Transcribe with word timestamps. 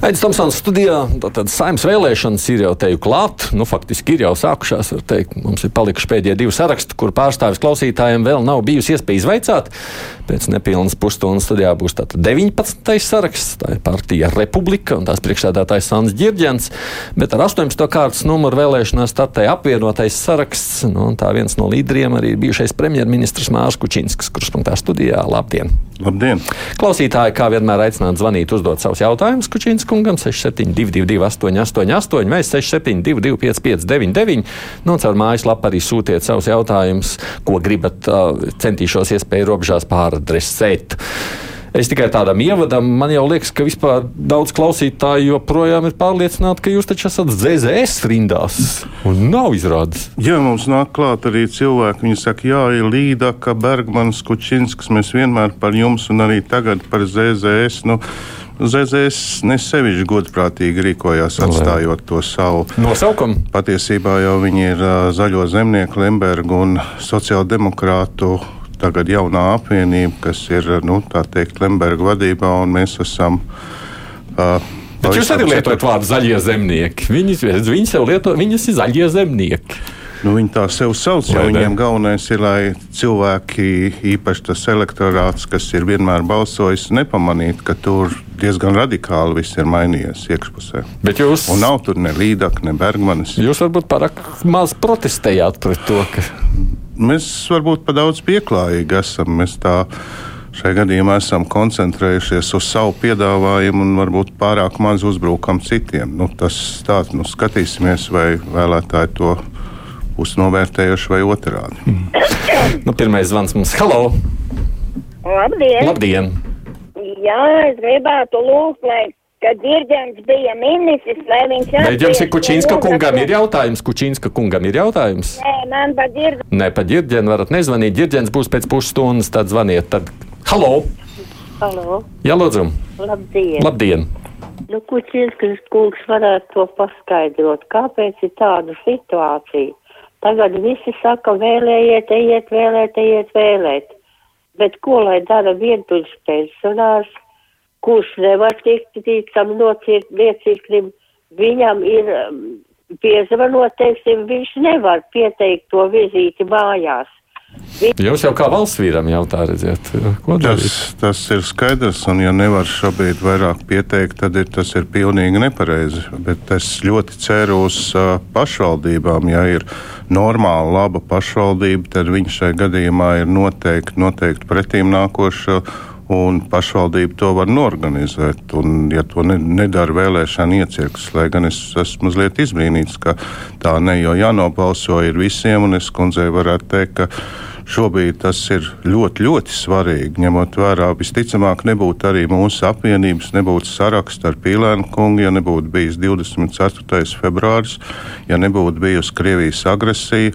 Aizsmeļamies 0.00 0.22
Tomsons 0.24 0.56
studijā. 0.62 0.94
Tad 1.20 1.50
saimnes 1.52 1.82
vēlēšanas 1.84 2.44
ir 2.54 2.62
jau 2.64 2.70
teju 2.80 2.96
klāt. 3.04 3.50
Nu, 3.52 3.66
faktiski 3.68 4.14
ir 4.16 4.22
jau 4.24 4.30
sākušās. 4.38 4.94
Mums 5.44 5.66
ir 5.66 5.72
palikuši 5.76 6.08
pēdējie 6.08 6.36
divi 6.40 6.54
saraksti, 6.56 6.96
kur 6.96 7.12
pārstāvis 7.12 7.60
klausītājiem 7.60 8.24
vēl 8.24 8.40
nav 8.46 8.62
bijusi 8.64 8.94
iespēja 8.96 9.20
izvaicāt. 9.20 9.68
Pēc 10.24 10.46
nepilnas 10.54 10.96
pusstundas 10.96 11.44
studijā 11.44 11.74
būs 11.76 11.98
19. 12.00 12.96
saraksts. 13.04 13.60
Tā 13.60 13.74
ir 13.76 13.84
partija 13.84 14.32
Republika 14.32 14.96
un 14.96 15.04
tās 15.04 15.20
priekšsēdētājs 15.20 15.92
Sants 15.92 16.16
Girģents. 16.16 16.72
Bet 17.20 17.36
ar 17.36 17.44
18. 17.50 17.84
kārtas 17.92 18.24
numuru 18.24 18.62
vēlēšanās 18.62 19.12
startēja 19.12 19.52
apvienotais 19.58 20.16
saraksts. 20.16 20.86
Nu, 20.88 21.12
tā 21.20 21.28
viens 21.36 21.60
no 21.60 21.68
līderiem 21.68 22.16
arī 22.16 22.38
bijušais 22.40 22.72
premjerministrs 22.72 23.52
Mārcis 23.52 23.84
Kučinskis, 23.84 24.32
kurš 24.32 24.54
punktā 24.56 24.80
studijā. 24.80 25.28
Labdien! 25.28 25.89
Labdien! 26.00 26.40
Klausītāji, 26.80 27.34
kā 27.36 27.50
vienmēr, 27.52 27.84
aicināti 27.84 28.22
zvanīt, 28.22 28.52
uzdot 28.56 28.80
savus 28.80 29.02
jautājumus 29.02 29.50
Kučinskam 29.52 30.00
kungam 30.00 30.16
6722, 30.20 31.18
888, 31.20 32.30
vai 32.30 32.40
672, 32.46 33.36
559, 33.42 34.44
nu, 34.86 34.96
caur 35.02 35.18
mājaslapu 35.18 35.68
arī 35.68 35.82
sūtiet 35.84 36.24
savus 36.24 36.48
jautājumus, 36.48 37.16
ko 37.44 37.60
gribat. 37.62 38.08
Centīšos 38.60 39.12
iespēju 39.16 39.50
robežās 39.50 39.86
pāradresēt. 39.90 40.96
Es 41.76 41.86
tikai 41.86 42.08
tādam 42.10 42.40
ievadam, 42.42 42.86
man 42.98 43.12
jau 43.14 43.22
liekas, 43.30 43.52
ka 43.54 43.62
vispār 43.66 44.08
daudz 44.14 44.50
klausītāju 44.56 45.36
joprojām 45.36 45.86
ir 45.86 45.94
pārliecināti, 46.00 46.64
ka 46.64 46.72
jūs 46.74 46.90
taču 46.90 47.06
esat 47.06 47.30
ZZS 47.30 48.02
rindās. 48.10 48.58
Un 49.06 49.28
nav 49.30 49.54
izrādes. 49.54 50.08
Jā, 50.18 50.40
mums 50.42 50.66
nāk 50.70 50.90
klāt 50.98 51.30
arī 51.30 51.46
cilvēki. 51.46 52.08
Viņi 52.08 52.18
saka, 52.18 52.48
jā, 52.50 52.64
ir 52.80 52.90
Līdaka, 52.90 53.54
Bergmanis, 53.54 54.24
Kučinskas. 54.26 54.90
Mēs 54.90 55.14
vienmēr 55.14 55.54
par 55.62 55.78
jums 55.78 56.08
un 56.10 56.26
arī 56.26 56.40
tagad 56.42 56.82
par 56.90 57.06
ZZS. 57.06 57.84
Nu, 57.86 58.00
ZZS 58.60 59.40
nesevišķi 59.48 60.04
godprātīgi 60.10 60.82
rīkojās, 60.90 61.38
atstājot 61.46 62.02
to 62.04 62.20
savu 62.20 62.66
nosaukumu. 62.82 63.46
Patiesībā 63.54 64.18
jau 64.26 64.34
viņi 64.42 64.66
ir 64.74 64.82
uh, 64.84 64.96
zaļo 65.16 65.46
zemnieku, 65.48 66.02
Lembergu 66.02 66.58
un 66.66 66.80
sociāldemokrātu. 67.00 68.34
Tagad 68.80 69.10
jaunā 69.12 69.42
apvienība, 69.58 70.16
kas 70.28 70.42
ir 70.52 70.66
nu, 70.86 71.02
teikt, 71.10 71.60
Lemberga 71.60 72.12
vadībā, 72.14 72.52
un 72.64 72.76
mēs 72.78 72.96
esam. 73.04 73.40
Uh, 74.36 74.58
Bet 75.00 75.16
jūs 75.16 75.30
arī 75.32 75.46
lietojat 75.48 75.84
vārdu 75.84 76.08
zaļie 76.08 76.36
zemnieki. 76.44 77.08
Viņi 77.12 77.86
sev 77.88 78.04
lieto, 78.08 78.36
viņas 78.36 78.68
ir 78.68 78.78
zaļie 78.80 79.08
zemnieki. 79.12 79.80
Nu, 80.20 80.34
viņi 80.36 80.50
tā 80.52 80.66
sev 80.68 80.92
sauc, 80.96 81.30
jo 81.32 81.40
viņiem 81.46 81.72
galvenais 81.78 82.26
ir, 82.28 82.42
lai 82.44 82.72
cilvēki, 82.96 83.68
īpaši 84.12 84.44
tas 84.50 84.66
elektorāts, 84.68 85.46
kas 85.48 85.70
ir 85.72 85.86
vienmēr 85.88 86.26
balsojis, 86.28 86.90
nepamanītu, 86.92 87.64
ka 87.64 87.72
tur 87.72 88.12
diezgan 88.40 88.76
radikāli 88.76 89.38
viss 89.40 89.56
ir 89.56 89.68
mainījies 89.68 90.26
iekšpusē. 90.28 90.84
Bet 91.06 91.22
jūs. 91.24 91.46
Un 91.52 91.64
nav 91.64 91.80
tur 91.86 91.96
ne 92.00 92.12
Līdaka, 92.16 92.66
ne 92.68 92.76
Bergmanis. 92.76 93.38
Jūs 93.40 93.64
varbūt 93.64 93.88
pārāk 93.88 94.20
maz 94.44 94.76
protestējāt 94.76 95.56
pret 95.64 95.88
to, 95.88 96.04
ka. 96.12 96.26
Mēs 97.00 97.24
varbūt 97.48 97.86
pa 97.86 97.94
daudz 97.96 98.20
pieklājīgi 98.26 98.98
esam. 98.98 99.30
Mēs 99.38 99.54
tā 99.62 99.86
šajā 100.52 100.82
gadījumā 100.82 101.16
esam 101.20 101.46
koncentrējušies 101.48 102.50
uz 102.58 102.66
savu 102.68 102.92
piedāvājumu 103.00 103.86
un 103.86 103.94
varbūt 104.02 104.34
pārāk 104.40 104.76
maz 104.84 105.06
uzbrukam 105.08 105.62
citiem. 105.64 106.12
Nu, 106.20 106.28
tas 106.28 106.54
tāds, 106.84 107.14
nu, 107.16 107.24
skatīsimies, 107.24 108.10
vai 108.12 108.26
vēlētāji 108.42 109.14
to 109.16 109.32
būs 110.18 110.36
novērtējuši 110.40 111.14
vai 111.14 111.22
otrādi. 111.24 111.80
Mm. 111.88 112.28
Nu, 112.84 112.92
pirmais 112.92 113.30
zvans 113.30 113.56
mums- 113.56 113.72
Halo! 113.80 114.12
Labdien! 115.24 115.88
Labdien. 115.88 116.30
Jā, 117.24 117.40
es 117.70 117.80
gribētu 117.80 118.44
lūgt, 118.44 118.84
lai 118.84 119.06
kad 119.40 119.56
Dirģents 119.64 120.20
bija 120.28 120.52
ministrs, 120.60 121.22
lai 121.28 121.40
viņš 121.48 121.70
atbild. 121.72 122.02
Jums 122.04 122.18
ir 122.20 122.28
Kučīnska 122.34 122.76
kungam 122.84 123.16
ir 123.22 123.30
jautājums? 123.32 123.82
Kučīnska 123.86 124.32
kungam 124.36 124.66
ir 124.68 124.76
jautājums? 124.76 125.38
Nē, 125.40 125.54
man 125.70 125.94
pa 125.96 126.04
Dirģenu. 126.12 126.48
Nē, 126.60 126.68
pa 126.76 126.84
Dirģenu 126.84 127.32
varat 127.32 127.52
nezvanīt. 127.54 127.94
Dirģens 127.96 128.32
būs 128.34 128.50
pēc 128.52 128.68
pusstundas, 128.68 129.30
tad 129.32 129.48
zvaniet. 129.52 129.88
Tad... 129.92 130.10
Halo! 130.50 130.82
Halo! 131.62 132.02
Jā, 132.26 132.36
lūdzu! 132.36 132.66
Labdien! 133.00 133.62
Labdien. 133.64 134.04
Nu, 134.68 134.82
Kučīnskas 134.92 135.56
kungs 135.72 136.04
varētu 136.10 136.52
to 136.54 136.66
paskaidrot, 136.76 137.64
kāpēc 137.72 138.20
ir 138.26 138.34
tāda 138.38 138.76
situācija? 138.84 139.72
Tagad 140.20 140.60
visi 140.60 140.92
saka, 141.00 141.32
vēlējiet, 141.40 142.12
ejiet, 142.12 142.52
vēlēt, 142.52 143.00
ejiet, 143.00 143.32
vēlēt. 143.34 143.96
Bet 144.60 144.76
ko 144.84 145.00
lai 145.06 145.22
dara 145.24 145.56
vientuļš 145.56 146.12
pensionārs, 146.28 147.08
kurš 147.86 148.10
nevar 148.20 148.56
tikt 148.64 149.00
ticam 149.04 149.54
nocirt 149.60 150.10
liecīklim, 150.14 150.90
viņam 151.38 151.84
ir 151.86 152.10
um, 152.16 152.42
piezvanot, 153.02 153.76
teiksim, 153.78 154.26
viņš 154.30 154.52
nevar 154.66 155.04
pieteikt 155.14 155.68
to 155.72 155.86
vizīti 155.94 156.46
mājās. 156.50 157.10
Jūs 157.80 158.22
jau 158.22 158.30
kā 158.36 158.46
valsts 158.52 158.78
vīram 158.78 159.08
jautā, 159.10 159.40
redziet, 159.48 159.88
ko 160.24 160.36
darīt? 160.38 160.68
Tas, 160.68 160.92
tas 161.00 161.22
ir 161.34 161.40
skaidrs, 161.46 162.02
un 162.12 162.20
ja 162.22 162.30
nevar 162.36 162.68
šobrīd 162.68 163.22
vairāk 163.24 163.64
pieteikt, 163.68 164.18
tad 164.20 164.36
ir, 164.38 164.46
tas 164.52 164.70
ir 164.78 164.86
pilnīgi 164.92 165.40
nepareizi. 165.40 166.04
Bet 166.26 166.52
es 166.54 166.68
ļoti 166.84 167.16
ceru 167.24 167.62
uz 167.66 167.78
uh, 167.96 168.18
pašvaldībām. 168.36 169.32
Ja 169.32 169.46
ir 169.48 169.64
normāla, 170.12 170.76
laba 170.76 171.02
pašvaldība, 171.10 171.88
tad 171.96 172.12
viņi 172.12 172.36
šai 172.36 172.52
gadījumā 172.60 173.14
ir 173.22 173.32
noteikti, 173.32 173.98
noteikti 174.00 174.50
pretīm 174.50 174.92
nākoša. 174.92 175.62
Un 176.10 176.40
pašvaldība 176.50 177.14
to 177.20 177.28
var 177.36 177.50
norganizēt. 177.50 178.42
Un, 178.58 178.88
ja 178.90 179.04
to 179.06 179.22
ne, 179.22 179.36
nedara 179.38 179.94
vēlēšana 179.94 180.64
iecirknis, 180.64 181.12
lai 181.14 181.28
gan 181.30 181.46
es 181.46 181.60
esmu 181.78 182.08
mazliet 182.08 182.40
izbrīnīts, 182.42 182.98
ka 182.98 183.14
tā 183.62 183.76
ne 183.78 184.00
jau 184.00 184.16
jānobalso 184.18 184.98
ir 185.06 185.20
visiem, 185.20 185.68
un 185.68 185.78
es 185.78 185.92
kundzei 185.94 186.26
varētu 186.34 186.70
teikt, 186.74 186.98
ka 186.98 187.08
Šobrīd 187.70 188.16
tas 188.24 188.38
ir 188.50 188.64
ļoti, 188.82 189.22
ļoti 189.22 189.52
svarīgi, 189.54 190.18
ņemot 190.24 190.56
vērā, 190.58 190.88
visticamāk, 190.98 191.62
nebūtu 191.68 192.08
arī 192.08 192.24
mūsu 192.26 192.64
apvienības, 192.66 193.28
nebūtu 193.36 193.70
saraksta 193.70 194.32
ar 194.32 194.38
Pīlēnu 194.42 194.88
kungu, 194.90 195.22
ja 195.22 195.30
nebūtu 195.30 195.70
bijis 195.70 196.00
24. 196.02 197.04
februāris, 197.20 197.76
ja 198.26 198.40
nebūtu 198.42 198.82
bijusi 198.82 199.14
Krievijas 199.14 199.62
agresija. 199.70 200.34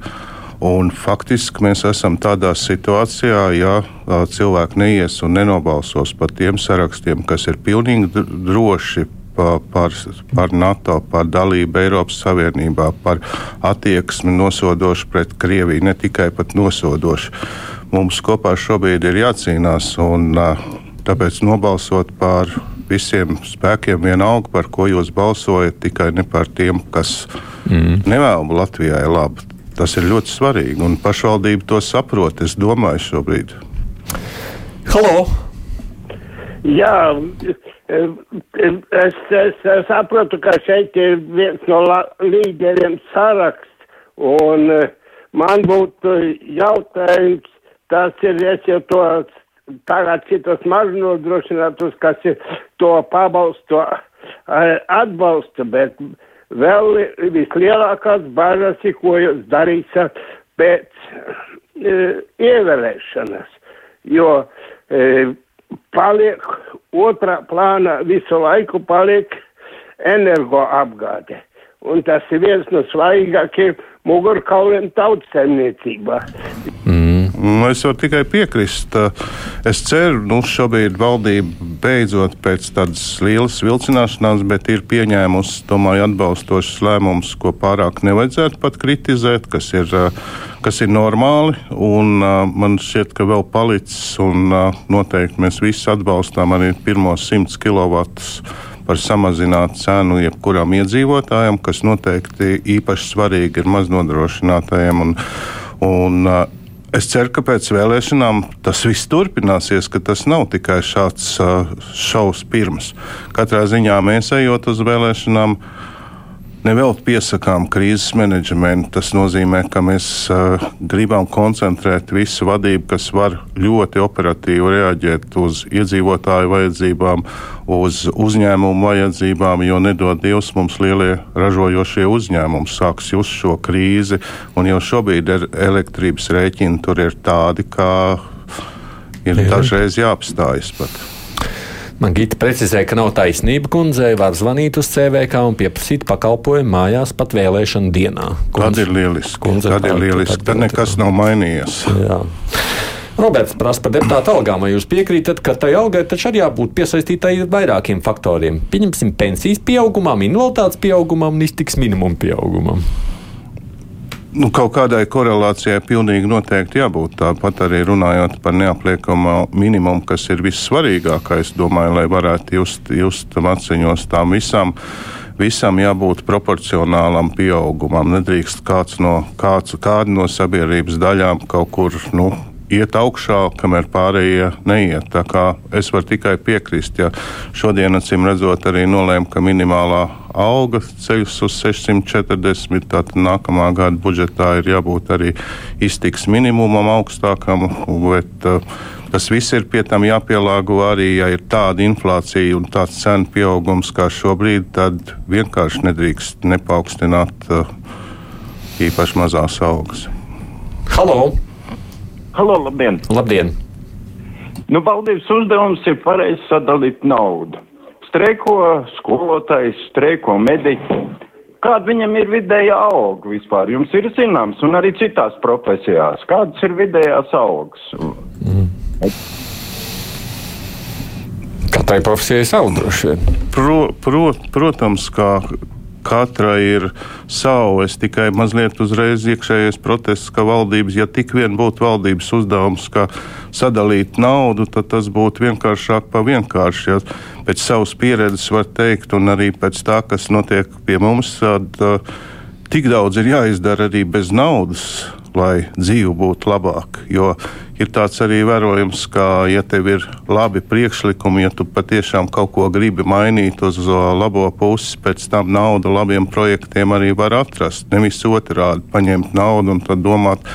Un 0.64 0.92
faktiski 0.92 1.66
mēs 1.66 1.84
esam 1.88 2.16
tādā 2.22 2.54
situācijā, 2.56 3.42
ja 3.58 3.76
cilvēki 4.08 4.80
neies 4.80 5.20
un 5.26 5.36
nenobalsos 5.36 6.14
par 6.16 6.32
tiem 6.32 6.60
sarakstiem, 6.62 7.26
kas 7.28 7.48
ir 7.52 7.60
pilnīgi 7.64 8.24
droši 8.48 9.06
par, 9.36 9.92
par 10.32 10.54
NATO, 10.56 11.02
par 11.12 11.28
dalību 11.28 11.82
Eiropas 11.82 12.22
Savienībā, 12.24 12.92
par 13.04 13.20
attieksmi 13.66 14.32
nosodošu 14.38 15.10
pret 15.12 15.34
Krieviju, 15.38 15.84
ne 15.84 15.94
tikai 15.94 16.30
pat 16.36 16.56
nosodošu. 16.56 17.34
Mums 17.92 18.22
kopā 18.24 18.56
šobrīd 18.60 19.04
ir 19.08 19.20
jācīnās, 19.26 19.92
un 20.02 20.32
tāpēc 21.06 21.42
nobalsot 21.46 22.16
par 22.20 22.50
visiem 22.90 23.36
spēkiem 23.46 24.02
vienalga, 24.08 24.52
par 24.54 24.70
ko 24.72 24.88
jūs 24.90 25.12
balsojat, 25.14 25.82
tikai 25.84 26.12
ne 26.16 26.24
par 26.24 26.48
tiem, 26.48 26.80
kas 26.94 27.26
mm. 27.70 28.06
nevēl 28.08 28.56
Latvijai 28.56 29.06
labi. 29.10 29.55
Tas 29.76 29.98
ir 30.00 30.06
ļoti 30.08 30.32
svarīgi, 30.32 30.80
un 30.86 30.94
pašvaldība 31.04 31.66
to 31.68 31.82
saprot, 31.84 32.40
es 32.46 32.54
domāju, 32.56 33.02
šobrīd. 33.10 33.50
Halo! 34.94 35.26
Jā, 36.66 37.12
es, 37.92 38.06
es, 38.96 39.18
es 39.36 39.60
saprotu, 39.90 40.40
ka 40.42 40.56
šeit 40.66 40.96
ir 40.98 41.20
viens 41.36 41.68
no 41.68 41.82
līderiem 42.24 42.96
saraksts, 43.12 43.90
un 44.16 44.72
eh, 44.78 44.88
man 45.36 45.68
būtu 45.68 46.16
jautājums, 46.56 47.52
tas 47.92 48.26
ir, 48.26 48.40
es 48.56 48.66
jau 48.72 48.80
to 48.90 49.04
tagad 49.92 50.24
citas 50.32 50.64
maznodrošinātus, 50.66 52.00
kas 52.00 52.24
ir 52.24 52.40
to 52.80 52.96
pabalstu 53.12 53.84
eh, 53.84 54.80
atbalsta, 54.88 55.68
bet 55.68 56.00
vēl 56.54 57.00
vislielākās 57.34 58.26
bažas 58.38 58.82
ir, 58.84 58.96
ko 59.02 59.18
jūs 59.22 59.42
darīsiet 59.52 60.20
pēc 60.60 61.08
e, 61.82 61.96
ievēlēšanas, 62.40 63.58
jo 64.12 64.30
e, 64.90 65.34
paliek 65.96 66.46
otrā 66.96 67.42
plānā 67.50 68.02
visu 68.08 68.40
laiku 68.42 68.80
paliek 68.80 69.34
energoapgāde. 70.06 71.42
Un 71.86 72.02
tas 72.06 72.26
ir 72.34 72.42
viens 72.42 72.70
no 72.74 72.82
svarīgākajiem 72.92 73.78
mugurkauliem 74.10 74.90
tautsēmniecībā. 74.98 76.22
Mm. 76.86 77.05
Nu, 77.46 77.68
es 77.70 77.84
varu 77.86 77.98
tikai 78.02 78.24
piekrist. 78.26 78.96
Es 79.70 79.84
ceru, 79.86 80.24
ka 80.24 80.30
nu, 80.32 80.40
šobrīd 80.50 80.96
valdība 80.98 81.68
beidzot 81.84 82.34
pēc 82.42 82.72
tādas 82.74 83.04
lielas 83.22 83.60
vilcināšanās, 83.62 84.42
bet 84.50 84.66
ir 84.74 84.82
pieņēmusi, 84.90 85.60
domāju, 85.70 86.08
atbalstošas 86.08 86.82
lēmumus, 86.88 87.36
ko 87.38 87.54
pārāk 87.54 88.02
nevajadzētu 88.08 88.58
pat 88.64 88.80
kritizēt, 88.82 89.46
kas 89.52 89.70
ir, 89.78 89.94
kas 90.66 90.82
ir 90.82 90.90
normāli. 90.90 91.54
Un, 91.70 92.18
man 92.58 92.80
šķiet, 92.82 93.14
ka 93.14 93.30
vēl 93.30 93.46
palicis, 93.54 94.16
un 94.26 94.50
noteikti 94.90 95.46
mēs 95.46 95.62
visi 95.62 95.86
atbalstām 95.94 96.58
arī 96.58 96.74
pirmos 96.88 97.30
100 97.30 97.62
kW 97.62 98.08
par 98.86 99.02
samazinātu 99.02 99.84
cenu 99.86 100.18
jebkuram 100.24 100.74
iedzīvotājam, 100.82 101.62
kas 101.62 101.86
noteikti 101.86 102.58
īpaši 102.80 103.10
svarīgi 103.14 103.62
ir 103.62 103.74
maznodrošinātajiem. 103.78 105.02
Un, 105.06 105.18
un, 105.86 106.30
Es 106.96 107.10
ceru, 107.12 107.28
ka 107.34 107.42
pēc 107.44 107.66
vēlēšanām 107.76 108.38
tas 108.64 108.86
viss 108.88 109.10
turpināsies, 109.12 109.90
ka 109.92 110.00
tas 110.00 110.22
nav 110.32 110.46
tikai 110.54 110.78
šāds 110.86 111.26
uh, 111.44 111.74
šausmas 111.92 112.46
pirms. 112.48 112.92
Katrā 113.36 113.66
ziņā 113.68 113.98
mēs 114.06 114.32
ejot 114.38 114.70
uz 114.72 114.80
vēlēšanām, 114.80 115.58
Nevēl 116.66 116.96
piesakām 117.06 117.68
krīzes 117.70 118.16
menedžmentu. 118.18 118.90
Tas 118.96 119.12
nozīmē, 119.14 119.60
ka 119.70 119.84
mēs 119.86 120.06
uh, 120.34 120.64
gribam 120.82 121.28
koncentrēt 121.30 122.10
visu 122.16 122.48
vadību, 122.50 122.88
kas 122.90 123.12
var 123.14 123.36
ļoti 123.54 124.02
operatīvi 124.02 124.72
reaģēt 124.74 125.38
uz 125.38 125.62
iedzīvotāju 125.70 126.50
vajadzībām, 126.50 127.22
uz 127.70 128.08
uzņēmumu 128.10 128.90
vajadzībām, 128.90 129.62
jo 129.68 129.78
nedod 129.86 130.24
Dievs 130.26 130.50
mums 130.58 130.80
lielie 130.82 131.20
ražojošie 131.38 132.10
uzņēmumi 132.10 132.74
sāks 132.74 133.14
just 133.14 133.38
šo 133.44 133.60
krīzi, 133.62 134.18
un 134.58 134.74
jau 134.74 134.82
šobrīd 134.82 135.36
ir 135.36 135.50
elektrības 135.70 136.34
rēķini 136.34 136.82
tur 136.82 137.04
ir 137.06 137.20
tādi, 137.22 137.70
kā 137.70 137.92
ir 139.22 139.46
dažreiz 139.54 140.02
jāapstājas 140.02 140.74
pat. 140.82 141.15
Man 141.96 142.12
Gita 142.12 142.36
precizēja, 142.36 142.84
ka 142.90 142.98
nav 143.00 143.14
taisnība 143.16 143.70
kundzei, 143.72 144.18
var 144.20 144.36
zvanīt 144.36 144.76
uz 144.82 144.90
CVK 144.92 145.46
un 145.48 145.56
pieprasīt 145.56 146.04
pakalpojumu 146.10 146.74
mājās 146.74 147.14
pat 147.16 147.32
vēlēšanu 147.38 147.94
dienā. 147.96 148.34
Kundze, 148.52 148.66
Tad 148.66 148.82
ir 148.84 148.92
lieliski. 148.98 149.40
Kundze, 149.46 149.72
Tad 149.72 149.88
ir 149.88 150.02
lieliski. 150.02 150.44
Tad 150.44 150.60
nekas 150.60 150.98
nav 151.00 151.14
mainījies. 151.16 151.86
Jā. 152.04 152.20
Roberts 153.16 153.56
prasa 153.56 153.80
par 153.80 153.94
deputātu 153.96 154.34
algām. 154.34 154.66
Vai 154.66 154.74
jūs 154.74 154.90
piekrītat, 154.92 155.40
ka 155.40 155.56
tai 155.56 155.72
algai 155.80 156.04
taču 156.04 156.34
arī 156.34 156.42
jābūt 156.42 156.76
piesaistītai 156.76 157.38
vairākiem 157.48 158.04
faktoriem? 158.04 158.60
Pieņemsim 158.74 159.16
pensijas 159.16 159.64
pieaugumam, 159.64 160.28
invaliditātes 160.28 160.82
pieaugumam 160.84 161.40
un 161.40 161.48
iztiks 161.48 161.80
minimuma 161.80 162.20
pieaugumam. 162.20 162.84
Nu, 164.36 164.50
kaut 164.52 164.74
kādai 164.76 165.06
korelācijai 165.08 165.80
pilnīgi 165.88 166.28
noteikti 166.28 166.82
jābūt. 166.82 167.14
Tāpat 167.22 167.62
arī 167.70 167.86
runājot 167.88 168.34
par 168.44 168.52
neapliekamo 168.60 169.36
minimumu, 169.56 170.02
kas 170.04 170.26
ir 170.34 170.44
vissvarīgākais, 170.44 171.54
domāju, 171.56 171.94
lai 171.96 172.04
varētu 172.12 172.58
just, 172.58 172.92
just 172.92 173.38
maciņos 173.40 174.04
tām 174.12 174.36
visām. 174.36 174.74
Visam 175.40 175.80
jābūt 175.80 176.26
proporcionālam 176.28 177.30
pieaugumam. 177.38 178.12
Nedrīkst 178.18 178.60
kāds 178.68 179.00
no, 179.00 179.22
kāds, 179.40 179.78
kāda 179.80 180.12
no 180.12 180.28
sabiedrības 180.28 181.00
daļām 181.00 181.46
kaut 181.48 181.72
kur 181.72 181.96
nu, 182.12 182.34
iet 182.68 183.00
augšā, 183.00 183.40
kamēr 183.56 183.88
pārējie 183.94 184.52
neiet. 184.68 185.08
Tā 185.16 185.24
kā 185.24 185.46
es 185.72 185.94
varu 185.96 186.12
tikai 186.12 186.36
piekrist, 186.44 187.00
ja 187.00 187.14
šodien, 187.56 187.96
acīm 187.96 188.28
redzot, 188.28 188.68
arī 188.68 188.84
nolēma, 188.90 189.32
ka 189.32 189.40
minimālā 189.40 190.04
alga 190.36 190.82
ceļus 190.84 191.38
uz 191.48 191.56
640, 191.64 192.86
tad 192.92 193.14
nākamā 193.16 193.70
gada 193.76 193.98
budžetā 194.02 194.58
ir 194.60 194.70
jābūt 194.76 195.12
arī 195.16 195.34
iztiks 195.84 196.28
minimumam 196.32 196.90
augstākam, 196.98 197.68
bet 198.04 198.48
uh, 198.50 198.60
tas 199.14 199.30
viss 199.32 199.56
ir 199.56 199.68
pie 199.72 199.86
tam 199.88 200.06
jāpielāgo 200.08 200.82
arī, 200.90 201.16
ja 201.22 201.32
ir 201.32 201.46
tāda 201.52 201.86
inflācija 201.86 202.58
un 202.58 202.68
tāds 202.72 203.00
cenu 203.02 203.30
pieaugums 203.32 203.94
kā 203.96 204.10
šobrīd, 204.12 204.70
tad 204.76 205.16
vienkārši 205.32 205.86
nedrīkst 205.88 206.48
nepaukstināt 206.52 207.50
uh, 207.50 207.70
īpaši 208.84 209.22
mazās 209.22 209.62
algas. 209.64 210.08
Halo! 210.96 211.32
Halo, 212.36 212.60
labdien! 212.68 213.00
Labdien! 213.10 213.56
Nu, 214.68 214.82
valdības 214.82 215.30
uzdevums 215.30 215.86
ir 215.88 216.00
pareizi 216.04 216.42
sadalīt 216.50 217.04
naudu. 217.06 217.65
Streiko 218.16 218.54
skolotājs, 218.96 219.76
streiko 219.90 220.38
mediķi. 220.40 221.00
Kāda 221.66 221.90
viņam 221.90 222.14
ir 222.16 222.30
vidējā 222.32 222.78
auga 222.94 223.28
vispār? 223.28 223.68
Jums 223.74 223.92
ir 223.92 224.08
zināms, 224.16 224.62
un 224.64 224.78
arī 224.80 224.94
citās 224.96 225.36
profesijās. 225.44 226.24
Kādas 226.30 226.64
ir 226.64 226.78
vidējās 226.78 227.34
augas? 227.36 227.84
Mm. 228.00 228.70
Katrai 231.76 232.00
profesijai 232.08 232.48
savu 232.48 232.72
droši 232.78 233.12
vien. 233.12 233.28
Pro, 233.52 233.80
pro, 234.06 234.30
protams, 234.56 235.10
kā 235.12 235.34
Katra 236.06 236.56
ir 236.62 236.92
savu. 237.32 237.82
Es 237.86 237.98
tikai 238.02 238.30
mazliet 238.36 238.78
uzreiz 238.84 239.26
iekšējais 239.26 239.80
protests, 239.82 240.30
ka 240.34 240.46
valdības, 240.46 241.00
ja 241.00 241.08
tik 241.10 241.34
vien 241.38 241.58
būtu 241.58 241.86
valdības 241.86 242.30
uzdevums, 242.40 242.88
kā 242.94 243.08
sadalīt 243.56 244.20
naudu, 244.22 244.70
tad 244.70 244.92
tas 244.94 245.10
būtu 245.10 245.48
vienkāršāk 245.48 246.12
pa 246.14 246.22
vienkārši. 246.26 246.88
Ja 246.94 247.02
pēc 247.48 247.62
savas 247.62 247.96
pieredzes 247.98 248.48
var 248.54 248.70
teikt, 248.70 249.18
un 249.18 249.34
arī 249.34 249.52
pēc 249.56 249.82
tā, 249.86 250.02
kas 250.06 250.30
notiek 250.34 250.70
pie 250.86 251.02
mums, 251.02 251.36
tad 251.42 251.82
uh, 251.82 252.16
tik 252.70 252.90
daudz 252.92 253.18
ir 253.22 253.34
jāizdara 253.34 253.90
arī 253.90 254.06
bez 254.08 254.34
naudas 254.34 254.86
lai 255.40 255.68
dzīve 255.78 256.14
būtu 256.16 256.50
labāka. 256.52 257.04
Jo 257.12 257.34
ir 257.80 257.92
tāds 257.94 258.22
arī 258.24 258.42
vērojams, 258.48 259.06
ka, 259.12 259.46
ja 259.52 259.64
tev 259.68 259.90
ir 259.92 260.08
labi 260.32 260.64
priekšlikumi, 260.64 261.44
ja 261.46 261.52
tu 261.52 261.68
patiešām 261.68 262.30
kaut 262.32 262.54
ko 262.56 262.70
gribi 262.74 263.06
mainīt 263.08 263.62
uz 263.66 263.80
labo 263.86 264.48
pusi, 264.56 264.98
pēc 265.02 265.28
tam 265.32 265.52
naudu 265.56 265.92
labiem 265.94 266.28
projektiem 266.28 266.96
arī 266.96 267.12
var 267.18 267.36
atrast. 267.42 267.88
Nevis 267.92 268.24
otrādi 268.26 268.86
paņemt 268.94 269.36
naudu 269.36 269.76
un 269.76 269.84
tad 269.84 270.04
domāt, 270.06 270.46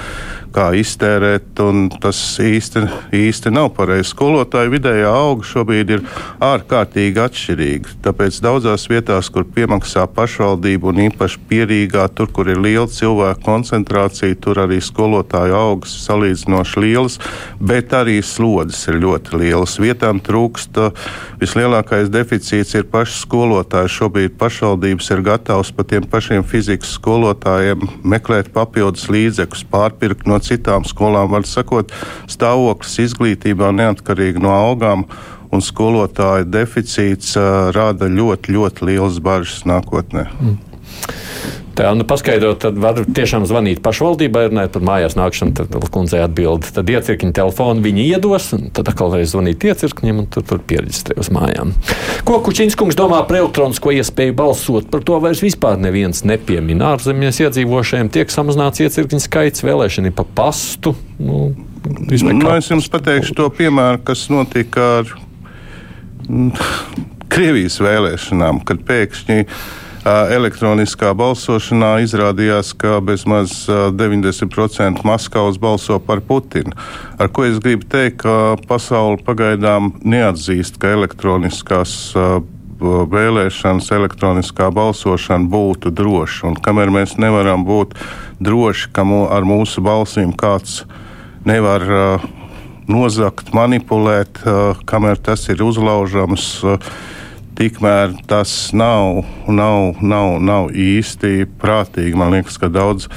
kā 0.54 0.70
iztērēt, 0.78 1.52
un 1.62 1.88
tas 2.02 2.18
īsti, 2.42 2.82
īsti 3.14 3.52
nav 3.54 3.70
pareizi. 3.76 4.10
Skolotāju 4.10 4.72
vidējā 4.74 5.10
auga 5.10 5.46
šobrīd 5.46 5.92
ir 5.94 6.02
ārkārtīgi 6.42 7.22
atšķirīga. 7.22 7.94
Tāpēc 8.04 8.40
daudzās 8.42 8.88
vietās, 8.90 9.30
kur 9.32 9.46
piemaksā 9.46 10.06
pašvaldība 10.16 10.90
un 10.90 11.02
īpaši 11.06 11.40
pierīgā, 11.50 12.08
tur, 12.14 12.30
kur 12.34 12.50
ir 12.50 12.58
liela 12.62 12.88
cilvēku 12.90 13.44
koncentrācija, 13.46 14.38
tur 14.42 14.62
arī 14.64 14.80
skolotāju 14.82 15.56
augas 15.56 15.94
salīdzinoši 16.06 16.84
lielas, 16.84 17.20
bet 17.60 17.94
arī 17.96 18.18
slodzes 18.24 18.82
ir 18.90 19.00
ļoti 19.04 19.40
lielas. 19.44 19.78
Vietām 19.82 20.22
trūkst, 20.24 20.82
vislielākais 21.40 22.10
deficīts 22.10 22.74
ir 22.78 22.88
paši 22.90 23.20
skolotāji. 23.22 23.94
Šobrīd 24.00 24.36
pašvaldības 24.40 25.12
ir 25.14 25.24
gatavas 25.26 25.70
pat 25.74 25.92
tiem 25.92 26.06
pašiem 26.10 26.44
fizikas 26.46 26.96
skolotājiem 26.98 27.86
meklēt 28.02 28.50
papildus 28.54 29.06
līdzekļus, 29.12 29.66
pārpirkt 29.70 30.26
no 30.30 30.39
citām 30.44 30.86
skolām. 30.88 31.30
Var 31.32 31.46
sakot, 31.48 31.92
stāvoklis 32.30 32.98
izglītībā 33.06 33.72
neatkarīgi 33.76 34.42
no 34.42 34.54
algām 34.54 35.06
un 35.50 35.64
skolotāju 35.64 36.46
deficīts 36.50 37.34
uh, 37.38 37.70
rada 37.74 38.10
ļoti, 38.10 38.54
ļoti 38.54 38.90
liels 38.90 39.18
bažas 39.24 39.64
nākotnē. 39.68 40.28
Mm. 40.38 40.58
Tā, 41.80 41.94
nu, 41.96 42.04
paskaidrot, 42.04 42.58
tad 42.60 42.76
var 42.76 42.98
tiešām 43.08 43.46
zvanīt 43.48 43.78
pašvaldībai, 43.80 44.50
runāt 44.50 44.74
par 44.74 44.82
mājās 44.84 45.14
nākšanu, 45.16 45.54
tad 45.56 45.86
kundzei 45.94 46.20
atbild. 46.20 46.66
Tad 46.76 46.90
iecirkņa 46.92 47.32
telefonu 47.38 47.80
viņi 47.86 48.04
iedos, 48.04 48.50
un 48.52 48.66
tad 48.76 48.90
atkal 48.92 49.08
varēs 49.14 49.32
zvanīt 49.32 49.64
iecirkņiem, 49.64 50.18
un 50.20 50.28
tur, 50.28 50.44
tur 50.44 50.60
pierģistrē 50.60 51.16
uz 51.22 51.32
mājām. 51.32 51.72
Ko 52.28 52.36
Kučinskungs 52.44 52.98
domā 53.00 53.22
par 53.24 53.40
elektronisko 53.40 53.96
iespēju 53.96 54.36
balsot? 54.36 54.92
Par 54.92 55.06
to 55.08 55.16
vairs 55.24 55.40
vispār 55.40 55.80
neviens 55.80 56.20
nepiemina. 56.28 56.92
Ārzemēs 56.98 57.40
iedzīvošajiem 57.46 58.12
tiek 58.12 58.36
samazināts 58.36 58.84
iecirkņa 58.84 59.24
skaits, 59.24 59.64
vēlēšana 59.64 60.12
pa 60.12 60.28
pastu. 60.36 60.92
Nu, 61.16 61.46
nu, 61.56 62.54
es 62.60 62.68
jums 62.68 62.92
pateikšu 62.92 63.40
to 63.40 63.48
piemēru, 63.56 64.04
kas 64.04 64.28
notika 64.28 64.96
ar 65.00 65.20
mm, 66.28 66.52
Krievijas 67.32 67.80
vēlēšanām, 67.80 68.66
kad 68.68 68.84
pēkšņi 68.84 69.46
elektroniskā 70.06 71.10
balsošanā 71.16 71.98
izrādījās, 72.04 72.72
ka 72.78 73.00
bezmaz 73.04 73.66
90% 73.68 75.04
Maskavas 75.04 75.58
balso 75.60 75.98
par 76.00 76.22
Putinu. 76.24 76.72
Ar 77.20 77.28
ko 77.28 77.44
es 77.44 77.60
gribu 77.60 77.84
teikt, 77.84 78.22
ka 78.24 78.56
pasaule 78.68 79.20
pagaidām 79.26 79.92
neatzīst, 80.00 80.80
ka 80.80 80.94
elektroniskās 80.96 82.14
vēlēšanas, 82.80 83.90
elektroniskā 83.92 84.70
balsošana 84.72 85.48
būtu 85.52 85.92
droša. 85.92 86.48
Un 86.48 86.56
kamēr 86.56 86.92
mēs 86.94 87.18
nevaram 87.20 87.64
būt 87.68 87.94
droši, 88.40 88.90
ka 88.96 89.04
mū, 89.04 89.26
ar 89.28 89.44
mūsu 89.44 89.84
balsīm 89.84 90.32
kāds 90.32 90.84
nevar 91.44 91.84
uh, 91.84 92.28
nozagt, 92.88 93.52
manipulēt, 93.56 94.42
uh, 94.44 94.80
kamēr 94.88 95.20
tas 95.20 95.46
ir 95.52 95.62
uzlaužams. 95.64 96.52
Uh, 96.64 96.92
tikmēr 97.60 98.14
tas 98.30 98.72
nav, 98.72 99.20
nav, 99.48 100.00
nav, 100.00 100.38
nav 100.40 100.70
īsti 100.72 101.44
prātīgi. 101.60 102.16
Man 102.16 102.32
liekas, 102.34 102.56
ka 102.60 102.70
daudz 102.72 103.08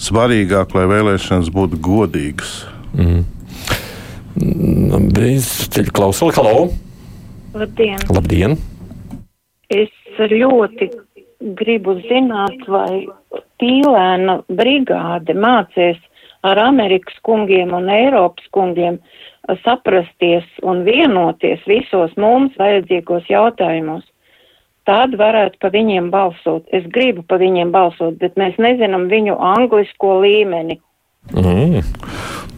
svarīgāk, 0.00 0.74
lai 0.76 0.86
vēlēšanas 0.90 1.48
būtu 1.54 1.80
godīgas. 1.84 2.60
Mm. 2.92 3.24
Brīdis, 5.10 5.48
ceļu 5.72 5.94
klausuli, 5.96 6.36
halo! 6.36 6.68
Labdien! 7.56 8.04
Labdien! 8.12 8.58
Es 9.72 9.90
ļoti 10.20 10.90
gribu 11.56 11.96
zināt, 12.04 12.62
vai 12.68 13.06
pīlēna 13.60 14.40
brigāde 14.60 15.36
mācīs 15.36 16.00
ar 16.42 16.58
Amerikas 16.58 17.16
kungiem 17.26 17.74
un 17.76 17.90
Eiropas 17.92 18.46
kungiem 18.54 18.98
saprasties 19.64 20.46
un 20.62 20.84
vienoties 20.84 21.62
visos 21.68 22.14
mums 22.16 22.56
vajadzīgos 22.60 23.28
jautājumos. 23.30 24.04
Tad 24.88 25.14
varētu 25.20 25.60
pa 25.60 25.70
viņiem 25.70 26.08
balsot. 26.10 26.64
Es 26.72 26.86
gribu 26.94 27.22
pa 27.28 27.36
viņiem 27.40 27.72
balsot, 27.74 28.16
bet 28.18 28.38
mēs 28.40 28.56
nezinām 28.58 29.08
viņu 29.12 29.36
anglisko 29.36 30.20
līmeni. 30.24 30.80
Mm. 31.30 31.84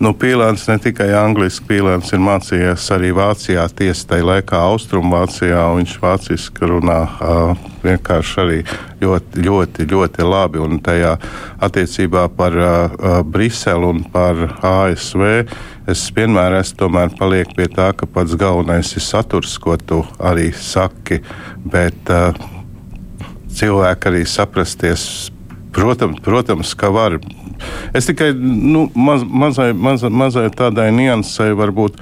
Nu, 0.02 0.10
Pīlāns 0.16 0.64
ne 0.70 0.78
tikai 0.82 1.10
angliski, 1.14 1.66
Pīlāns 1.68 2.12
ir 2.14 2.22
mācījies 2.24 2.86
arī 2.94 3.10
Vācijā, 3.14 3.66
tiesa 3.76 4.14
tajā 4.14 4.24
laikā 4.26 4.60
Austrumvācijā, 4.70 5.60
viņš 5.76 5.96
vāciski 6.02 6.70
runā 6.70 6.96
uh, 7.04 7.66
vienkārši 7.84 8.40
arī 8.42 8.60
ļoti, 9.02 9.44
ļoti, 9.46 9.86
ļoti 9.92 10.26
labi. 10.26 10.62
Un 10.64 10.80
tajā 10.82 11.12
attiecībā 11.62 12.24
par 12.38 12.56
uh, 12.56 13.20
Briselu 13.22 13.92
un 13.92 14.02
par 14.14 14.40
ASV 14.62 15.26
es 15.92 16.06
vienmēr 16.16 16.56
esmu 16.62 17.04
paliek 17.18 17.52
pie 17.58 17.68
tā, 17.70 17.92
ka 17.92 18.08
pats 18.08 18.38
galvenais 18.38 18.94
ir 18.96 19.04
saturs, 19.04 19.58
ko 19.58 19.76
tu 19.76 20.00
arī 20.18 20.48
saki, 20.56 21.20
bet 21.66 22.10
uh, 22.10 22.32
cilvēki 23.52 24.12
arī 24.12 24.26
saprasties. 24.26 25.31
Protams, 25.72 26.20
protams, 26.24 26.74
ka 26.78 26.92
var 26.92 27.18
Es 27.94 28.08
tikai 28.08 28.32
nu, 28.34 28.88
maz, 28.94 29.22
mazai, 29.22 29.72
mazai, 29.72 30.10
mazai 30.10 30.48
tādai 30.56 30.90
niansai 30.94 31.52
varbūt 31.56 31.98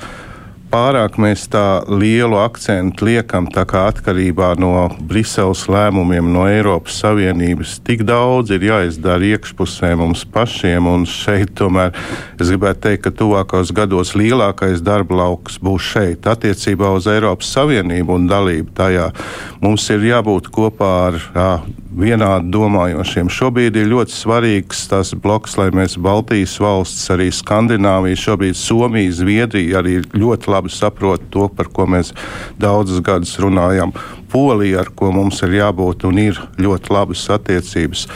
pārāk 0.71 1.17
mēs 1.19 1.49
tā 1.51 1.83
lielu 1.91 2.39
akcentu 2.39 3.09
liekam 3.09 3.49
atkarībā 3.51 4.53
no 4.63 4.87
Briseles 5.03 5.65
lēmumiem, 5.71 6.29
no 6.31 6.45
Eiropas 6.47 7.01
Savienības. 7.03 7.81
Tik 7.87 8.05
daudz 8.07 8.53
ir 8.55 8.63
jāizdara 8.69 9.33
iekšpusē 9.33 9.97
mums 9.99 10.23
pašiem, 10.31 10.87
un 10.87 11.07
šeit 11.11 11.57
tomēr 11.59 11.91
es 12.39 12.53
gribētu 12.53 12.85
teikt, 12.87 13.03
ka 13.09 13.15
tuvākos 13.23 13.75
gados 13.75 14.15
lielākais 14.15 14.85
darba 14.87 15.19
lauks 15.25 15.59
būs 15.59 15.91
šeit, 15.91 16.31
attiecībā 16.31 16.95
uz 16.95 17.11
Eiropas 17.11 17.51
Savienību 17.57 18.21
un 18.21 18.31
dalību 18.31 18.71
tajā. 18.79 19.11
Mums 19.65 19.91
ir 19.91 20.07
jābūt 20.13 20.53
kopā 20.55 20.93
ar 21.09 21.19
jā, 21.35 21.53
vienādi 21.91 22.51
domājošiem. 22.55 23.31
Šobrīd 23.33 23.77
ir 23.81 23.91
ļoti 23.91 24.15
svarīgs 24.15 24.85
tas 24.91 25.13
bloks, 25.15 25.57
lai 25.59 25.71
mēs 25.75 25.99
Baltijas 26.01 26.57
valsts, 26.63 27.09
arī 27.15 27.31
Skandināvija, 27.35 28.19
šobrīd 28.19 28.59
Somija, 28.59 29.13
Zviedrija 29.15 29.81
arī 29.81 29.99
ļoti 30.15 30.53
labi 30.53 30.73
saprot 30.75 31.27
to, 31.35 31.49
par 31.49 31.71
ko 31.75 31.89
mēs 31.91 32.15
daudzus 32.61 33.03
gadus 33.05 33.37
runājam. 33.43 33.95
Polija, 34.31 34.85
ar 34.85 34.93
ko 34.95 35.11
mums 35.11 35.41
ir 35.43 35.57
jābūt 35.59 36.07
un 36.07 36.21
ir 36.23 36.39
ļoti 36.61 36.95
labas 36.95 37.25
attiecības. 37.35 38.07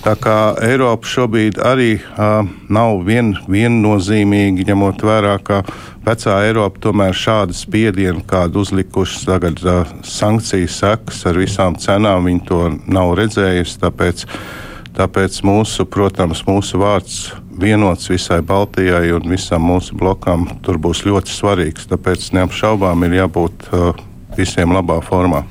Tā 0.00 0.16
kā 0.16 0.36
Eiropa 0.64 1.06
šobrīd 1.06 1.60
arī 1.62 1.92
uh, 2.00 2.40
nav 2.72 3.02
vien, 3.06 3.34
viennozīmīgi, 3.46 4.64
ņemot 4.70 5.04
vērā, 5.04 5.36
ka 5.44 5.60
vecā 6.04 6.36
Eiropa 6.46 6.80
tomēr 6.86 7.16
šādu 7.16 7.56
spiedienu, 7.56 8.22
kādu 8.26 8.64
uzlikušas 8.64 9.26
tagad 9.28 9.60
uh, 9.64 9.84
sankciju 10.06 10.70
sekas 10.70 11.22
ar 11.28 11.38
visām 11.40 11.76
cenām, 11.80 12.28
viņi 12.28 12.42
to 12.48 12.62
nav 12.90 13.14
redzējusi. 13.20 13.78
Tāpēc, 13.84 14.24
tāpēc 14.96 15.40
mūsu, 15.46 15.86
protams, 15.90 16.44
mūsu 16.48 16.80
vārds 16.80 17.18
vienots 17.60 18.08
visai 18.10 18.40
Baltijai 18.46 19.10
un 19.16 19.28
visam 19.30 19.64
mūsu 19.68 19.98
blokam 19.98 20.48
tur 20.64 20.80
būs 20.80 21.04
ļoti 21.08 21.34
svarīgs. 21.34 21.90
Tāpēc 21.90 22.30
neapšaubām 22.38 23.06
ir 23.08 23.20
jābūt 23.20 23.68
uh, 23.72 23.92
visiem 24.38 24.72
labā 24.76 25.00
formā. 25.04 25.44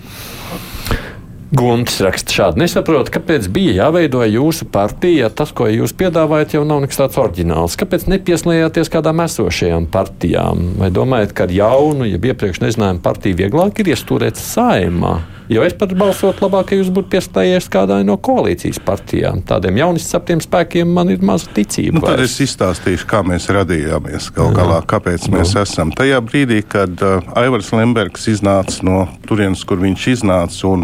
Gunts 1.49 1.95
raksta 2.05 2.33
šādi. 2.35 2.61
Nesaprotu, 2.61 3.09
kāpēc 3.15 3.47
bija 3.49 3.73
jāveido 3.79 4.21
jūsu 4.21 4.67
partija, 4.69 5.25
ja 5.25 5.29
tas, 5.33 5.49
ko 5.55 5.65
jūs 5.65 5.95
piedāvājat, 5.97 6.53
jau 6.53 6.61
nav 6.67 6.83
nekas 6.83 7.01
tāds 7.01 7.17
oriģināls. 7.17 7.77
Kāpēc 7.79 8.05
nepieslēdzāties 8.11 8.93
kādām 8.93 9.23
esošajām 9.25 9.87
partijām? 9.89 10.61
Vai 10.77 10.91
domājat, 10.93 11.33
ka 11.33 11.47
ar 11.47 11.55
jaunu, 11.57 12.05
ja 12.05 12.21
iepriekš 12.21 12.61
nezinājumu 12.67 13.01
partiju 13.01 13.41
vieglāk 13.41 13.81
ir 13.81 13.91
iestūrēt 13.95 14.37
saimā? 14.37 15.17
Jo 15.49 15.63
es 15.65 15.73
pat 15.73 15.95
balsotu 15.97 16.45
labāk, 16.45 16.75
ja 16.75 16.83
jūs 16.83 16.91
būtu 16.93 17.09
pieslēdzies 17.15 17.71
kādai 17.73 18.03
no 18.05 18.19
koalīcijas 18.21 18.77
partijām. 18.85 19.41
Tādiem 19.49 19.79
jaunizceptiem 19.81 20.43
spēkiem 20.45 20.91
man 20.93 21.09
ir 21.09 21.23
maza 21.25 21.49
ticība. 21.55 21.97
Nu, 21.97 22.05
tad 22.05 22.21
es 22.21 22.37
izstāstīšu, 22.45 23.09
kā 23.09 23.23
mēs 23.25 23.49
radījāmies 23.49 24.29
gal 24.35 24.53
galā, 24.53 24.83
kāpēc 24.85 25.25
Jā. 25.25 25.33
mēs 25.33 25.57
esam. 25.57 25.89
Tajā 25.97 26.21
brīdī, 26.21 26.61
kad 26.69 27.01
uh, 27.01 27.25
Aivars 27.41 27.73
Lembergs 27.73 28.29
iznāca 28.29 28.85
no 28.85 29.07
turienes, 29.25 29.65
kur 29.65 29.81
viņš 29.81 30.11
iznāca 30.13 30.77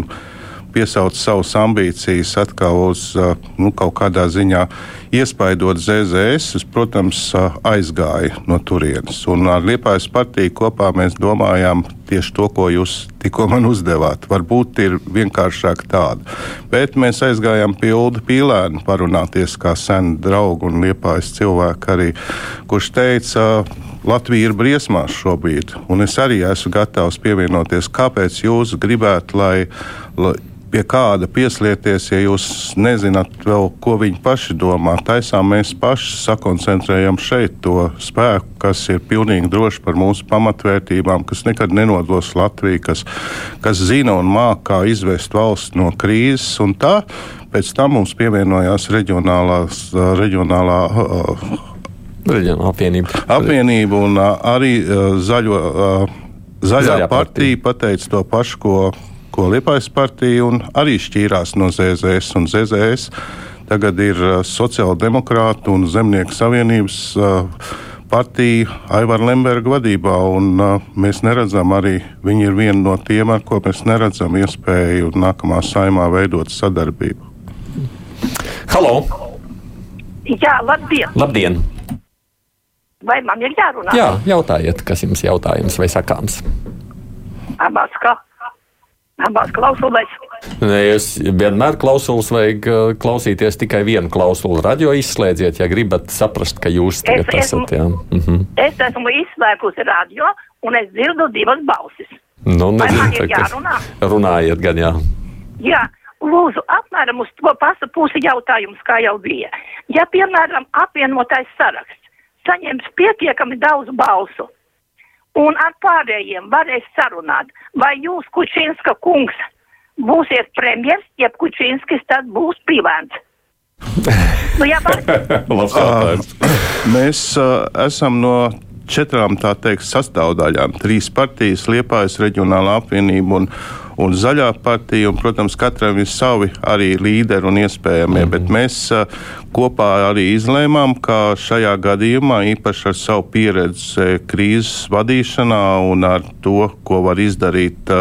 piesaukt 0.76 1.16
savas 1.16 1.54
ambīcijas 1.56 2.36
atkal 2.44 2.90
uz 2.90 3.08
nu, 3.56 3.72
kaut 3.72 3.96
kādā 3.96 4.26
ziņā 4.28 4.66
iespaidot 5.16 5.78
ZZS, 5.80 6.56
es, 6.58 6.64
protams, 6.68 7.20
aizgāju 7.64 8.42
no 8.50 8.58
turienes. 8.60 9.22
Un 9.30 9.48
ar 9.50 9.64
Liepājas 9.64 10.08
partiju 10.12 10.52
kopā 10.60 10.90
mēs 10.96 11.16
domājām 11.20 11.84
tieši 12.10 12.34
to, 12.36 12.48
ko 12.52 12.68
jūs 12.70 13.06
tikko 13.22 13.48
man 13.50 13.66
uzdevāt. 13.68 14.28
Varbūt 14.30 14.82
ir 14.84 14.98
vienkāršāk 15.16 15.86
tāda. 15.90 16.36
Bet 16.70 16.98
mēs 17.00 17.22
aizgājām 17.26 17.76
pie 17.80 17.94
Ulda 17.96 18.22
Pīlēna 18.26 18.82
parunāties 18.86 19.56
kā 19.60 19.74
seni 19.78 20.16
draugi 20.22 20.68
un 20.68 20.82
Liepājas 20.84 21.32
cilvēki 21.38 21.92
arī, 21.96 22.12
kurš 22.70 22.92
teica, 22.96 23.46
Latvija 24.06 24.46
ir 24.46 24.52
briesmās 24.54 25.10
šobrīd, 25.18 25.72
un 25.90 26.04
es 26.04 26.12
arī 26.22 26.44
esmu 26.46 26.70
gatavs 26.76 27.16
pievienoties. 27.18 27.88
Kāpēc 27.90 28.36
jūs 28.44 28.76
gribētu, 28.78 29.40
lai, 29.40 29.64
lai 30.14 30.36
pie 30.70 30.82
kāda 30.86 31.28
pieslieties, 31.30 32.08
ja 32.10 32.18
jūs 32.20 32.46
nezināt 32.80 33.32
vēl, 33.46 33.68
ko 33.82 33.96
viņi 34.00 34.18
paši 34.24 34.56
domā. 34.58 34.96
Taisām 35.06 35.52
mēs 35.54 35.72
paši 35.78 36.16
sakoncentrējam 36.24 37.18
šeit 37.22 37.60
to 37.64 37.88
spēku, 38.02 38.48
kas 38.62 38.82
ir 38.92 39.00
pilnīgi 39.06 39.50
droši 39.52 39.82
par 39.84 39.98
mūsu 39.98 40.26
pamatvērtībām, 40.30 41.24
kas 41.28 41.44
nekad 41.46 41.74
nenodos 41.76 42.32
Latviju, 42.38 42.82
kas, 42.88 43.06
kas 43.64 43.82
zina 43.88 44.18
un 44.18 44.28
māca, 44.32 44.60
kā 44.70 44.82
izvest 44.90 45.34
valsts 45.36 45.76
no 45.78 45.92
krīzes. 45.94 46.48
Un 46.64 46.74
tā 46.74 46.98
pēc 47.54 47.72
tam 47.76 47.96
mums 47.96 48.16
pievienojās 48.18 48.90
reģionālās, 48.92 49.88
reģionālā. 49.94 50.78
Reģionāla 52.26 52.70
apvienība. 52.72 53.26
Apvienība 53.30 54.00
un 54.02 54.18
arī 54.18 54.80
zaļo, 54.82 55.60
zaļā, 56.66 56.86
zaļā 56.90 57.10
partija 57.12 57.60
pateica 57.62 58.16
to 58.16 58.24
pašu, 58.26 58.58
ko 58.64 58.78
ko 59.36 59.50
Liepais 59.52 59.88
partija 59.92 60.48
arī 60.78 60.96
šķīrās 61.00 61.56
no 61.60 61.68
ZZS. 61.68 62.32
Un 62.38 62.46
ZZS 62.48 63.10
tagad 63.68 63.98
ir 64.00 64.16
uh, 64.16 64.38
sociāldemokrāta 64.46 65.72
un 65.74 65.84
zemnieku 65.90 66.32
savienības 66.32 66.98
uh, 67.20 67.68
partija 68.08 68.78
Aivara 68.96 69.28
Lemberga 69.32 69.74
vadībā, 69.74 70.16
un 70.38 70.62
uh, 70.62 70.88
mēs 70.96 71.20
neredzam 71.26 71.74
arī, 71.76 71.98
viņi 72.24 72.48
ir 72.48 72.56
viena 72.56 72.78
no 72.80 72.96
tiem, 72.96 73.32
ar 73.34 73.44
ko 73.44 73.60
mēs 73.64 73.82
neredzam 73.84 74.38
iespēju 74.40 75.12
nākamā 75.18 75.60
saimā 75.66 76.08
veidot 76.14 76.52
sadarbību. 76.54 77.32
Halo! 78.72 79.00
Jā, 80.26 80.60
labdien! 80.64 81.12
Labdien! 81.18 81.58
Vai 83.06 83.20
man 83.26 83.42
ir 83.44 83.52
jārunā? 83.58 83.92
Jā, 83.94 84.14
jautājiet, 84.26 84.80
kas 84.86 85.04
jums 85.04 85.20
jautājums 85.26 85.76
vai 85.78 85.90
sakāms? 85.92 86.40
Abās 87.62 87.92
kā 88.02 88.14
abās 89.24 89.52
klausulēs. 89.56 90.14
Nē, 90.60 90.80
jūs 90.90 91.08
vienmēr 91.24 91.78
klausulas 91.80 92.28
vajag 92.34 92.68
uh, 92.70 92.92
klausīties 93.00 93.58
tikai 93.62 93.82
vienu 93.88 94.10
klausulu. 94.12 94.60
Radio 94.64 94.92
izslēdziet, 94.96 95.60
ja 95.62 95.68
gribat 95.72 96.10
saprast, 96.12 96.60
ka 96.62 96.72
jūs 96.72 97.02
tagad 97.06 97.32
es 97.32 97.46
esat. 97.46 97.72
Jā. 97.72 97.88
Mhm. 97.88 98.46
Es 98.60 98.80
esmu 98.88 99.12
izslēgusi 99.22 99.86
radio 99.88 100.32
un 100.66 100.78
es 100.78 100.90
dzirdu 100.92 101.30
divas 101.34 101.62
balsis. 101.68 102.10
Nu, 102.46 102.70
nezinu, 102.76 103.10
tagad 103.16 103.36
jārunā? 103.36 103.78
Runājiet 104.04 104.62
gan, 104.62 104.82
jā. 104.82 104.96
Jā. 105.64 105.86
Lūdzu, 106.24 106.62
apmēram 106.72 107.20
uz 107.20 107.28
to 107.36 107.52
pašu 107.60 107.86
pusi 107.92 108.22
jautājums, 108.24 108.78
kā 108.88 108.96
jau 109.04 109.18
bija. 109.20 109.50
Ja, 109.92 110.06
piemēram, 110.10 110.64
apvienotais 110.80 111.50
saraksts 111.58 112.06
saņems 112.46 112.86
pietiekami 112.98 113.58
daudz 113.60 113.90
balsu, 113.98 114.48
un 115.40 115.56
ar 115.62 115.76
pārējiem 115.84 116.50
varēs 116.52 116.86
sarunāt, 116.98 117.52
vai 117.78 117.94
jūs, 118.02 118.26
Kučinska 118.36 118.96
kungs, 119.04 119.36
būsiet 120.00 120.52
premjers, 120.58 121.04
jeb 121.20 121.36
Kučinskis 121.40 122.04
tad 122.10 122.28
būs 122.32 122.58
pīlēns. 122.68 123.22
nu, 124.58 124.68
jā, 124.68 124.80
Mēs 126.94 127.20
uh, 127.40 127.66
esam 127.84 128.20
no 128.22 128.36
četrām 128.88 129.36
tā 129.40 129.52
teikt 129.58 129.84
sastāvdaļām. 129.86 130.78
Trīs 130.80 131.10
partijas, 131.12 131.66
Liepājas 131.70 132.18
reģionāla 132.22 132.78
apvienība 132.80 133.42
un, 133.42 133.50
un 133.96 134.12
zaļā 134.16 134.50
partija, 134.62 135.10
un, 135.10 135.16
protams, 135.20 135.56
katram 135.56 135.98
ir 135.98 136.08
savi 136.10 136.50
arī 136.62 136.94
līderi 137.00 137.48
un 137.48 137.58
iespējamie, 137.62 138.24
mm 138.24 138.28
-hmm. 138.28 138.30
bet 138.30 138.48
mēs 138.48 138.76
kopā 139.56 139.90
arī 140.10 140.34
izlēmām, 140.36 140.98
ka 141.00 141.34
šajā 141.36 141.76
gadījumā 141.80 142.42
īpaši 142.52 142.88
ar 142.88 142.94
savu 142.94 143.22
pieredzi 143.32 144.20
krīzes 144.26 144.88
vadīšanā 144.90 145.90
un 145.90 146.04
ar 146.04 146.22
to, 146.40 146.70
ko 146.84 147.02
var 147.02 147.16
izdarīt 147.16 147.92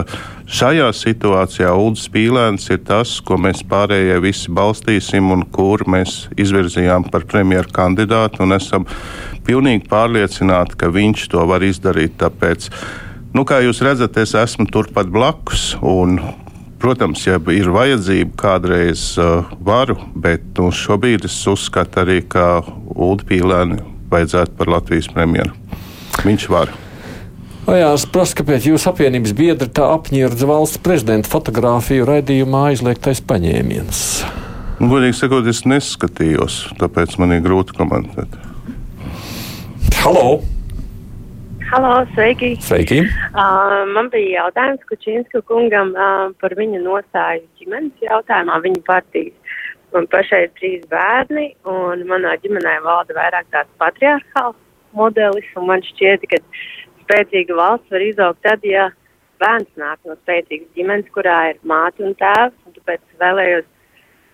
Šajā 0.45 0.91
situācijā 0.93 1.71
Ulrichs 1.73 2.05
Pīlēns 2.13 2.67
ir 2.69 2.83
tas, 2.85 3.15
ko 3.25 3.33
mēs 3.41 3.63
pārējie 3.65 4.19
visi 4.21 4.51
balstīsim 4.53 5.31
un 5.33 5.41
kur 5.49 5.81
mēs 5.89 6.27
izvirzījām 6.37 7.07
par 7.09 7.25
premjeru 7.25 7.73
kandidātu 7.73 8.43
un 8.45 8.53
esam 8.53 8.85
pilnīgi 9.47 9.89
pārliecināti, 9.89 10.77
ka 10.77 10.91
viņš 10.93 11.25
to 11.33 11.47
var 11.49 11.65
izdarīt. 11.65 12.13
Tāpēc, 12.21 12.69
nu, 13.35 13.43
kā 13.47 13.59
jūs 13.65 13.83
redzat, 13.83 14.17
es 14.21 14.33
esmu 14.37 14.67
turpat 14.71 15.09
blakus. 15.11 15.73
Un, 15.83 16.17
protams, 16.81 17.25
ja 17.27 17.39
ir 17.51 17.69
vajadzība, 17.73 18.35
kādreiz 18.39 19.11
uh, 19.19 19.51
varu, 19.65 19.97
bet 20.15 20.47
nu, 20.59 20.71
šobrīd 20.71 21.27
es 21.27 21.37
uzskatu 21.51 22.05
arī, 22.05 22.21
ka 22.23 22.63
Ulu 22.95 23.27
Pīlēnu 23.27 23.81
vajadzētu 24.11 24.57
par 24.57 24.71
Latvijas 24.77 25.11
premjeru. 25.11 25.53
Viņš 26.23 26.49
var. 26.53 26.71
Jā, 27.65 27.89
es 27.97 28.05
prasu, 28.05 28.37
kāpēc 28.39 28.67
jūsu 28.69 28.91
apvienības 28.91 29.33
biedri 29.35 29.67
tā 29.73 29.87
apņērdz 29.95 30.45
valsts 30.45 30.81
prezidenta 30.85 31.31
fotografiju 31.31 32.05
raidījumā 32.05 32.67
aizliegtais 32.69 33.23
paņēmiens. 33.25 34.01
Godīgi 34.77 35.17
sakot, 35.17 35.47
es 35.49 35.63
neskatījos, 35.65 36.59
tāpēc 36.77 37.17
man 37.17 37.33
ir 37.33 37.41
grūti 37.45 37.73
komentēt. 37.77 38.37
Halo! 40.03 40.43
Halo, 41.65 42.05
sveiki! 42.13 42.55
Sveiki. 42.61 42.99
Uh, 43.33 43.87
man 43.89 44.11
bija 44.13 44.43
jautājums 44.43 44.83
Kučinska 44.85 45.39
kungam 45.49 45.95
uh, 45.97 46.27
par 46.37 46.53
viņa 46.59 46.77
nostāju 46.83 47.41
ģimenes 47.57 48.03
jautājumā, 48.05 48.59
viņa 48.61 48.81
partijas. 48.85 49.57
Man 49.95 50.05
pašai 50.11 50.43
ir 50.45 50.51
trīs 50.59 50.83
bērni, 50.91 51.47
un 51.65 52.03
manā 52.05 52.35
ģimenē 52.43 52.75
valda 52.85 53.17
vairāk 53.17 53.49
tāds 53.55 53.71
patriarchāls 53.81 54.59
modelis, 54.93 55.47
un 55.57 55.65
man 55.71 55.81
šķiet, 55.87 56.27
ka 56.29 56.41
spēcīga 57.01 57.57
valsts 57.57 57.95
var 57.95 58.05
izaugt 58.11 58.45
tad, 58.45 58.61
ja 58.69 58.91
bērns 59.41 59.71
nāk 59.81 59.97
no 60.05 60.19
spēcīgas 60.21 60.69
ģimenes, 60.77 61.09
kurā 61.17 61.39
ir 61.55 61.63
māte 61.65 62.05
un 62.05 62.13
tēvs. 62.21 62.59
Un 62.69 62.77
tāpēc 62.77 63.01
vēlējos 63.23 63.71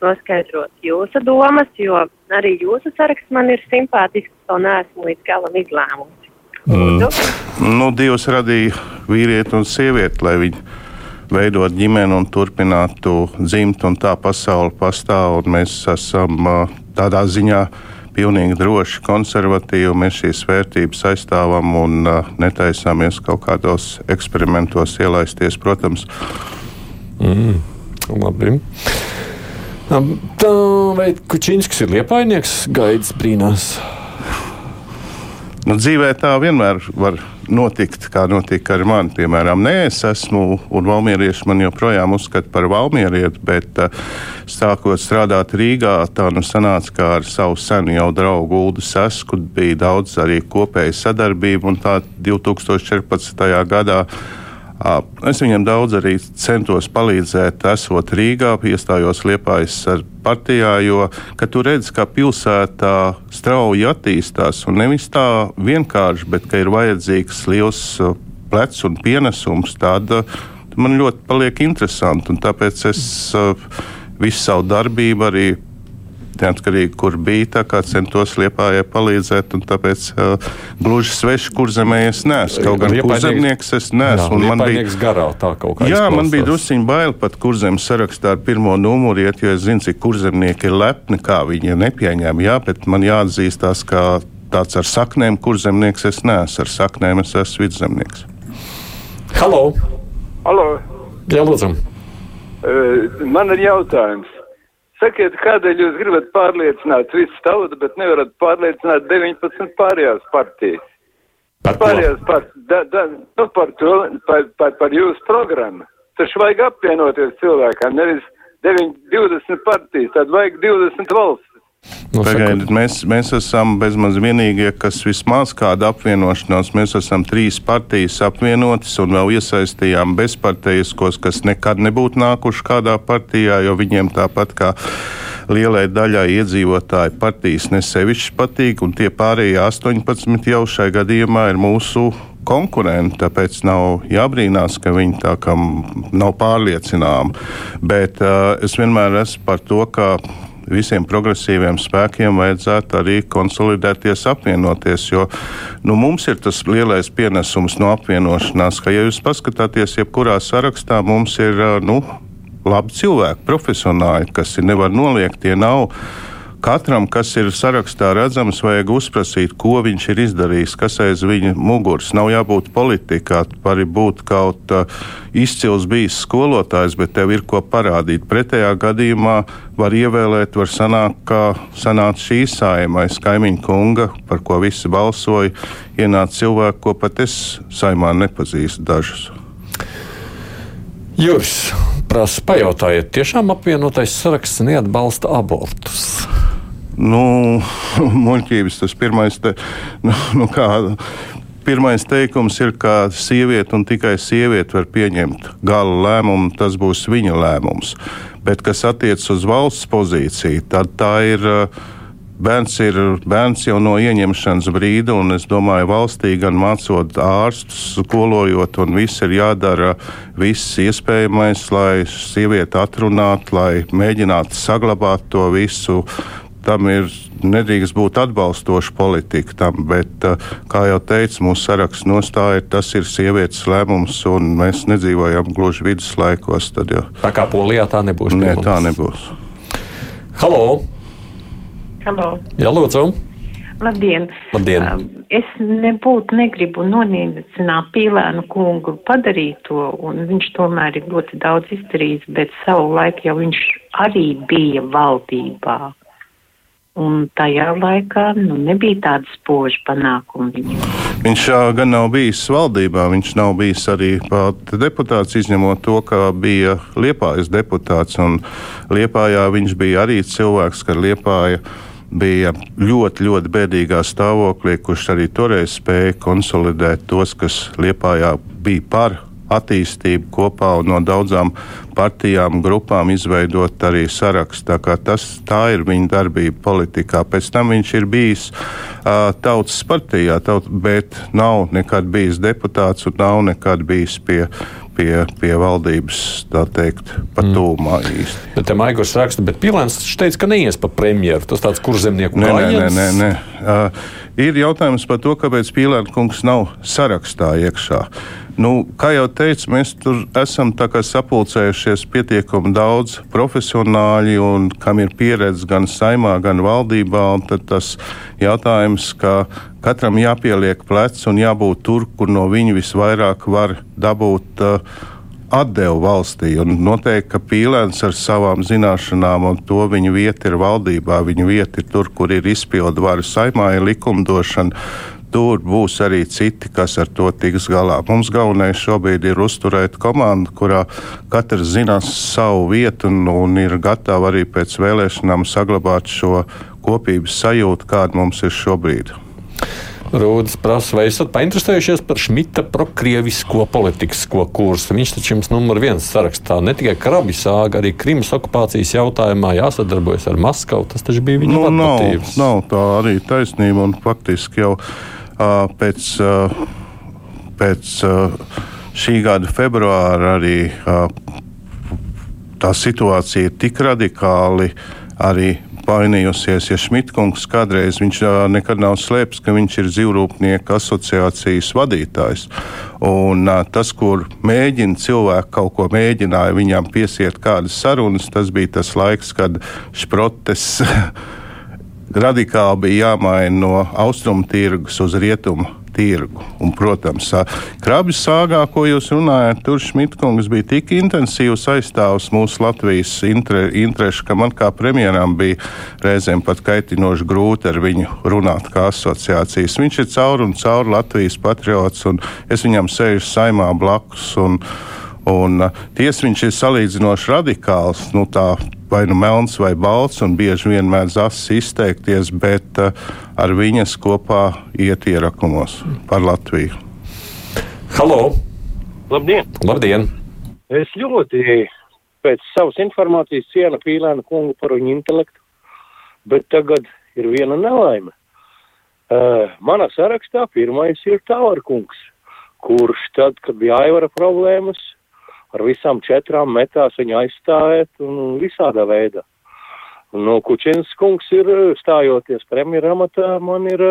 noskaidrot 0.03 0.83
jūsu 0.83 1.23
domas, 1.23 1.71
jo 1.79 2.03
arī 2.35 2.57
jūsu 2.59 2.91
saraksts 2.97 3.31
man 3.31 3.53
ir 3.55 3.63
simpātisks, 3.71 4.35
un 4.51 4.67
neesmu 4.67 5.07
līdz 5.07 5.29
galam 5.31 5.55
izlēmusi. 5.63 6.20
Mm. 6.69 7.07
Nu, 7.79 7.89
Dievs 7.97 8.27
radīja 8.29 8.77
vīrieti 9.09 9.55
un 9.57 9.65
sievieti, 9.65 10.21
lai 10.25 10.35
viņi 10.41 10.59
veidot 11.31 11.73
ģimeni 11.73 12.13
un 12.13 12.27
turpinātu 12.29 13.31
dzimt, 13.39 13.83
un 13.87 13.95
tā 13.97 14.13
pasaule 14.19 14.73
pastāv, 14.77 15.41
mēs 15.49 15.79
esam 15.89 16.51
tādā 16.97 17.23
ziņā 17.25 17.63
pilnīgi 18.15 18.57
droši 18.59 19.01
konservatīvi. 19.05 19.93
Mēs 19.97 20.19
šīs 20.21 20.43
vērtības 20.49 21.05
aizstāvam 21.13 21.75
un 21.79 22.09
netaisāmies 22.41 23.21
kaut 23.25 23.45
kādos 23.47 23.95
eksperimentos 24.11 24.97
ielaisties, 24.99 25.57
protams. 25.61 26.05
Mm, 27.21 27.61
labi. 28.21 28.59
Tā 29.91 30.51
vai 30.99 31.09
Kučinskis 31.31 31.83
ir 31.85 31.97
liepainieks, 31.97 32.61
gaidas 32.71 33.15
brīnās? 33.17 33.73
Nu, 35.61 35.75
dzīvē 35.77 36.07
tā 36.17 36.31
vienmēr 36.41 36.79
var 36.97 37.19
notikt, 37.45 38.07
kā 38.09 38.23
notika 38.25 38.73
ar 38.73 38.81
mani. 38.87 39.11
Piemēram, 39.13 39.61
nē, 39.61 39.73
es 39.91 39.99
esmu 40.07 40.57
un 40.73 40.89
valmierieši 40.89 41.45
man 41.51 41.61
joprojām 41.61 42.15
uzskata 42.17 42.49
par 42.49 42.65
valmierieti, 42.71 43.37
bet 43.45 43.77
uh, 43.83 43.93
sākot 44.49 44.97
strādāt 44.97 45.53
Rīgā, 45.53 45.99
tā 46.17 46.31
nu 46.33 46.41
sanāca, 46.41 46.95
kā 46.97 47.11
ar 47.19 47.29
savu 47.29 47.59
senu 47.61 47.93
jau 47.93 48.09
draugu 48.09 48.57
Uldu 48.57 48.81
Sesku 48.81 49.37
bija 49.37 49.77
daudz 49.83 50.17
arī 50.23 50.39
kopēja 50.41 50.97
sadarbība 50.97 51.69
un 51.69 51.77
tā 51.83 51.99
2014. 52.17 53.45
gadā 53.69 54.01
Es 55.29 55.41
viņam 55.43 55.65
daudz 55.67 55.93
arī 55.99 56.15
centos 56.19 56.87
palīdzēt, 56.89 57.61
esot 57.69 58.13
Rīgā, 58.17 58.55
iestājos 58.65 59.21
Liepājas 59.29 59.77
partijā, 60.25 60.79
jo, 60.85 61.05
tu 61.51 61.61
redz, 61.65 61.91
ka 61.93 62.07
pilsētā 62.09 62.95
strauji 63.33 63.85
attīstās, 63.91 64.63
un 64.69 64.81
nevis 64.81 65.05
tā 65.13 65.25
vienkārši, 65.57 66.29
bet 66.33 66.47
ka 66.49 66.63
ir 66.63 66.71
vajadzīgs 66.73 67.43
liels 67.51 67.83
plecs 68.51 68.81
un 68.87 68.97
pienesums, 68.97 69.77
tad 69.81 70.09
man 70.75 70.97
ļoti 70.97 71.27
paliek 71.29 71.61
interesanti, 71.67 72.33
tāpēc 72.41 72.85
es 72.89 73.03
visu 74.21 74.41
savu 74.41 74.65
darbību 74.71 75.29
arī 75.29 75.47
neatkarīgi, 76.41 76.93
kur 76.99 77.17
bija. 77.17 77.63
Centos 77.87 78.35
Lietpājai 78.39 78.83
palīdzēt, 78.87 79.55
un 79.57 79.63
tāpēc 79.67 80.07
uh, 80.13 80.49
gluži 80.81 81.13
sveši 81.15 81.53
kurzemē 81.57 82.01
es 82.09 82.23
neesmu. 82.29 82.63
Kaut 82.65 82.81
gan 82.83 82.95
kurzemnieks 83.01 83.71
es 83.77 83.89
neesmu. 83.93 84.39
Jā, 84.41 84.51
man 84.51 84.63
bija 84.65 84.83
garā 85.01 85.27
tā 85.41 85.53
kaut 85.59 85.79
kā. 85.79 85.87
Jā, 85.89 86.03
izklausās. 86.03 86.17
man 86.17 86.31
bija 86.33 86.47
drusciņi 86.49 86.87
bail 86.89 87.15
pat 87.21 87.37
kurzemes 87.41 87.85
sarakstā 87.87 88.35
ar 88.35 88.41
pirmo 88.45 88.75
numuru 88.79 89.25
iet, 89.25 89.41
jo 89.43 89.53
es 89.55 89.63
zinu, 89.65 89.83
cik 89.83 89.99
kurzemnieki 90.03 90.69
ir 90.69 90.77
lepni, 90.83 91.19
kā 91.21 91.41
viņi 91.49 91.77
nepieņēma. 91.81 92.45
Jā, 92.45 92.57
bet 92.65 92.85
man 92.89 93.05
jāatzīstās, 93.05 93.85
ka 93.89 94.03
tāds 94.53 94.79
ar 94.79 94.87
saknēm 94.87 95.39
kurzemnieks 95.41 96.07
es 96.11 96.21
neesmu. 96.27 96.65
Ar 96.65 96.75
saknēm 96.75 97.23
es 97.23 97.33
esmu 97.43 97.65
vidzemnieks. 97.67 98.27
Halo! 99.39 99.71
Halo. 100.45 100.67
Jā, 101.31 101.45
lūdzu! 101.47 101.73
Uh, 102.61 103.25
man 103.25 103.49
ir 103.55 103.65
jautājums. 103.65 104.40
Sakiet, 105.01 105.33
kādēļ 105.41 105.79
jūs 105.81 105.95
gribat 105.97 106.27
pārliecināt 106.35 107.13
visu 107.17 107.39
tautu, 107.45 107.77
bet 107.81 107.95
nevarat 107.97 108.29
pārliecināt 108.43 109.07
19 109.09 109.71
pārējās 109.79 110.27
partijas? 110.33 110.83
Par 111.65 111.79
pārējās 111.81 112.19
partijas, 112.27 112.67
da, 112.69 112.83
da, 112.93 113.07
nu 113.09 113.47
par 113.55 113.73
to, 113.81 113.95
par, 114.29 114.45
par, 114.61 114.75
par 114.77 114.93
jūsu 114.93 115.25
programmu. 115.25 115.87
Taču 116.21 116.41
vajag 116.43 116.61
apvienoties 116.67 117.33
cilvēkam, 117.41 117.97
nevis 117.97 118.21
9, 118.67 118.93
20 119.13 119.65
partijas, 119.65 120.13
tad 120.13 120.29
vajag 120.33 120.61
20 120.61 121.17
valsts. 121.17 121.50
Nu, 122.11 122.21
Pagaidiet, 122.25 122.69
mēs, 122.69 122.99
mēs 123.07 123.31
esam 123.33 123.77
bezmaz 123.79 124.17
vienīgie, 124.21 124.67
kas 124.77 124.99
vismaz 125.07 125.53
kāda 125.57 125.89
apvienošanās. 125.93 126.73
Mēs 126.77 126.93
esam 126.99 127.23
trīs 127.25 127.57
partijas 127.63 128.19
apvienotas 128.25 128.97
un 128.99 129.15
vēl 129.15 129.31
iesaistījām 129.37 130.17
bezparteiskos, 130.19 131.17
kas 131.23 131.41
nekad 131.47 131.79
nebūtu 131.81 132.19
nākuši 132.21 132.65
kādā 132.67 132.97
partijā, 132.99 133.61
jo 133.65 133.77
viņiem 133.79 134.11
tāpat 134.13 134.53
kā 134.59 134.73
lielai 135.49 135.87
daļai 135.87 136.27
iedzīvotāji 136.35 137.15
partijas 137.21 137.71
nesevišķi 137.71 138.35
patīk, 138.37 138.83
un 138.85 138.93
tie 138.97 139.09
pārējie 139.09 139.57
18 139.63 140.51
jau 140.51 140.61
šai 140.67 140.91
gadījumā 140.99 141.47
ir 141.53 141.63
mūsu 141.63 142.09
konkurenti, 142.45 143.21
tāpēc 143.23 143.63
nav 143.65 144.05
jābrīnās, 144.11 144.77
ka 144.83 144.93
viņi 144.93 145.19
tā 145.23 145.33
kā 145.41 145.55
nav 145.55 146.35
pārliecināmi. 146.37 147.33
Bet 147.81 148.19
uh, 148.19 148.57
es 148.61 148.75
vienmēr 148.77 149.21
esmu 149.23 149.47
par 149.47 149.63
to, 149.63 149.85
ka 149.87 150.15
visiem 150.71 151.05
progresīviem 151.07 151.77
spēkiem 151.81 152.39
vajadzētu 152.41 152.99
arī 153.01 153.19
konsolidēties, 153.27 154.25
apvienoties. 154.31 155.09
Jo 155.11 155.27
nu, 155.83 155.97
mums 155.99 156.27
ir 156.31 156.39
tas 156.43 156.63
lielais 156.67 157.11
pienesums 157.13 157.77
no 157.81 157.91
apvienošanās, 157.95 158.81
ka, 158.83 158.93
ja 158.93 159.05
jūs 159.05 159.21
paskatāties, 159.25 159.97
jebkurā 159.99 160.39
sarakstā 160.41 161.01
mums 161.05 161.37
ir 161.43 161.59
nu, 161.85 162.01
labi 162.65 162.93
cilvēki, 162.95 163.45
profesionāļi, 163.47 164.31
kas 164.35 164.57
ir 164.61 164.67
nevar 164.69 164.93
noliegt, 164.93 165.41
tie 165.43 165.55
nav 165.57 165.89
Katram, 166.61 167.07
kas 167.09 167.31
ir 167.41 167.47
sarakstā 167.57 168.11
redzams, 168.13 168.59
vajag 168.61 168.91
uzprasīt, 168.93 169.55
ko 169.57 169.79
viņš 169.81 170.03
ir 170.13 170.19
izdarījis, 170.27 170.75
kas 170.77 170.99
aiz 171.01 171.23
viņa 171.25 171.55
muguras. 171.57 172.11
Nav 172.13 172.29
jābūt 172.29 172.67
politikā, 172.75 173.39
var 173.63 173.81
būt 173.81 174.21
kaut 174.29 174.73
uh, 174.75 174.85
izcils 175.33 175.87
bijis 175.89 176.19
skolotājs, 176.21 176.93
bet 176.99 177.15
tev 177.15 177.33
ir 177.33 177.41
ko 177.49 177.63
parādīt. 177.65 178.27
Pretējā 178.29 178.75
gadījumā 178.77 179.39
var 179.79 179.95
ievēlēt, 179.97 180.59
var 180.61 180.69
sanākt, 180.69 181.23
kā 181.25 181.41
sanāca 181.73 182.21
šī 182.21 182.43
saimais 182.53 183.17
kaimiņu 183.25 183.65
kunga, 183.65 184.11
par 184.29 184.45
ko 184.45 184.61
visi 184.61 184.91
balsoja, 184.91 185.55
ienāca 185.97 186.43
cilvēki, 186.43 186.81
ko 186.85 186.93
pat 187.01 187.25
es 187.25 187.39
saimā 187.73 188.13
nepazīstu 188.21 188.85
dažus. 188.85 189.31
Jūs 191.17 191.71
prasa, 192.05 192.45
pajautājiet, 192.45 193.09
tiešām 193.17 193.49
apvienotais 193.57 194.13
saraksts 194.13 194.61
neatbalsta 194.67 195.33
abortus? 195.41 196.21
Nu, 197.01 197.23
muļķības 198.25 198.81
tas 198.83 198.97
pirmais, 198.97 199.39
te, 199.41 199.55
nu, 200.05 200.15
nu 200.37 200.49
kā, 200.51 200.67
pirmais 201.65 202.05
teikums 202.07 202.59
ir, 202.61 202.75
ka 202.77 203.09
sieviete 203.13 203.75
un 203.77 203.85
tikai 203.89 204.17
sieviete 204.21 204.77
var 204.79 204.89
pieņemt 204.93 205.49
gala 205.65 205.97
lēmumu, 206.07 206.53
tas 206.59 206.77
būs 206.79 207.07
viņa 207.11 207.37
lēmums. 207.37 207.95
Bet 208.45 208.63
kas 208.65 208.85
attiecas 208.89 209.29
uz 209.33 209.45
valsts 209.45 209.89
pozīciju, 209.89 210.63
tad 210.69 210.95
tā 210.97 211.15
ir 211.35 211.45
uh, 211.45 211.81
bērns 212.41 212.77
ir 212.81 212.97
bērns 213.29 213.67
jau 213.67 213.77
no 213.83 213.95
ieņemšanas 214.01 214.69
brīda, 214.73 215.13
un 215.13 215.35
es 215.35 215.45
domāju, 215.49 215.89
valstī 215.91 216.33
gan 216.41 216.57
mācot 216.57 217.17
ārstus, 217.21 217.99
skolojot, 217.99 218.79
un 218.81 218.97
viss 218.97 219.21
ir 219.25 219.35
jādara 219.37 219.93
viss 220.39 220.79
iespējamais, 220.81 221.67
lai 221.73 222.03
sievieti 222.09 222.79
atrunātu, 222.81 223.57
lai 223.57 223.71
mēģinātu 223.93 224.57
saglabāt 224.57 225.27
to 225.33 225.49
visu. 225.53 226.01
Tam 226.65 226.89
ir 226.91 227.07
nedrīkst 227.41 227.95
būt 227.97 228.19
atbalstoša 228.21 228.93
politika 228.97 229.55
tam, 229.63 229.85
bet, 229.89 230.11
uh, 230.27 230.37
kā 230.69 230.83
jau 230.91 230.99
teicu, 231.11 231.47
mūsu 231.47 231.65
saraksts 231.65 232.05
nostāja, 232.09 232.61
tas 232.61 232.91
ir 232.97 233.07
sievietes 233.09 233.63
lēmums, 233.69 234.19
un 234.29 234.53
mēs 234.59 234.85
nedzīvojam 234.91 235.49
gluži 235.57 235.87
viduslaikos. 235.89 236.69
Tad, 236.75 236.93
jau. 236.93 237.07
Tā 237.23 237.33
kā 237.35 237.47
Polijā 237.49 237.87
tā 237.89 238.03
nebūs. 238.05 238.37
Nē, 238.37 238.55
tā 238.61 238.77
nebūs. 238.85 239.31
Halo! 240.41 240.83
Halo. 242.05 242.29
Jā, 242.61 242.69
lūdzu! 242.73 243.09
Labdien! 243.81 244.29
Labdien. 244.53 244.85
Um, 244.85 245.21
Es 245.31 245.47
nebūtu 245.63 246.35
negribu 246.35 246.83
nonīcināt 246.83 247.93
pīlēnu 247.95 248.43
kungu 248.51 248.97
padarīto, 249.07 249.85
un 250.03 250.25
viņš 250.27 250.49
tomēr 250.57 250.97
ir 250.99 251.05
ļoti 251.07 251.39
daudz 251.39 251.71
izdarījis, 251.71 252.25
bet 252.35 252.51
savu 252.65 252.89
laiku 252.97 253.29
jau 253.29 253.37
viņš 253.37 253.61
arī 254.03 254.25
bija 254.49 254.83
valdībā. 254.91 255.77
Un 256.99 257.29
tajā 257.39 257.69
laikā 257.79 258.33
nu, 258.35 258.57
nebija 258.59 258.97
tāda 259.05 259.35
spoža 259.37 259.79
panākuma 259.87 260.49
viņam. 260.51 260.81
Viņš 261.21 261.45
gan 261.77 261.93
nav 261.93 262.09
bijis 262.11 262.41
valdībā, 262.51 263.05
viņš 263.13 263.29
nav 263.39 263.53
bijis 263.59 263.85
arī 263.93 264.09
pat 264.27 264.73
deputāts, 264.81 265.37
izņemot 265.39 265.79
to, 265.85 266.01
ka 266.03 266.33
bija 266.35 266.75
Liepājas 266.99 267.47
deputāts. 267.53 268.19
Liepājā 268.91 269.45
viņš 269.55 269.77
bija 269.79 270.03
arī 270.03 270.19
cilvēks, 270.27 270.83
ka 270.83 270.97
Liepāja 270.97 271.63
bija 272.11 272.51
ļoti, 272.75 273.23
ļoti 273.23 273.55
bēdīgā 273.55 274.03
stāvoklī, 274.03 274.75
kurš 274.83 275.13
arī 275.15 275.29
toreiz 275.31 275.77
spēja 275.79 276.17
konsolidēt 276.19 277.07
tos, 277.07 277.37
kas 277.39 277.69
Liepājā 277.79 278.35
bija 278.59 278.83
par 278.91 279.21
attīstību 279.51 280.29
kopā 280.33 280.73
un 280.81 280.91
no 280.91 280.99
daudzām 281.05 281.51
partijām, 281.95 282.61
grupām 282.63 283.11
izveidot 283.13 283.83
arī 283.83 284.05
sarakstu. 284.09 284.77
Tā, 284.79 284.97
tas, 285.03 285.25
tā 285.47 285.61
ir 285.75 285.85
viņa 285.87 286.09
darbība 286.11 286.63
politikā. 286.63 287.23
Pēc 287.27 287.51
tam 287.53 287.73
viņš 287.73 287.93
ir 287.99 288.07
bijis 288.11 288.47
uh, 288.51 289.31
tautas 289.43 289.81
partijā, 289.87 290.39
taut, 290.43 290.69
bet 290.69 291.17
nav 291.35 291.69
nekad 291.75 292.07
bijis 292.11 292.39
deputāts 292.41 293.09
un 293.09 293.17
nav 293.19 293.41
nekad 293.51 293.85
bijis 293.87 294.19
pie. 294.19 294.45
Pie, 294.91 295.21
pie 295.39 295.53
valdības, 295.55 296.17
tā 296.51 296.65
teikt, 296.67 297.13
pat 297.33 297.47
tūmā 297.55 298.01
īsti. 298.11 298.49
Bet 298.57 298.65
te 298.67 298.75
Maigls 298.75 299.13
raksta, 299.15 299.41
bet 299.47 299.61
Pilēns 299.63 299.95
teica, 300.19 300.41
ka 300.43 300.49
neies 300.51 300.75
pa 300.77 300.89
premjeru. 300.91 301.47
Tas 301.47 301.63
tāds 301.63 301.79
kurzemnieku 301.81 302.37
Nē, 302.37 302.49
nē, 302.51 302.65
nē, 302.75 302.89
nē, 302.97 303.05
nē. 303.21 303.29
Uh, 303.63 304.03
ir 304.41 304.57
jautājums 304.57 305.03
par 305.05 305.19
to, 305.21 305.35
kāpēc 305.37 305.69
Pīlēna 305.75 306.13
kungs 306.13 306.41
nav 306.47 306.71
sarakstā 306.87 307.53
iekšā. 307.67 307.99
Nu, 308.61 308.83
kā 308.99 309.13
jau 309.15 309.27
teicu, 309.31 309.69
mēs 309.71 309.93
tur 310.01 310.25
esam 310.37 310.73
sapulcējušies 310.75 312.03
pietiekami 312.11 312.73
daudz 312.75 313.21
profesionāļi, 313.31 314.35
un 314.43 314.67
kam 314.69 314.99
ir 314.99 315.13
pieredze 315.17 315.65
gan 315.67 315.87
saimā, 315.87 316.37
gan 316.43 316.59
valdībā. 316.61 317.39
tad 317.47 317.65
Tas 317.69 317.97
jautājums, 318.41 319.13
ka 319.13 319.45
katram 319.81 320.19
jāpieliek 320.19 320.83
plecs 320.83 321.27
un 321.27 321.39
jābūt 321.39 321.83
tur, 321.83 322.05
kur 322.17 322.27
no 322.27 322.47
viņa 322.51 322.75
visvairāk 322.75 323.47
var 323.47 323.79
dabūt 323.95 324.61
uh, 324.61 324.79
atdevu 325.51 325.99
valstī. 326.03 326.55
Noteikti, 326.65 327.29
ka 327.33 327.39
Pīlēns 327.51 328.01
ar 328.07 328.15
savām 328.15 328.63
zināšanām 328.65 329.47
un 329.51 329.61
to 329.67 329.85
viņa 329.91 330.11
vieta 330.15 330.49
ir 330.49 330.57
valdībā, 330.61 331.21
viņa 331.27 331.47
vieta 331.47 331.83
ir 331.83 331.89
tur, 331.91 332.11
kur 332.15 332.31
ir 332.31 332.47
izpildu 332.47 333.03
varu 333.03 333.25
saimā, 333.25 333.73
ir 333.75 333.87
likumdošana. 333.89 334.85
Tur 335.31 335.61
būs 335.63 335.93
arī 336.03 336.25
citi, 336.27 336.67
kas 336.75 336.97
ar 336.99 337.07
to 337.07 337.29
tiks 337.31 337.69
galā. 337.71 338.01
Mums 338.03 338.27
galvenais 338.33 338.75
šobrīd 338.75 339.29
ir 339.29 339.39
uzturēt 339.39 339.95
komandu, 339.95 340.51
kurā 340.51 340.83
katrs 341.31 341.71
zinās 341.71 342.11
savu 342.19 342.67
vietu 342.73 343.07
un, 343.07 343.23
un 343.31 343.55
ir 343.63 343.77
gatava 343.79 344.27
arī 344.33 344.43
pēc 344.43 344.75
vēlēšanām 344.83 345.47
saglabāt 345.47 346.11
šo 346.11 346.43
kopības 346.83 347.39
sajūtu, 347.45 347.87
kāda 347.87 348.19
mums 348.19 348.43
ir 348.43 348.51
šobrīd. 348.51 349.15
Rūdas 350.11 350.57
prasa, 350.59 350.97
vai 350.97 351.05
esat 351.07 351.29
painteresējušies 351.31 352.01
par 352.03 352.19
Šmita 352.19 352.65
prokrievisko 352.67 353.63
politisko 353.71 354.43
kursu? 354.51 354.91
Viņš 354.97 355.13
taču 355.15 355.33
jums 355.37 355.47
numur 355.53 355.79
viens 355.79 356.03
sarakstā 356.03 356.57
ne 356.59 356.73
tikai 356.75 356.97
Krabi 356.99 357.31
sāga, 357.37 357.79
arī 357.79 357.93
Krimas 357.95 358.33
okupācijas 358.35 358.91
jautājumā 358.97 359.53
jāsadarbojas 359.55 360.27
ar 360.27 360.39
Maskavu. 360.41 360.89
Tas 360.91 361.07
taču 361.07 361.23
bija 361.23 361.39
viņa 361.39 361.55
Nu, 361.55 361.63
nav, 361.71 362.01
motīvs. 362.01 362.35
nav 362.41 362.59
tā 362.71 362.83
arī 362.99 363.15
taisnība. 363.23 363.87
Un 363.87 363.95
faktiski 364.03 364.65
jau 364.65 364.73
uh, 364.75 365.71
pēc, 365.79 366.11
uh, 366.19 366.59
pēc 367.61 367.95
uh, 368.09 368.59
šī 368.91 369.21
gada 369.23 369.47
februāra 369.47 370.35
arī 370.41 370.57
uh, 370.67 371.07
tā 372.59 372.75
situācija 372.75 373.47
ir 373.47 373.55
tik 373.63 373.79
radikāli 373.79 374.73
arī 375.21 375.53
painījusies. 375.85 376.69
Ja 376.71 376.77
Šmitkungs 376.79 377.47
kādreiz 377.51 377.99
viņš 378.01 378.21
nekad 378.53 378.81
nav 378.81 378.97
slēpis, 379.01 379.41
ka 379.43 379.55
viņš 379.55 379.77
ir 379.81 379.91
dzīvrūpnieku 379.91 380.77
asociācijas 380.77 381.73
vadītājs. 381.77 382.47
Un, 383.01 383.49
tas, 383.73 383.91
kur 383.97 384.27
mēģina 384.45 384.99
cilvēki 385.01 385.53
kaut 385.57 385.75
ko 385.77 385.87
mēģināja 385.93 386.57
viņam 386.57 386.89
piesiet 386.93 387.39
kādas 387.41 387.77
sarunas, 387.81 388.29
tas 388.33 388.53
bija 388.53 388.77
tas 388.79 388.93
laiks, 388.99 389.33
kad 389.37 389.57
šprotes 389.97 390.67
radikāli 392.15 392.87
bija 392.87 393.11
jāmaina 393.11 393.59
no 393.61 393.75
austrumu 393.95 394.47
tirgus 394.49 394.99
uz 395.03 395.15
rietumu 395.19 395.67
tirgu. 395.91 396.43
Un, 396.63 396.71
protams, 396.75 397.31
krabju 397.83 398.15
sāgā, 398.15 398.61
ko 398.71 398.85
jūs 398.87 399.09
runājat, 399.13 399.61
tur 399.65 399.81
Šmitkungs 399.81 400.47
bija 400.51 400.67
tik 400.73 400.93
intensīvs 400.95 401.67
aizstāvs 401.73 402.29
mūsu 402.35 402.63
Latvijas 402.63 403.11
intre, 403.27 403.65
interešu, 403.83 404.25
ka 404.27 404.37
man 404.39 404.55
kā 404.55 404.71
premjeram 404.75 405.35
bija 405.39 405.59
reizēm 406.03 406.43
pat 406.45 406.63
kaitinoši 406.65 407.27
grūti 407.27 407.71
ar 407.71 407.81
viņu 407.83 408.07
runāt 408.23 408.71
kā 408.73 408.87
asociācijas. 408.91 409.79
Viņš 409.83 410.01
ir 410.03 410.09
caur 410.15 410.45
un 410.47 410.55
caur 410.57 410.89
Latvijas 410.95 411.37
patriots, 411.41 412.07
un 412.09 412.23
es 412.49 412.65
viņam 412.67 412.91
sēžu 412.91 413.27
saimā 413.27 413.71
blakus. 413.77 414.33
Un, 414.41 414.59
Un, 415.29 415.61
tiesa 415.93 416.25
viņš 416.25 416.41
ir 416.47 416.53
salīdzinoši 416.57 417.29
radikāls, 417.29 418.07
nu, 418.17 418.23
tā, 418.25 418.55
vai 418.91 419.05
nu 419.07 419.15
melns 419.15 419.55
vai 419.57 419.71
balts, 419.75 420.19
un 420.21 420.35
bieži 420.35 420.73
vien 420.73 420.89
mēdz 420.91 421.15
asi 421.23 421.61
izteikties, 421.61 422.31
bet 422.35 422.79
uh, 422.81 422.91
ar 423.39 423.53
viņas 423.55 423.95
kopā 424.03 424.43
iet 424.75 425.07
ierakumos 425.07 425.79
par 426.09 426.23
Latviju. 426.25 426.75
Halo! 427.95 428.33
Labdien! 429.11 429.47
Labdien! 429.63 430.09
Es 430.71 430.91
ļoti 430.99 431.41
pēc 432.23 432.43
savas 432.51 432.77
informācijas 432.83 433.47
cienu 433.55 433.79
Pīlēnu 433.81 434.27
kungu 434.27 434.55
par 434.59 434.75
viņu 434.75 434.97
intelektu, 434.97 435.39
bet 436.27 436.47
tagad 436.51 436.87
ir 437.15 437.31
viena 437.31 437.57
nelaime. 437.59 438.11
Uh, 439.11 439.51
manā 439.59 439.87
sarakstā 439.95 440.45
pirmais 440.51 440.99
ir 441.07 441.19
Tāvarkungs, 441.27 441.97
kurš 442.63 443.07
tad, 443.15 443.39
kad 443.43 443.59
bija 443.59 443.79
Aivara 443.83 444.07
problēmas, 444.11 444.79
ar 445.55 445.65
visām 445.67 446.01
četrām 446.05 446.53
metās 446.55 446.95
viņu 446.99 447.19
aizstāvēt 447.23 448.03
un 448.03 448.39
visādā 448.41 448.85
veidā. 448.87 449.23
Nu, 450.11 450.41
Kučins 450.43 450.89
kungs 450.99 451.29
ir 451.31 451.47
stājoties 451.79 452.43
premjera 452.51 452.91
amatā, 452.95 453.37
man 453.39 453.69
ir 453.71 453.83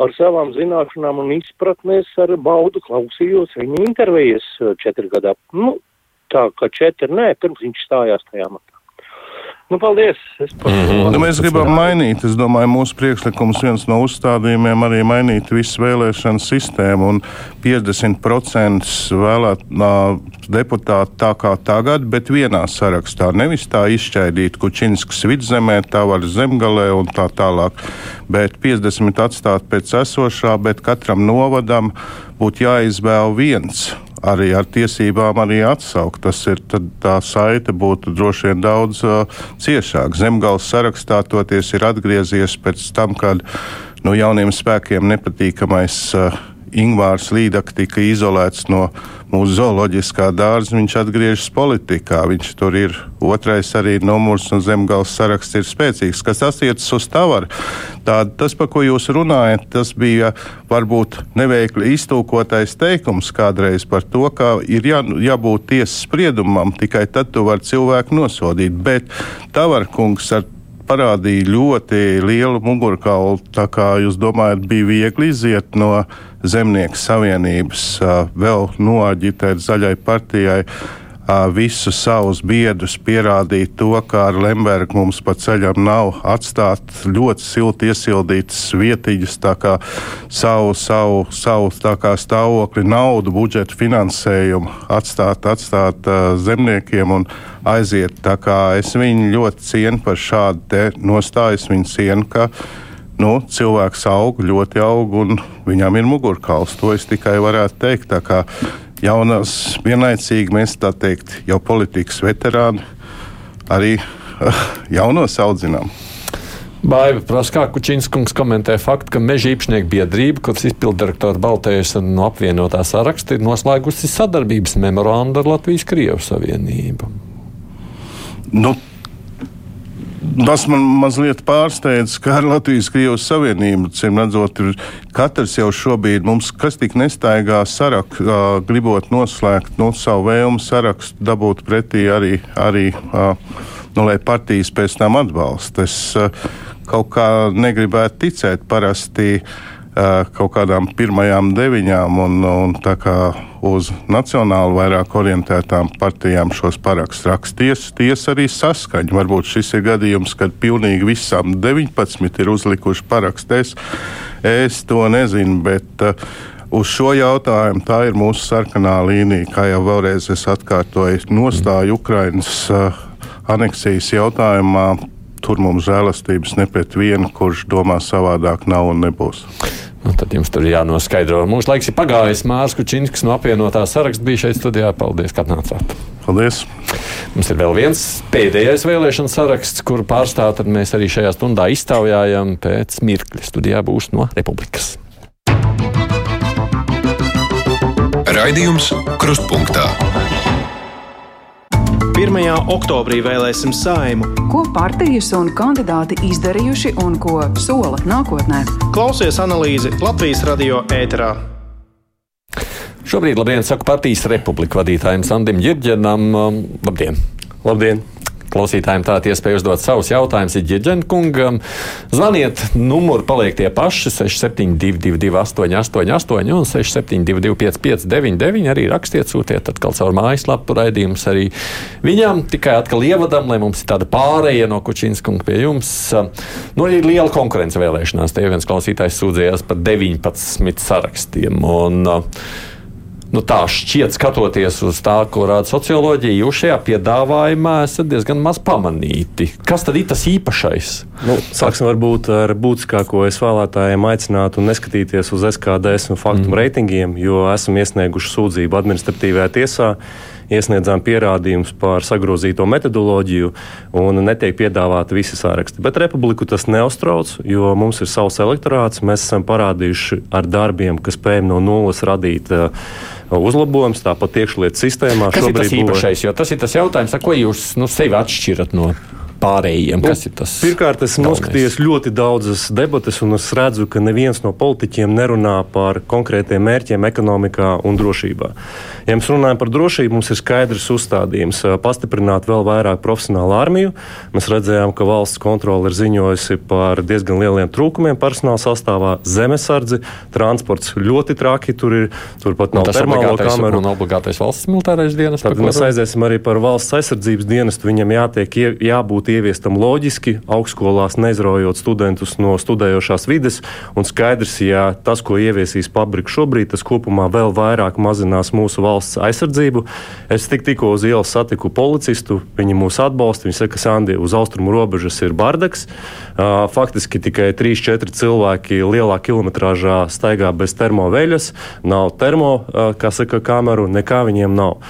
ar 0.00 0.12
savām 0.16 0.52
zināšanām 0.56 1.22
un 1.24 1.32
izpratnēs 1.38 2.10
ar 2.20 2.34
baudu 2.36 2.82
klausījos 2.84 3.56
viņa 3.56 3.86
intervijas 3.86 4.44
uh, 4.60 4.74
četri 4.80 5.08
gadā. 5.12 5.34
Nu, 5.56 5.78
tā 6.32 6.48
kā 6.56 6.68
četri, 6.72 7.12
nē, 7.12 7.32
pirms 7.40 7.64
viņš 7.64 7.86
stājās 7.86 8.24
tajā 8.30 8.48
amatā. 8.48 8.71
Nu, 9.70 9.78
paldies! 9.78 10.16
Es 10.38 10.52
par 10.52 10.72
Mm 10.72 10.88
-hmm. 10.88 11.10
nu, 11.12 11.18
mēs 11.18 11.40
gribam 11.40 11.68
mainīt. 11.68 12.24
Es 12.24 12.34
domāju, 12.36 12.68
mūsu 12.68 12.94
priekšlikums 12.94 13.62
viens 13.62 13.86
no 13.86 14.02
uzstādījumiem 14.02 14.84
arī 14.86 15.00
mainīt 15.02 15.50
visu 15.50 15.82
vēlēšanu 15.82 16.38
sistēmu. 16.38 17.08
Un 17.08 17.22
50% 17.64 18.84
vēlēt 19.10 19.60
nā, 19.70 20.18
deputātu 20.48 21.12
tā 21.16 21.32
kā 21.34 21.56
tagad, 21.64 22.04
bet 22.04 22.28
vienā 22.28 22.66
sarakstā. 22.66 23.32
Nevis 23.32 23.66
tā 23.66 23.86
izšķaidīt 23.88 24.56
Kučinskas 24.56 25.24
vidzemē, 25.24 25.82
tā 25.82 26.04
var 26.06 26.20
zemgalē 26.20 26.92
un 26.92 27.06
tā 27.06 27.28
tālāk. 27.28 27.72
Bet 28.28 28.52
50 28.60 29.18
atstāt 29.18 29.62
pēc 29.70 29.94
esošā, 30.02 30.58
bet 30.62 30.80
katram 30.80 31.26
novadam 31.26 31.92
būtu 32.38 32.64
jāizvēl 32.64 33.34
viens 33.36 33.94
arī 34.22 34.52
ar 34.56 34.68
tiesībām 34.70 35.40
arī 35.42 35.62
atsaukt. 35.66 36.22
Tas 36.26 36.40
ir 36.50 36.62
tā 37.02 37.16
saite 37.24 37.74
būtu 37.74 38.14
droši 38.16 38.52
vien 38.52 38.62
daudz 38.64 39.02
uh, 39.06 39.42
ciešāka. 39.62 40.18
Zemgals 40.18 40.68
sarakstā 40.70 41.22
toties 41.26 41.72
ir 41.74 41.86
atgriezies 41.88 42.56
pēc 42.62 42.88
tam, 42.96 43.16
kad 43.18 43.42
nu, 44.06 44.14
jauniem 44.18 44.54
spēkiem 44.54 45.06
nepatīkamais 45.12 45.98
uh, 46.18 46.38
Ingūns 46.72 47.28
Līdaka 47.34 47.74
tika 47.76 48.00
izolēts 48.00 48.68
no 48.72 48.86
mūsu 49.32 49.56
zooloģiskā 49.56 50.28
dārza, 50.36 50.74
viņš 50.76 50.94
atgriežas 51.02 51.48
politikā. 51.54 52.20
Viņš 52.28 52.52
tur 52.60 52.76
ir 52.76 52.96
otrais 53.22 53.70
arī 53.78 53.98
numurs 54.04 54.48
un 54.52 54.60
zemgals 54.64 55.12
saraksts 55.16 55.56
ir 55.56 55.66
spēcīgs. 55.68 56.22
Kas 56.24 56.42
attiecas 56.44 56.88
uz 56.96 57.08
tavaru, 57.12 57.48
tad 58.06 58.34
tas, 58.40 58.56
par 58.58 58.68
ko 58.72 58.84
jūs 58.84 59.08
runājat, 59.12 59.68
tas 59.72 59.92
bija 59.96 60.32
varbūt 60.72 61.20
neveikli 61.38 61.94
iztūkotais 61.96 62.76
teikums 62.80 63.32
kādreiz 63.36 63.86
par 63.88 64.04
to, 64.04 64.26
ka 64.36 64.58
ir 64.68 64.88
jā, 64.88 65.00
jābūt 65.28 65.68
tiesas 65.72 66.02
spriedumam, 66.04 66.74
tikai 66.76 67.06
tad 67.08 67.32
tu 67.32 67.46
vari 67.48 67.64
cilvēku 67.68 68.16
nosodīt. 68.16 68.76
Bet 68.84 69.08
tavarkungs 69.56 70.32
ar 70.36 70.48
parādīja 70.92 71.48
ļoti 71.48 72.00
lielu 72.26 72.60
mugurkaulu. 72.62 73.40
Tā 73.54 73.66
kā 73.72 73.94
jūs 74.02 74.18
domājat, 74.20 74.66
bija 74.68 74.88
viegli 74.88 75.30
iziet 75.32 75.78
no 75.78 76.04
Zemnieku 76.42 76.98
savienības, 76.98 77.84
vēl 78.34 78.66
noaģitēt 78.82 79.62
zaļai 79.62 79.94
partijai 80.04 80.62
visus 81.54 81.96
savus 82.02 82.42
biedrus, 82.42 82.96
pierādīt 82.98 83.76
to, 83.78 83.94
ka 84.06 84.26
ar 84.28 84.38
Lembergu 84.42 84.98
mums 84.98 85.20
pa 85.22 85.34
ceļam 85.38 85.78
nav 85.84 86.20
atstāt 86.26 86.82
ļoti 87.06 87.42
silti 87.42 87.90
iesildītas 87.92 88.74
vietiņas, 88.74 89.38
tā 89.42 89.54
kā 89.54 89.76
savu, 90.28 90.74
savu, 90.74 91.24
savu 91.30 91.70
kā 92.02 92.16
stāvokli, 92.18 92.84
naudu, 92.84 93.32
budžetu 93.32 93.78
finansējumu 93.78 94.70
atstāt, 94.90 95.46
atstāt 95.46 96.06
uh, 96.10 96.34
zemniekiem 96.36 97.10
un 97.10 97.26
aiziet. 97.64 98.18
Tā 98.22 98.36
kā 98.36 98.60
es 98.80 98.94
viņu 98.98 99.30
ļoti 99.32 99.68
cienu 99.68 100.02
par 100.02 100.18
šādu 100.18 100.90
nostāju, 100.98 101.60
es 101.60 101.68
viņu 101.70 101.92
cienu, 101.92 102.26
ka 102.26 102.48
nu, 103.22 103.36
cilvēks 103.46 104.06
aug, 104.10 104.40
ļoti 104.42 104.82
aug, 104.82 105.14
un 105.22 105.38
viņam 105.68 105.98
ir 106.00 106.08
mugurkauls. 106.08 106.74
To 106.80 106.92
es 106.96 107.06
tikai 107.06 107.38
varētu 107.42 107.78
teikt. 107.78 108.16
Jaunās, 109.02 109.52
vienlaicīgi 109.82 110.54
mēs 110.54 110.76
tā 110.78 110.92
teikt, 110.94 111.40
jau 111.48 111.58
politikas 111.58 112.20
veterāni 112.22 112.84
arī 113.72 113.96
uh, 113.98 114.60
jaunos 114.94 115.34
audzinām. 115.42 115.90
Baiva 116.82 117.20
prasa, 117.26 117.54
kā 117.54 117.64
Kučīnskungs 117.70 118.34
komentē 118.34 118.74
faktu, 118.82 119.14
ka 119.14 119.20
meža 119.22 119.52
īpašnieku 119.52 119.90
biedrība, 119.90 120.42
kuras 120.46 120.64
izpildirektora 120.66 121.38
Baltējas 121.42 121.94
no 122.02 122.26
apvienotā 122.26 122.82
saraksta, 122.86 123.36
ir 123.38 123.44
noslēgusi 123.46 124.10
sadarbības 124.10 124.74
memorandu 124.82 125.42
ar 125.42 125.50
Latvijas 125.56 125.86
Krievijas 125.86 126.30
Savienību. 126.30 127.10
Nu, 128.54 128.74
Tas 130.22 130.64
man 130.70 130.84
mazliet 131.02 131.42
pārsteidz, 131.46 132.14
ka 132.22 132.36
ar 132.38 132.46
Latvijas 132.46 132.88
Krievijas 132.94 133.24
Savienību, 133.26 133.90
cim 133.96 134.20
redzot, 134.20 134.60
ir 134.62 134.76
katrs 135.16 135.56
jau 135.58 135.66
šobrīd 135.74 136.24
mums, 136.26 136.52
kas 136.54 136.78
tik 136.80 136.94
nestaigā 136.98 137.60
sarakstu, 137.68 138.24
uh, 138.28 138.60
gribot 138.66 139.10
noslēgt 139.12 139.80
nu, 139.82 139.90
savu 139.96 140.28
vēlmu 140.30 140.62
sarakstu, 140.62 141.18
dabūt 141.26 141.64
pretī 141.66 142.06
arī, 142.12 142.36
arī 142.54 142.88
uh, 142.94 143.34
nu, 143.96 144.06
lai 144.06 144.16
partijas 144.22 144.70
pēc 144.74 144.96
tam 145.02 145.18
atbalsta. 145.20 145.88
Es 145.90 145.98
uh, 146.16 146.30
kaut 146.88 147.10
kā 147.16 147.28
negribētu 147.52 148.22
ticēt 148.26 148.66
parasti. 148.70 149.40
Uh, 149.42 149.71
kaut 149.92 150.54
kādām 150.54 150.86
pirmajām 150.96 151.50
deviņām, 151.56 152.20
un, 152.24 152.36
un 152.48 152.70
tā 152.80 152.94
kā 153.00 153.16
uz 153.62 153.90
nacionāli 154.10 154.78
vairāk 154.78 155.12
orientētām 155.20 155.90
partijām 156.00 156.52
šos 156.56 156.78
parakstus 156.82 157.28
raksties, 157.28 157.84
tiesa 157.98 158.32
arī 158.32 158.48
saskaņa. 158.50 159.12
Varbūt 159.20 159.50
šis 159.52 159.74
ir 159.76 159.84
gadījums, 159.90 160.32
kad 160.38 160.54
pilnīgi 160.62 161.06
visām 161.12 161.58
19 161.60 162.40
ir 162.42 162.50
uzlikuši 162.54 163.06
parakstēs. 163.10 163.76
Es 164.48 164.80
to 164.88 165.04
nezinu, 165.12 165.60
bet 165.62 166.06
uh, 166.08 166.26
uz 166.72 166.88
šo 166.88 167.12
jautājumu 167.18 167.84
tā 167.86 168.02
ir 168.08 168.18
mūsu 168.18 168.48
sarkanā 168.48 168.96
līnija, 169.06 169.50
kā 169.52 169.68
jau 169.70 169.84
vēlreiz 169.86 170.30
es 170.32 170.48
atkārtoju, 170.50 171.28
nostāju 171.30 172.00
Ukrainas 172.00 172.64
uh, 172.72 172.96
aneksijas 173.52 174.08
jautājumā 174.16 174.94
tur 175.42 175.60
mums 175.62 175.86
žēlastības 175.88 176.56
ne 176.58 176.66
pret 176.70 176.96
vienu, 176.98 177.30
kurš 177.34 177.66
domā 177.70 177.98
savādāk 178.02 178.68
nav 178.70 178.92
un 178.92 179.02
nebūs. 179.04 179.44
Nu, 180.02 180.14
tad 180.18 180.32
jums 180.34 180.50
tur 180.50 180.64
jānoskaidro. 180.66 181.44
Mūsu 181.46 181.70
laiks 181.70 181.90
ir 181.90 181.94
pagājis. 181.94 182.42
Mārcis 182.48 182.78
Kučinskis 182.78 183.22
no 183.26 183.36
apvienotā 183.36 183.84
saraksta 183.86 184.24
bija 184.26 184.46
šeit 184.46 184.58
studijā. 184.58 184.90
Paldies, 184.98 185.34
ka 185.34 185.44
atnācāt! 185.44 185.94
Paldies! 186.26 186.64
Mums 187.36 187.50
ir 187.52 187.60
vēl 187.60 187.76
viens 187.76 188.02
pēdējais 188.34 188.86
vēlēšana 188.88 189.30
saraksts, 189.30 189.84
kuru 189.86 190.06
pārstāvot 190.08 190.66
mēs 190.66 190.94
arī 190.98 191.10
šajā 191.12 191.34
stundā 191.36 191.68
iztaujājam. 191.74 192.56
Pēc 192.62 192.98
mirkļa 193.06 193.46
studijā 193.46 193.84
būs 193.86 194.10
no 194.16 194.26
Republikas. 194.34 194.96
Raidījums 198.32 198.90
Krustpunktā. 199.22 199.86
1. 202.22 202.68
oktobrī 202.70 203.16
vēlēsim 203.24 203.72
saimu. 203.74 204.28
Ko 204.52 204.60
partijas 204.70 205.32
un 205.34 205.48
kandidāti 205.58 206.14
izdarījuši 206.28 206.92
un 207.02 207.16
ko 207.18 207.40
sola 207.58 207.98
nākotnē? 208.06 208.60
Klausies 208.94 209.40
analīzi 209.42 209.90
Latvijas 209.98 210.44
radio 210.46 210.84
ēterā. 210.94 211.32
Šobrīd 213.10 213.42
labdien 213.42 213.66
saku 213.66 213.88
partijas 213.88 214.22
republiku 214.30 214.78
vadītājiem 214.78 215.26
Sandim 215.26 215.58
Girģenam. 215.64 216.30
Um, 216.30 216.64
labdien! 216.86 217.18
Labdien! 217.66 218.11
Klausītājiem 218.52 219.04
tāda 219.06 219.32
iespēja 219.32 219.60
uzdot 219.60 219.80
savus 219.80 220.10
jautājumus 220.12 220.56
ir 220.58 220.66
Ģeģenkungam. 220.68 221.60
Zvaniet, 222.12 222.60
numuri 222.76 223.24
paliek 223.28 223.56
tie 223.56 223.70
paši 223.72 224.12
6722, 224.12 225.32
888, 225.40 226.52
un 226.52 226.68
672, 226.68 227.54
559, 227.62 228.68
arī 228.72 228.86
rakstiet, 228.92 229.30
sūtiet 229.32 229.70
atkal 229.72 229.96
caur 229.96 230.16
mājaslapu 230.16 230.76
raidījumus 230.76 231.24
arī 231.32 231.46
viņam. 232.04 232.44
Tikai 232.52 232.76
atkal 232.82 233.04
ievadam, 233.06 233.48
lai 233.48 233.60
mums 233.62 233.84
ir 233.84 233.88
tāda 233.92 234.08
pārēja 234.10 234.68
no 234.70 234.82
Kučīnskunga 234.84 235.46
pie 235.48 235.62
jums. 235.62 235.92
Nu, 236.76 236.90
ir 236.92 237.08
liela 237.08 237.30
konkurence 237.32 237.80
vēlēšanās. 237.80 238.36
Te 238.36 238.44
viens 238.44 238.68
klausītājs 238.68 239.22
sūdzējās 239.22 239.64
par 239.68 239.80
19 239.80 240.84
sarakstiem. 240.84 241.64
Un, 241.64 242.04
uh, 242.08 242.44
nu, 243.32 243.40
tā 243.44 243.62
šķiet, 243.70 244.12
skatoties 244.14 244.82
uz 244.86 245.00
tā, 245.04 245.16
ko 245.32 245.46
rāda 245.48 245.68
socioloģija, 245.68 246.34
jūs 246.42 246.60
šajā 246.62 246.76
piedāvājumā 246.88 247.78
esat 247.86 248.10
diezgan 248.10 248.42
maz 248.44 248.60
pamanīti. 248.62 249.48
Kas 249.68 249.86
tad 249.88 249.96
ir 250.00 250.06
tas 250.10 250.26
īpašais? 250.28 250.92
Nu, 251.28 251.38
sāksim 251.56 251.88
varbūt 251.88 252.28
ar 252.34 252.54
būtiskāko. 252.58 253.24
Es 253.28 253.40
vēlētājiem 253.42 254.04
aicinātu 254.10 254.64
neskatīties 254.64 255.32
uz 255.32 255.48
SKDS 255.54 256.12
un 256.12 256.20
faktu 256.20 256.50
mm. 256.50 256.58
reitingiem, 256.60 257.16
jo 257.20 257.46
esam 257.54 257.80
iesnieguši 257.80 258.34
sūdzību 258.36 258.80
administratīvajā 258.82 259.48
tiesā 259.56 259.94
iesniedzām 260.52 261.02
pierādījumus 261.04 261.72
par 261.80 262.04
sagrozīto 262.06 262.66
metodoloģiju 262.68 263.52
un 263.98 264.22
netiek 264.24 264.56
piedāvāti 264.58 265.16
visi 265.16 265.38
sāraksti. 265.38 265.82
Bet 265.84 265.98
republiku 266.02 266.46
tas 266.48 266.68
neuztrauc, 266.70 267.38
jo 267.48 267.72
mums 267.78 268.02
ir 268.04 268.10
savs 268.10 268.40
elektorāts. 268.42 269.02
Mēs 269.06 269.24
esam 269.26 269.46
parādījuši 269.48 270.22
ar 270.34 270.48
darbiem, 270.48 271.00
ka 271.02 271.14
spējam 271.14 271.50
no 271.52 271.60
nulles 271.64 272.02
radīt 272.06 272.52
uh, 272.52 272.68
uzlabojums, 273.32 274.04
tāpat 274.04 274.42
iekšlietu 274.44 274.84
sistēmā. 274.84 275.32
Kas 275.34 275.48
ir 275.48 275.56
tas 275.56 275.72
īpašais? 275.72 276.26
Jo 276.26 276.36
tas 276.36 276.52
ir 276.52 276.60
tas 276.62 276.76
jautājums, 276.76 277.16
ar 277.16 277.24
ko 277.24 277.36
jūs 277.36 277.72
nu, 277.80 277.90
sevi 277.90 278.18
atšķirat 278.18 278.76
no 278.76 278.92
pārējiem? 279.42 280.02
Kas 280.06 280.26
ir 280.28 280.34
tas? 280.38 280.54
Pirmkārt, 280.62 281.02
esmu 281.04 281.26
noskatījies 281.26 281.78
ļoti 281.82 282.12
daudzas 282.14 282.68
debatas, 282.74 283.18
un 283.24 283.36
es 283.36 283.48
redzu, 283.56 283.88
ka 283.90 284.02
neviens 284.02 284.42
no 284.44 284.54
politiķiem 284.56 285.12
nerunā 285.18 285.58
par 285.74 286.00
konkrētiem 286.08 286.62
mērķiem 286.62 287.06
ekonomikā 287.10 287.74
un 287.88 287.98
drošībā. 288.00 288.52
Ja 289.08 289.16
mēs 289.18 289.28
runājam 289.32 289.58
par 289.58 289.72
drošību, 289.74 290.14
mums 290.14 290.30
ir 290.30 290.38
skaidrs 290.38 290.86
uzstādījums 290.94 291.64
pastiprināt 291.82 292.46
vēl 292.50 292.62
vairāk 292.68 293.02
profesionālu 293.02 293.56
armiju. 293.58 293.92
Mēs 294.34 294.46
redzējām, 294.52 294.94
ka 294.94 295.06
valsts 295.08 295.40
kontrole 295.42 295.90
ir 295.90 295.96
ziņojusi 295.98 296.60
par 296.70 297.02
diezgan 297.06 297.42
lieliem 297.42 297.70
trūkumiem 297.72 298.18
personāla 298.20 298.60
sastāvā. 298.62 299.16
Zemesardze, 299.26 300.02
transports 300.34 300.94
ļoti 300.94 301.36
traki, 301.38 301.74
tur 301.74 301.96
ir 301.98 302.08
turpat 302.44 302.76
nav 302.78 302.86
termālo 302.92 303.34
kameru. 303.40 303.82
Un 303.82 303.90
obligātais 303.90 304.38
valsts 304.38 304.70
militārais 304.70 305.16
dienas. 305.18 305.42
Tad 305.42 305.58
mēs 305.58 305.82
aiziesim 305.82 306.22
arī 306.28 306.38
par 306.42 306.62
valsts 306.62 306.94
aizsardzības 307.00 307.48
dienestu. 307.50 307.90
Viņam 307.90 308.14
jātiek, 308.14 308.60
jābūt 308.86 309.31
ieviestam 309.32 309.78
loģiski, 309.80 310.38
augstskolās 310.46 311.16
neizraujot 311.20 311.80
studentus 311.80 312.36
no 312.42 312.54
studējošās 312.60 313.26
vides. 313.30 313.60
Un 313.96 314.06
skaidrs, 314.08 314.58
ja 314.64 314.90
tas, 314.94 315.24
ko 315.24 315.38
ieviesīs 315.40 315.90
pabrika 315.92 316.32
šobrīd, 316.32 316.70
tas 316.72 316.84
kopumā 316.86 317.28
vēl 317.32 317.54
vairāk 317.56 317.98
mazinās 318.02 318.52
mūsu 318.56 318.84
valsts 318.84 319.18
aizsardzību. 319.22 319.84
Es 320.32 320.48
tik, 320.52 320.64
tikko 320.66 320.92
uz 320.96 321.06
ielas 321.08 321.32
satiku 321.32 321.72
policistu, 321.72 322.40
viņi 322.58 322.76
mūs 322.78 323.00
atbalsta. 323.02 323.48
Viņi 323.48 323.58
saka, 323.58 323.74
ka 323.76 323.82
Sandi 323.82 324.16
uz 324.20 324.34
austrumu 324.36 324.72
robežas 324.74 325.18
ir 325.24 325.34
bardaks. 325.36 325.86
Faktiski 326.72 327.20
tikai 327.22 327.50
3-4 327.56 328.12
cilvēki 328.16 328.80
lielā 328.84 329.18
kilometrāžā 329.24 330.04
staigā 330.12 330.52
bez 330.56 330.76
termoveļas, 330.78 331.50
nav 331.86 332.12
termo, 332.20 332.52
kā 333.00 333.12
saka, 333.14 333.40
kameru, 333.44 333.88
nekā 333.92 334.22
viņiem 334.28 334.56
nav. 334.56 334.80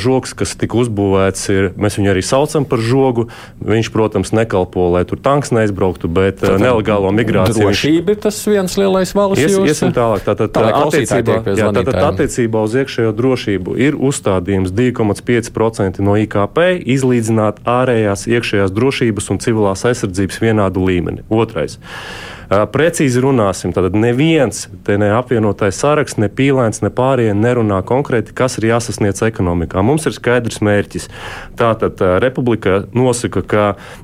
Žoks, 0.00 0.34
kas 0.38 0.54
tika 0.60 0.78
uzbūvēts, 0.80 1.46
ir, 1.54 1.70
mēs 1.80 1.98
viņu 1.98 2.12
arī 2.14 2.24
saucam 2.24 2.66
par 2.68 2.82
žogu 2.84 3.28
Viņš, 3.70 3.90
protams, 3.94 4.32
nekalpo, 4.34 4.88
lai 4.94 5.04
tur 5.08 5.20
tanks 5.22 5.52
neizbrauktu, 5.54 6.10
bet 6.10 6.40
Tad, 6.42 6.58
nelegālo 6.62 7.12
migrāciju. 7.14 7.68
Drošība 7.68 8.16
ir 8.16 8.22
tas 8.24 8.40
viens 8.48 8.74
lielais 8.80 9.14
valsts 9.16 9.44
Ies, 9.44 9.54
jūs... 9.56 9.68
iesim 9.70 9.94
tālāk. 9.96 10.24
Tātad, 10.26 10.50
tā, 10.54 10.64
attiecībā, 10.82 11.38
jā, 11.54 11.70
tātad 11.76 12.00
attiecībā 12.08 12.64
uz 12.66 12.74
iekšējo 12.82 13.14
drošību 13.20 13.76
ir 13.80 13.98
uzstādījums 14.10 14.74
2,5% 14.74 16.02
no 16.04 16.18
IKP 16.20 16.64
izlīdzināt 16.96 17.62
ārējās 17.68 18.26
iekšējās 18.30 18.74
drošības 18.74 19.32
un 19.34 19.40
civilās 19.44 19.86
aizsardzības 19.88 20.42
vienādu 20.42 20.84
līmeni. 20.90 21.26
Otrais. 21.30 21.78
Precīzi 22.50 23.20
runāsim. 23.22 23.70
Tad 23.70 23.94
neviens 23.94 24.64
te 24.86 24.96
ne 24.98 25.12
apvienotais 25.14 25.76
saraksts, 25.78 26.18
ne 26.18 26.26
pīlēns, 26.26 26.82
ne 26.82 26.90
pārējie 26.90 27.36
nerunā 27.38 27.78
konkrēti, 27.86 28.34
kas 28.34 28.58
ir 28.58 28.66
jāsasniedz 28.72 29.22
ekonomikā. 29.28 29.84
Mums 29.86 30.08
ir 30.10 30.16
skaidrs 30.16 30.58
mērķis. 30.66 31.06
Tātad 31.60 32.02
republika 32.24 32.80
nosaka, 32.96 33.44
ka 33.46 33.59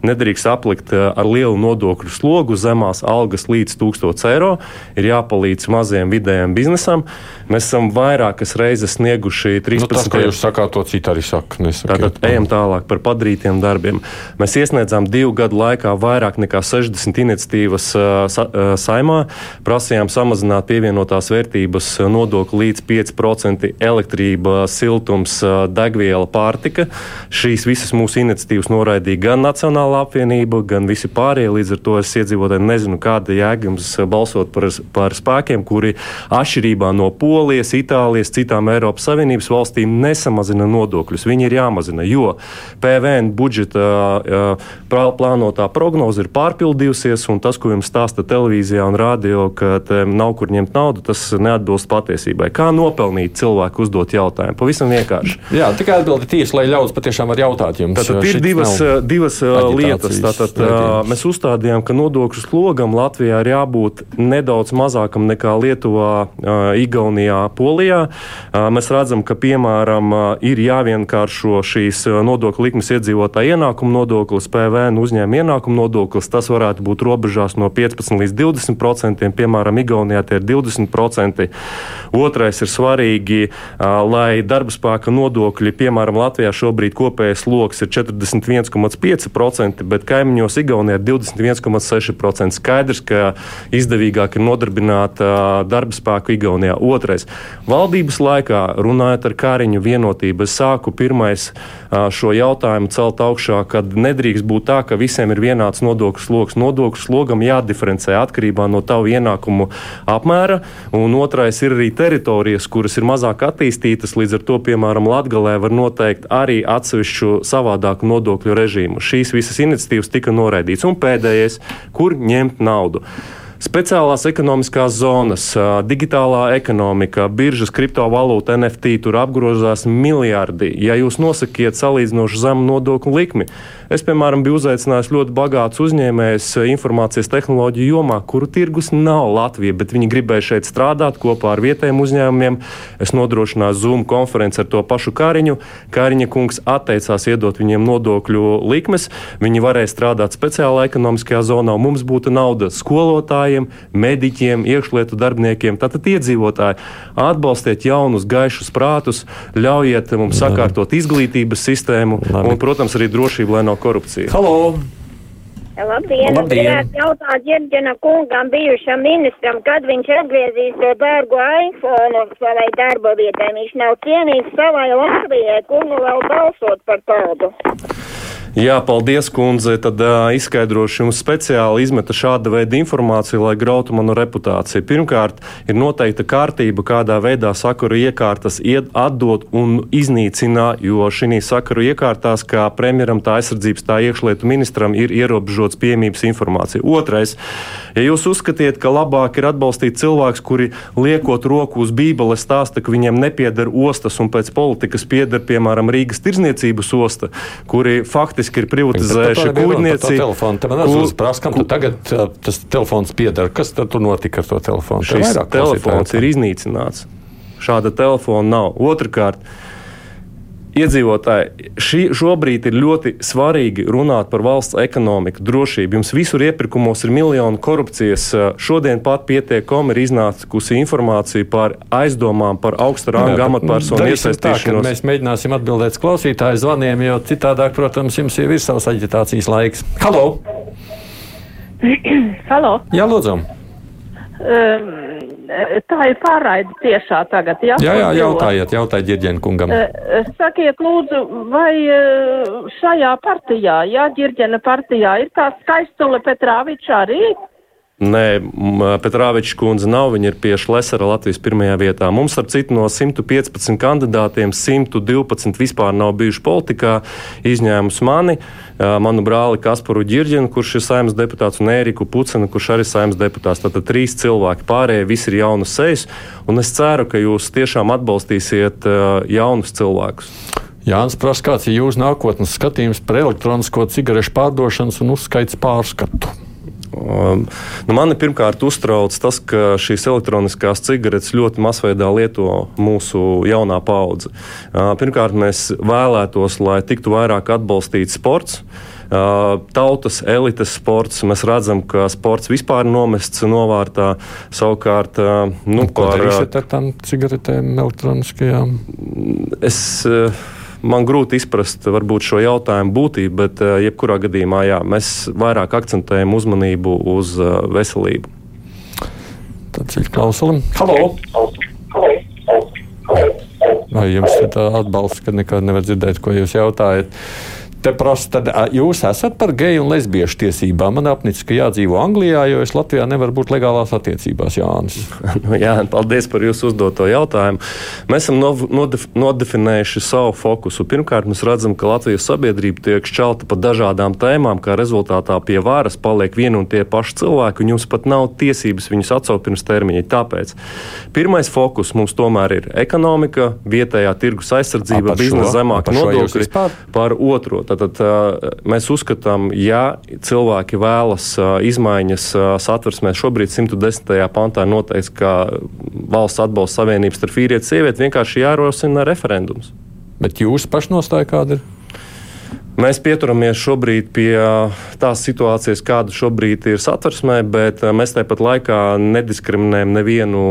nedrīkst 0.07 0.49
aplikt 0.51 0.93
ar 0.95 1.27
lielu 1.27 1.57
nodokļu 1.61 2.13
slogu 2.13 2.59
zemās 2.61 3.03
algas 3.07 3.49
līdz 3.51 3.77
1000 3.81 4.27
eiro. 4.33 4.53
Ir 4.99 5.11
jāpalīdz 5.11 5.69
mazajam 5.73 6.13
vidējam 6.13 6.55
biznesam. 6.57 7.05
Mēs 7.51 7.69
esam 7.69 7.91
vairākas 7.95 8.57
reizes 8.59 8.97
snieguši 8.97 9.61
13. 9.67 9.85
Nu, 9.85 9.91
tas, 9.91 10.09
ko 10.11 10.23
jūs 10.23 10.41
sakāt, 10.43 10.73
to 10.75 10.83
citu 10.89 11.13
arī 11.13 11.23
saka. 11.27 11.61
Nesakiet. 11.63 11.93
Tātad 11.93 12.27
ejam 12.27 12.49
tālāk 12.51 12.87
par 12.91 13.03
padarītiem 13.05 13.61
darbiem. 13.63 14.01
Mēs 14.41 14.57
iesniedzām 14.61 15.07
divu 15.11 15.35
gadu 15.37 15.59
laikā 15.61 15.95
vairāk 16.01 16.41
nekā 16.43 16.63
60 16.65 17.21
iniciatīvas 17.27 17.91
sa, 18.33 18.47
saimā 18.81 19.19
prasījām 19.67 20.11
samazināt 20.13 20.69
pievienotās 20.71 21.31
vērtības 21.33 21.91
nodokli 22.13 22.67
līdz 22.67 22.85
5% 22.89 23.73
elektrība, 23.83 24.65
siltums, 24.71 25.39
degviela, 25.77 26.27
pārtika. 26.31 26.89
Šīs 27.31 27.67
visas 27.69 27.93
mūsu 27.97 28.23
iniciatīvas 28.25 28.71
noraidīja 28.73 29.23
gan 29.23 29.36
Nacionāla 29.41 30.03
apvienība, 30.05 30.63
gan 30.67 30.87
visi 30.89 31.09
pārējie. 31.13 31.53
Līdz 31.57 31.73
ar 31.77 31.81
to 31.87 31.97
es 32.01 32.13
iedzīvotāji 32.21 32.65
nezinu, 32.67 32.99
kāda 33.03 33.35
jēga 33.37 33.69
jums 33.71 33.89
balsot 34.11 34.53
par, 34.55 34.69
par 34.97 35.17
spēkiem, 35.17 35.65
kuri 35.67 35.95
atšķirībā 36.33 36.93
no 36.97 37.11
Polijas, 37.15 37.75
Itālijas, 37.77 38.33
citām 38.35 38.71
Eiropas 38.73 39.07
Savienības 39.09 39.51
valstīm 39.53 39.99
nesamazina 40.03 40.67
nodokļus. 40.71 41.27
Viņi 41.29 41.49
ir 41.49 41.57
jāmazina, 41.59 42.07
jo 42.07 42.37
PVN 42.83 43.33
budžeta 43.37 44.57
plānotā 44.91 45.67
prognoze 45.73 46.25
ir 46.25 46.31
pārpildījusies, 46.35 47.27
un 47.33 47.43
tas, 47.43 47.59
ko 47.61 47.75
jums 47.75 47.91
stāsta 47.91 48.25
televīzijā 48.27 48.87
un 48.87 48.97
rādio, 48.99 49.49
ka 49.57 49.81
nav 50.07 50.37
kur 50.39 50.55
ņemt 50.55 50.77
naudu, 50.77 51.03
tas 51.11 51.29
neatbilst 51.35 51.89
patiesībai. 51.91 52.53
Kā 52.55 52.71
nopelnīt 52.75 53.35
cilvēku 53.41 53.83
uzdot 53.85 54.15
jautājumu? 54.15 54.57
Pavisam 54.59 54.93
vienkārši. 54.95 55.41
Jā, 55.57 55.73
tikai 55.77 56.01
atbildi 56.01 56.29
tieši, 56.31 56.55
lai 56.57 56.65
ļaudis 56.71 56.95
patiešām 56.97 57.27
var 57.33 57.43
jautāt 57.43 57.81
jums. 57.83 57.99
Tātad 57.99 58.23
ir 58.31 58.39
divas, 58.45 58.77
divas 59.03 59.26
lietas. 59.73 60.21
Tātad, 60.23 60.61
mēs 61.09 61.25
uzstādījām, 61.29 61.85
ka 61.87 61.97
nodokļu 61.97 62.45
slogam 62.45 62.95
Latvijā 62.97 63.41
ir 63.43 63.51
jābūt 63.55 64.05
nedaudz 64.21 64.75
mazākam 64.77 65.27
nekā 65.31 65.57
Lietuvā, 65.63 66.29
Igaunijā, 66.77 67.41
Polijā. 67.57 68.03
Mēs 68.53 68.93
redzam, 68.93 69.25
ka 69.27 69.39
piemēram 69.41 70.15
ir 70.45 70.61
jāvienkāršo 70.61 71.65
šīs 71.65 72.05
nodokļu 72.29 72.69
likmes 72.69 72.93
iedzīvotāja 72.95 73.57
ienākuma 73.57 74.03
nodoklis, 74.03 74.51
PVN 74.53 75.01
uzņēmuma 75.01 75.43
ienākuma 75.43 75.83
nodoklis. 75.83 76.29
Tas 76.31 76.53
varētu 76.53 76.85
būt 76.87 77.05
robežās 77.07 77.57
no 77.57 77.73
15 77.73 78.21
līdz 78.21 78.27
līdz 78.27 78.35
20%, 78.35 79.31
piemēram, 79.37 79.79
Igaunijā 79.81 80.23
tie 80.27 80.41
ir 80.41 80.47
20%. 80.47 81.49
Otrais 82.17 82.61
ir 82.63 82.71
svarīgi, 82.71 83.41
lai 83.79 84.43
darba 84.43 84.75
spēka 84.75 85.13
nodokļi, 85.15 85.73
piemēram, 85.77 86.17
Latvijā 86.17 86.53
šobrīd 86.55 86.97
kopējais 86.97 87.47
lokus 87.47 87.83
ir 87.85 87.93
41,5%, 87.95 89.16
bet 89.85 90.05
kaimiņos 90.05 90.57
Igaunijā 90.63 90.99
ir 90.99 91.05
21,6%. 91.05 92.51
Skaidrs, 92.57 93.01
ka 93.01 93.35
izdevīgāk 93.73 94.37
ir 94.37 94.43
nodarbināt 94.43 95.19
darba 95.69 95.93
spēku 95.93 96.37
Igaunijā. 96.37 96.77
Otrais- 96.81 97.27
valdības 97.73 98.19
laikā, 98.21 98.77
runājot 98.77 99.25
ar 99.27 99.35
Kāriņu 99.35 99.81
vienotību, 99.81 100.43
es 100.43 100.59
sāku 100.59 100.93
pirmais 100.93 101.53
šo 101.91 102.33
jautājumu 102.33 102.91
celt 102.91 103.17
augšā, 103.19 103.67
kad 103.69 103.85
nedrīkst 103.95 104.43
būt 104.43 104.65
tā, 104.67 104.87
ka 104.87 104.97
visiem 104.97 105.31
ir 105.31 105.41
vienāds 105.41 105.83
nodokļu 105.83 106.21
sloks. 106.21 106.55
Nodokļu 106.57 106.97
slogam 106.97 107.41
jādiferencē 107.41 108.17
atkarībā 108.19 108.69
no 108.71 108.81
tavu 108.81 109.07
ienākumu 109.07 109.69
apmēra, 110.07 110.63
un 110.93 111.15
otrais 111.15 111.63
ir 111.63 111.71
arī 111.73 111.95
teritorijas, 111.95 112.67
kuras 112.67 112.97
ir 112.99 113.05
mazāk 113.05 113.47
attīstītas. 113.47 114.17
Līdz 114.17 114.35
ar 114.35 114.43
to, 114.49 114.59
piemēram, 114.59 115.07
Latvijā 115.07 115.61
var 115.61 115.71
noteikt 115.71 116.27
arī 116.33 116.65
atsevišķu 116.67 117.45
savādāku 117.47 118.09
nodokļu 118.09 118.57
režīmu. 118.57 119.01
Šīs 119.07 119.33
visas 119.37 119.59
iniciatīvas 119.63 120.11
tika 120.13 120.35
noraidītas. 120.35 120.87
Un 120.89 120.97
pēdējais, 121.03 121.61
kur 121.97 122.17
ņemt 122.19 122.63
naudu. 122.65 123.05
Speciālās 123.57 124.27
ekonomiskās 124.29 124.99
zonas, 124.99 125.47
digitālā 125.89 126.51
ekonomika, 126.59 127.25
biržas, 127.33 127.71
kriptovalūta, 127.73 128.53
NFT 128.61 128.99
tur 129.01 129.17
apgrozās 129.17 129.87
miljardi. 129.89 130.69
Ja 130.85 130.93
jūs 131.01 131.17
nosakiet 131.17 131.79
salīdzinoši 131.79 132.41
zemu 132.43 132.67
nodokļu 132.69 133.15
likmi, 133.17 133.47
es, 133.89 134.05
piemēram, 134.05 134.43
biju 134.45 134.59
uzaicinājis 134.59 135.09
ļoti 135.15 135.33
bagāts 135.39 135.81
uzņēmējs 135.81 136.51
informācijas 136.75 137.33
tehnoloģiju 137.33 137.95
jomā, 137.95 138.19
kuru 138.29 138.51
tirgus 138.53 138.93
nav 138.93 139.31
Latvija, 139.33 139.79
bet 139.81 139.97
viņi 139.97 140.11
gribēja 140.13 140.47
šeit 140.51 140.69
strādāt 140.69 141.17
kopā 141.23 141.55
ar 141.55 141.65
vietējiem 141.65 142.05
uzņēmumiem. 142.05 142.61
Es 143.01 143.17
nodrošināju 143.17 143.81
Zoom 143.81 144.05
konferenci 144.05 144.61
ar 144.67 144.69
to 144.69 144.85
pašu 144.85 145.15
Kāriņu. 145.17 145.57
Kāriņa 145.97 146.29
kungs 146.29 146.61
atteicās 146.69 147.25
iedot 147.33 147.57
viņiem 147.63 147.89
nodokļu 147.89 148.61
likmes. 148.69 149.09
Viņi 149.41 149.65
varēja 149.65 149.95
strādāt 149.95 150.37
speciālā 150.37 150.85
ekonomiskajā 150.91 151.41
zonā, 151.55 151.73
un 151.73 151.87
mums 151.89 152.05
būtu 152.05 152.29
nauda 152.37 152.69
skolotājiem 152.69 153.46
skolotājiem, 153.47 153.69
mediķiem, 153.95 154.67
iekšlietu 154.67 155.17
darbiniekiem. 155.17 155.79
Tātad 155.79 156.07
iedzīvotāji 156.07 156.79
atbalstiet 157.17 157.87
jaunus, 157.87 158.27
gaišus 158.27 158.71
prātus, 158.71 159.27
ļaujiet 159.55 160.13
mums 160.17 160.39
sakārtot 160.39 160.93
izglītības 160.93 161.63
sistēmu 161.63 162.21
Labi. 162.31 162.51
un, 162.51 162.59
protams, 162.59 162.95
arī 162.97 163.09
drošību, 163.09 163.57
lai 163.57 163.65
nav 163.65 163.79
korupcija. 163.79 164.31
Halo! 164.33 164.79
Labdien! 165.77 166.33
Labdien. 166.33 166.65
Es 166.73 166.89
gribētu 166.89 166.97
jautāt 166.97 167.43
Ģerģena 167.45 167.93
kungam, 168.01 168.49
bijušam 168.49 169.03
ministram, 169.05 169.61
kad 169.61 169.85
viņš 169.85 170.09
atgriezīs 170.23 170.79
to 170.81 170.95
dārgo 170.97 171.37
iPhone 171.69 172.25
savai 172.41 172.71
darba 172.81 173.13
vietai. 173.21 173.53
Viņš 173.61 173.77
nav 173.77 174.01
cienīgs 174.01 174.57
savai 174.57 174.89
Latvijai, 174.97 175.61
kur 175.69 175.85
nu 175.85 176.01
vēl 176.01 176.25
balsot 176.33 176.81
par 176.89 177.05
tādu. 177.05 177.53
Jā, 178.57 178.79
paldies, 178.81 179.27
kundze. 179.29 179.75
Tad 179.77 180.01
uh, 180.01 180.31
izskaidrošu 180.33 181.03
jums 181.03 181.19
speciāli 181.21 181.83
izmeta 181.85 182.15
šāda 182.17 182.49
veida 182.49 182.79
informāciju, 182.79 183.43
lai 183.45 183.51
grautu 183.61 183.93
manu 183.93 184.15
reputāciju. 184.17 184.81
Pirmkārt, 184.89 185.43
ir 185.69 185.77
noteikta 185.77 186.25
kārtība, 186.25 186.81
kādā 186.89 187.19
veidā 187.21 187.51
sakaru 187.53 187.99
iekārtas 188.01 188.57
ied, 188.65 188.89
atdot 188.97 189.45
un 189.53 189.83
iznīcinā, 189.93 190.71
jo 190.81 191.05
šī 191.13 191.43
sakaru 191.45 191.85
iekārtās, 191.91 192.47
kā 192.49 192.65
premjeram, 192.79 193.21
tā 193.21 193.35
aizsardzības, 193.43 193.85
tā 193.85 193.99
iekšlietu 194.07 194.49
ministram, 194.49 194.97
ir 194.97 195.13
ierobežots 195.13 195.77
piemības 195.77 196.25
informācija. 196.25 196.81
Otrais, 196.81 197.37
ja 197.93 198.07
jūs 198.07 198.25
uzskatiet, 198.33 198.81
ka 198.81 198.89
labāk 198.89 199.37
ir 199.37 199.51
atbalstīt 199.51 200.01
cilvēkus, 200.01 200.41
kuri 200.41 200.71
liekot 200.97 201.45
roku 201.45 201.85
uz 201.85 201.93
bībeles 201.93 202.49
stāsta, 202.49 202.81
ka 202.81 202.97
viņiem 202.97 203.21
nepieder 203.21 203.69
ostas 203.69 204.17
un 204.17 204.33
pēc 204.33 204.49
politikas 204.57 205.05
pieder, 205.05 205.45
piemēram, 205.45 205.93
Rīgas 205.93 206.25
tirzniecības 206.25 206.97
osta, 207.05 207.33
kuri 207.69 208.01
faktiski 208.09 208.46
faktiski 208.47 208.63
ir 208.63 208.69
privatizējuši. 208.71 209.53
Telefonu, 210.17 210.59
te 210.61 210.69
man 210.71 210.83
uzprasa, 211.01 211.43
kam 211.43 211.57
tu 211.57 211.65
tagad 211.69 211.99
tas 212.07 212.61
telefons 212.71 213.13
pieder. 213.17 213.51
Kas 213.53 213.73
tad 213.77 213.91
tur 213.91 214.01
notika 214.01 214.43
ar 214.43 214.47
to 214.49 214.61
telefonu? 214.61 215.07
Šis 215.07 215.37
telefons 215.51 216.15
ir 216.15 216.29
iznīcināts. 216.31 217.07
Šāda 217.63 217.91
telefona 217.97 218.47
nav. 218.49 218.77
Otrakārt, 218.77 219.41
iedzīvotāji, 220.77 221.71
šī, 221.81 222.01
šobrīd 222.17 222.69
ir 222.69 222.77
ļoti 222.77 223.13
svarīgi 223.25 223.87
runāt 223.89 224.29
par 224.33 224.45
valsts 224.45 224.77
ekonomiku, 224.81 225.45
drošību. 225.47 225.99
Jums 225.99 226.13
visur 226.17 226.45
iepirkumos 226.47 227.05
ir 227.07 227.15
miljoni 227.17 227.61
korupcijas. 227.63 228.29
Šodien 228.61 229.01
pat 229.05 229.27
pietiekami 229.31 229.95
ir 229.95 230.03
iznākusi 230.05 230.79
informācija 230.83 231.49
par 231.51 231.79
aizdomām 231.95 232.61
par 232.63 232.79
augsta 232.83 233.17
ranga 233.17 233.49
amatpersonu 233.49 234.11
iesaistīšanos. 234.13 234.85
Tā, 234.85 234.91
mēs 234.91 235.05
mēģināsim 235.09 235.57
atbildēt 235.57 236.01
klausītāju 236.03 236.61
zvaniem, 236.65 237.07
jo 237.09 237.19
citādāk, 237.31 237.75
protams, 237.77 238.21
jums 238.21 238.37
jau 238.37 238.49
ir 238.51 238.63
savs 238.63 238.89
aģitācijas 238.93 239.51
laiks. 239.53 239.87
Halo! 240.05 240.27
Halo! 242.51 242.79
Jā, 242.97 243.09
lūdzu! 243.09 243.39
Um, 244.37 245.06
tā 245.91 246.09
ir 246.11 246.17
pārraide 246.23 246.77
tiešā 246.83 247.23
tagad. 247.33 247.63
Ja? 247.65 247.77
Jā, 247.83 247.97
jā, 248.01 248.13
jautājiet, 248.21 248.73
jautājiet 248.77 249.11
Girģēna 249.11 249.43
kungam. 249.45 249.75
Sakiet, 250.39 250.81
lūdzu, 250.83 251.21
vai 251.53 251.75
šajā 252.81 253.13
partijā, 253.25 253.83
jā, 253.91 254.09
Girģēna 254.17 254.63
partijā 254.65 255.19
ir 255.25 255.31
tā 255.37 255.51
skaistule 255.63 256.23
Petrāviča 256.25 257.05
arī? 257.05 257.35
Nē, 257.97 258.43
Petrāviča 259.01 259.55
kundze 259.57 259.89
nav. 259.89 260.11
Viņa 260.13 260.29
ir 260.29 260.35
pie 260.37 260.59
Šlesera 260.61 261.07
Latvijas 261.09 261.39
pirmajā 261.41 261.79
vietā. 261.81 262.11
Mums, 262.13 262.35
ar 262.37 262.45
citu, 262.53 262.75
no 262.77 262.91
115 262.93 263.79
kandidātiem 263.81 264.53
112 264.53 265.57
vispār 265.57 265.97
nav 265.97 266.13
bijuši 266.21 266.43
politikā, 266.45 266.99
izņēmus 267.49 268.03
mani, 268.05 268.37
manu 268.77 269.25
brāli 269.25 269.63
Kasparu 269.65 270.05
Girģinu, 270.05 270.53
kurš 270.53 270.75
ir 270.77 270.85
saimnes 270.85 271.17
deputāts, 271.17 271.65
un 271.65 271.73
Ēriku 271.73 272.05
Pucenu, 272.05 272.53
kurš 272.53 272.69
arī 272.77 272.85
ir 272.85 272.93
saimnes 272.93 273.17
deputāts. 273.17 273.65
Tātad 273.65 273.89
trīs 273.89 274.13
cilvēki 274.21 274.69
pārējie, 274.69 275.09
visi 275.09 275.33
ir 275.33 275.41
jaunas 275.41 275.73
sejas, 275.73 276.05
un 276.45 276.61
es 276.61 276.77
ceru, 276.77 277.09
ka 277.09 277.17
jūs 277.17 277.49
tiešām 277.57 277.97
atbalstīsiet 277.97 278.85
jaunus 279.33 279.73
cilvēkus. 279.73 280.35
Jānis 280.85 281.17
prasa, 281.17 281.49
kāds 281.49 281.65
ir 281.65 281.81
jūsu 281.81 282.05
nākotnes 282.05 282.53
skatījums 282.61 283.01
par 283.01 283.25
elektronisko 283.25 283.89
cigarešu 283.89 284.37
pārdošanas 284.37 285.01
un 285.01 285.17
uzskaits 285.17 285.57
pārskatu? 285.57 286.45
Um, 286.97 287.45
nu, 287.87 287.95
mani 287.97 288.17
pirmkārt 288.17 288.63
uztrauc 288.65 289.15
tas, 289.21 289.39
ka 289.45 289.77
šīs 289.81 290.07
elektroniskās 290.09 290.81
cigaretes 290.87 291.35
ļoti 291.37 291.61
masveidā 291.61 292.09
lieto 292.15 292.67
mūsu 292.81 293.45
jaunā 293.49 293.83
paudze. 293.85 294.33
Uh, 294.73 294.95
pirmkārt, 294.99 295.37
mēs 295.37 295.69
vēlētos, 295.77 296.59
lai 296.65 296.81
tiktu 296.87 297.13
vairāk 297.13 297.53
atbalstīts 297.59 298.17
sports. 298.17 298.63
Uh, 299.07 299.61
tautas 299.77 300.23
elites 300.27 300.73
sports. 300.81 301.21
Mēs 301.29 301.45
redzam, 301.47 301.85
ka 301.87 302.09
sports 302.11 302.51
vispār 302.51 302.89
ir 302.89 302.95
nomests 302.97 303.45
novārtā. 303.47 304.15
Savukārt, 304.55 305.21
uh, 305.23 305.53
nu, 305.69 305.85
nu, 305.85 305.89
par 305.93 306.67
tām 306.73 306.91
cigaretēm 307.07 307.77
elektroniskajām. 307.77 308.79
Es, 309.61 309.79
man 310.89 311.07
grūti 311.09 311.41
izprast 311.41 311.87
varbūt, 311.91 312.25
šo 312.27 312.41
jautājumu 312.43 312.95
būtību, 312.97 313.35
bet 313.43 313.63
uh, 313.65 313.77
jebkurā 313.85 314.19
gadījumā 314.23 314.63
jā, 314.69 314.81
mēs 314.87 315.29
vairāk 315.35 315.77
akcentējam 315.81 316.35
uzmanību 316.39 316.97
uz 317.17 317.37
uh, 317.41 317.59
veselību. 317.73 318.33
Tāds 319.77 320.01
ir 320.01 320.09
klausulim. 320.13 320.63
Halo! 320.79 321.13
Vai 323.93 324.09
jums 324.13 324.33
ir 324.41 324.49
atbalsts, 324.57 325.23
ka 325.25 325.35
nekad 325.35 325.65
nevar 325.65 325.85
dzirdēt, 325.85 326.21
ko 326.23 326.35
jūs 326.35 326.57
jautājat? 326.57 327.13
Te 327.87 327.93
prasa, 327.95 328.27
tad 328.35 328.49
jūs 328.75 329.05
esat 329.07 329.37
par 329.39 329.53
geju 329.55 329.85
un 329.85 329.93
lesbiešu 329.93 330.41
tiesībām. 330.41 330.97
Man 330.99 331.07
apnicis, 331.07 331.45
ka 331.47 331.55
jādzīvo 331.55 332.01
Anglijā, 332.03 332.41
jo 332.51 332.65
es 332.65 332.73
Latvijā 332.75 333.05
nevaru 333.07 333.37
būt 333.37 333.53
legālās 333.55 333.93
attiecībās, 333.95 334.57
Jānis. 334.59 334.97
nu, 335.45 335.53
jā, 335.55 335.77
paldies 335.93 336.27
par 336.33 336.43
jūsu 336.43 336.73
uzdoto 336.73 337.07
jautājumu. 337.07 337.61
Mēs 338.11 338.27
esam 338.27 338.41
nodef 338.43 339.05
nodefinējuši 339.15 340.03
savu 340.03 340.33
fokusu. 340.35 340.83
Pirmkārt, 340.91 341.29
mēs 341.31 341.45
redzam, 341.47 341.77
ka 341.79 341.93
Latvijas 341.93 342.27
sabiedrība 342.27 342.83
tiek 342.89 343.07
šķelta 343.07 343.47
pa 343.47 343.61
dažādām 343.69 344.19
tēmām, 344.19 344.59
kā 344.65 344.75
rezultātā 344.75 345.39
pie 345.47 345.61
varas 345.63 345.95
paliek 345.95 346.35
vieni 346.35 346.59
un 346.59 346.67
tie 346.67 346.83
paši 346.83 347.21
cilvēki, 347.23 347.63
un 347.63 347.77
jums 347.77 347.87
pat 347.87 348.11
nav 348.11 348.33
tiesības 348.43 348.91
viņus 348.91 349.15
atsaukt 349.21 349.47
pirms 349.47 349.63
termiņa. 349.71 350.09
Tāpēc 350.11 350.57
pirmais 351.15 351.53
fokus 351.55 351.95
mums 351.95 352.19
tomēr 352.19 352.59
ir 352.59 352.69
ekonomika, 352.83 353.53
vietējā 353.63 354.19
tirgus 354.27 354.51
aizsardzība, 354.59 355.15
biznesa 355.23 355.55
zemāka 355.61 355.95
nodokļi 355.95 356.51
par 356.91 357.15
otro. 357.15 357.63
Tātad 357.77 358.63
mēs 358.69 358.89
uzskatām, 358.93 359.51
ja 359.53 359.99
cilvēki 360.09 360.79
vēlas 360.81 361.29
izmaiņas 361.69 362.27
satversmē, 362.65 363.13
šobrīd 363.17 363.53
110. 363.53 364.17
pantā 364.33 364.65
ir 364.65 364.73
noteikts, 364.73 365.13
ka 365.13 365.33
valsts 365.93 366.41
atbalsta 366.41 366.83
savienības 366.83 367.21
starp 367.21 367.37
vīrieti 367.37 367.67
un 367.67 367.69
sievieti 367.69 368.07
vienkārši 368.07 368.45
jārosina 368.47 369.05
referendums. 369.07 369.75
Bet 370.23 370.41
jūsu 370.41 370.71
pašnostāja 370.73 371.29
kāda 371.29 371.59
ir? 371.59 371.65
Mēs 372.77 372.99
pieturamies 373.01 373.57
šobrīd 373.57 374.11
pie 374.13 374.35
tās 375.01 375.23
situācijas, 375.25 375.81
kāda 375.81 376.13
šobrīd 376.13 376.67
ir 376.69 376.81
satversmē, 376.83 377.39
bet 377.49 377.81
mēs 377.97 378.13
tāpat 378.13 378.43
laikā 378.45 378.81
nediskriminējam 379.01 379.95
nevienu 379.97 380.43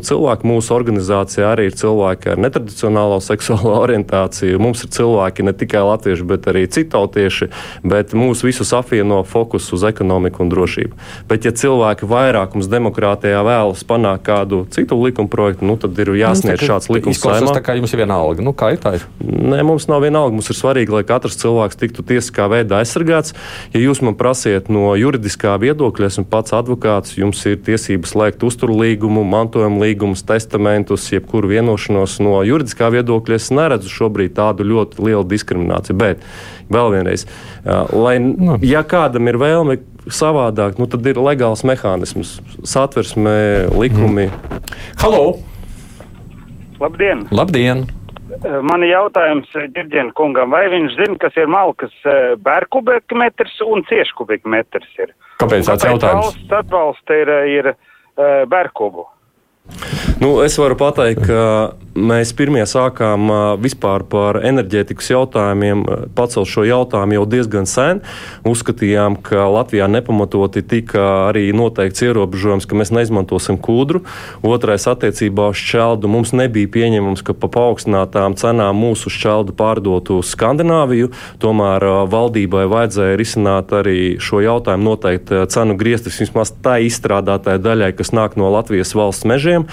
cilvēku. 0.00 0.48
Mūsu 0.48 0.72
organizācijā 0.72 1.50
arī 1.52 1.66
ir 1.68 1.76
cilvēki 1.76 2.32
ar 2.32 2.40
netradicionālo 2.40 3.18
seksuālo 3.28 3.74
orientāciju. 3.82 4.62
Mums 4.64 4.86
ir 4.86 4.94
cilvēki 4.96 5.44
ne 5.44 5.52
tikai 5.60 5.82
latvieši, 5.84 6.24
bet 6.30 6.48
arī 6.48 6.62
citautieši, 6.72 7.50
bet 7.84 8.16
mūs 8.16 8.46
visus 8.48 8.72
apvieno 8.72 9.20
fokus 9.28 9.68
uz 9.76 9.84
ekonomiku 9.84 10.40
un 10.46 10.54
drošību. 10.54 10.96
Bet, 11.28 11.44
ja 11.44 11.52
cilvēki 11.52 12.08
vairākums 12.08 12.70
demokrātijā 12.72 13.44
vēlas 13.44 13.84
panākt 13.84 14.24
kādu 14.30 14.62
citu 14.72 14.96
likuma 15.02 15.28
projektu, 15.28 15.68
nu, 15.68 15.76
tad 15.76 16.00
ir 16.00 16.14
jāsniedz 16.16 16.64
šāds 16.64 16.88
likums. 16.88 17.20
Tas 17.20 17.44
tā 17.44 17.60
kā 17.60 17.76
jums 17.76 17.92
ir 17.92 18.06
vienalga. 18.06 18.40
Nu, 18.40 18.56
kā 18.56 18.72
ir 18.72 18.80
tā? 18.80 18.96
Ir? 18.96 19.06
Nē, 19.20 19.60
mums 19.68 19.84
nav 19.92 20.00
vienalga. 20.06 20.32
Mums 20.32 20.48
ir 20.48 20.56
svarīgi, 20.56 20.96
lai 20.96 21.04
katrs 21.04 21.36
cilvēks 21.44 21.73
cilvēks 21.74 21.80
tiktu 21.80 22.04
tiesiskā 22.06 22.48
veidā 22.48 22.80
aizsargāts. 22.82 23.34
Ja 23.72 23.80
jūs 23.80 24.02
man 24.02 24.14
prasiet 24.16 24.68
no 24.68 24.94
juridiskā 24.96 25.58
viedokļa, 25.58 26.08
esmu 26.08 26.24
pats 26.30 26.52
advokāts, 26.52 27.16
jums 27.18 27.44
ir 27.46 27.58
tiesības 27.58 28.14
slēgt 28.14 28.44
uzturlīgumu, 28.44 29.24
mantojuma 29.24 29.82
līgumus, 29.84 30.24
testamentus, 30.24 31.10
jebkuru 31.12 31.48
vienošanos 31.48 32.20
no 32.20 32.42
juridiskā 32.44 32.90
viedokļa. 32.90 33.34
Es 33.36 33.50
neredzu 33.50 33.90
šobrīd 33.90 34.34
tādu 34.36 34.64
ļoti 34.64 35.02
lielu 35.02 35.24
diskrimināciju. 35.24 35.96
Bet 35.98 36.22
vēl 36.70 36.94
vienreiz, 36.94 37.26
lai. 37.92 38.18
Nu. 38.20 38.58
ja 38.62 38.84
kādam 38.86 39.28
ir 39.28 39.38
vēlme 39.38 39.78
savādāk, 40.04 40.78
nu, 40.78 40.86
tad 40.90 41.06
ir 41.06 41.20
legāls 41.20 41.64
mehānisms, 41.64 42.38
satversme, 42.64 43.70
likumi. 43.72 44.28
Mm. 44.28 44.72
Halo! 45.00 45.24
Labdien! 46.82 47.28
Labdien. 47.32 47.86
Eh, 48.42 48.60
man 48.66 48.82
ir 48.84 48.94
jautājums 48.94 49.50
Girģēna 49.54 50.10
eh, 50.10 50.16
kungam, 50.18 50.52
vai 50.54 50.66
viņš 50.72 50.96
zina, 50.98 51.16
kas 51.22 51.36
ir 51.38 51.50
malkas 51.50 51.94
eh, 52.08 52.34
bērkubikmetrs 52.44 53.60
un 53.66 53.84
cieškubikmetrs 53.90 55.00
ir? 55.04 55.14
Kāpēc 55.42 55.68
tāds 55.70 55.86
jautājums? 55.88 56.30
Valsts 56.30 56.56
atbalsta 56.58 57.18
ir, 57.18 57.32
ir 57.50 57.70
bērkubu. 58.50 59.08
Nu, 60.20 60.36
es 60.44 60.54
varu 60.60 60.76
pateikt, 60.78 61.24
ka 61.26 61.40
mēs 61.94 62.32
pirmie 62.36 62.64
sākām 62.66 63.30
vispār 63.62 64.04
par 64.10 64.40
enerģētikas 64.44 65.10
jautājumiem 65.12 65.84
pacelt 66.16 66.50
šo 66.50 66.64
jautājumu 66.66 67.18
jau 67.18 67.24
diezgan 67.30 67.68
sen. 67.70 68.02
Uzskatījām, 68.48 69.16
ka 69.24 69.46
Latvijā 69.52 69.86
nepamatoti 69.90 70.64
tika 70.66 71.04
arī 71.30 71.46
noteikts 71.56 72.02
ierobežojums, 72.04 72.66
ka 72.66 72.78
mēs 72.78 72.92
neizmantosim 72.94 73.58
kūdru. 73.62 74.02
Otrais 74.44 74.86
attiecībā 74.90 75.48
uz 75.52 75.60
šķeldu 75.62 76.10
mums 76.10 76.34
nebija 76.34 76.70
pieņemams, 76.74 77.22
ka 77.26 77.36
pa 77.38 77.50
paaugstinātām 77.54 78.36
cenām 78.40 78.78
mūsu 78.82 79.12
šķeldu 79.14 79.54
pārdotu 79.58 80.18
uz 80.22 80.34
Skandināviju. 80.34 81.12
Tomēr 81.42 81.86
valdībai 82.10 82.66
vajadzēja 82.70 83.20
risināt 83.20 83.74
arī 83.76 84.16
šo 84.22 84.42
jautājumu 84.44 84.90
noteikti 84.90 85.44
cenu 85.54 85.78
griestis 85.78 86.18
vismaz 86.22 86.52
tai 86.64 86.80
izstrādātāji 86.88 87.62
daļai, 87.62 87.92
kas 87.96 88.12
nāk 88.16 88.38
no 88.40 88.50
Latvijas 88.52 88.94
valsts 88.98 89.28
mežiem. 89.28 89.68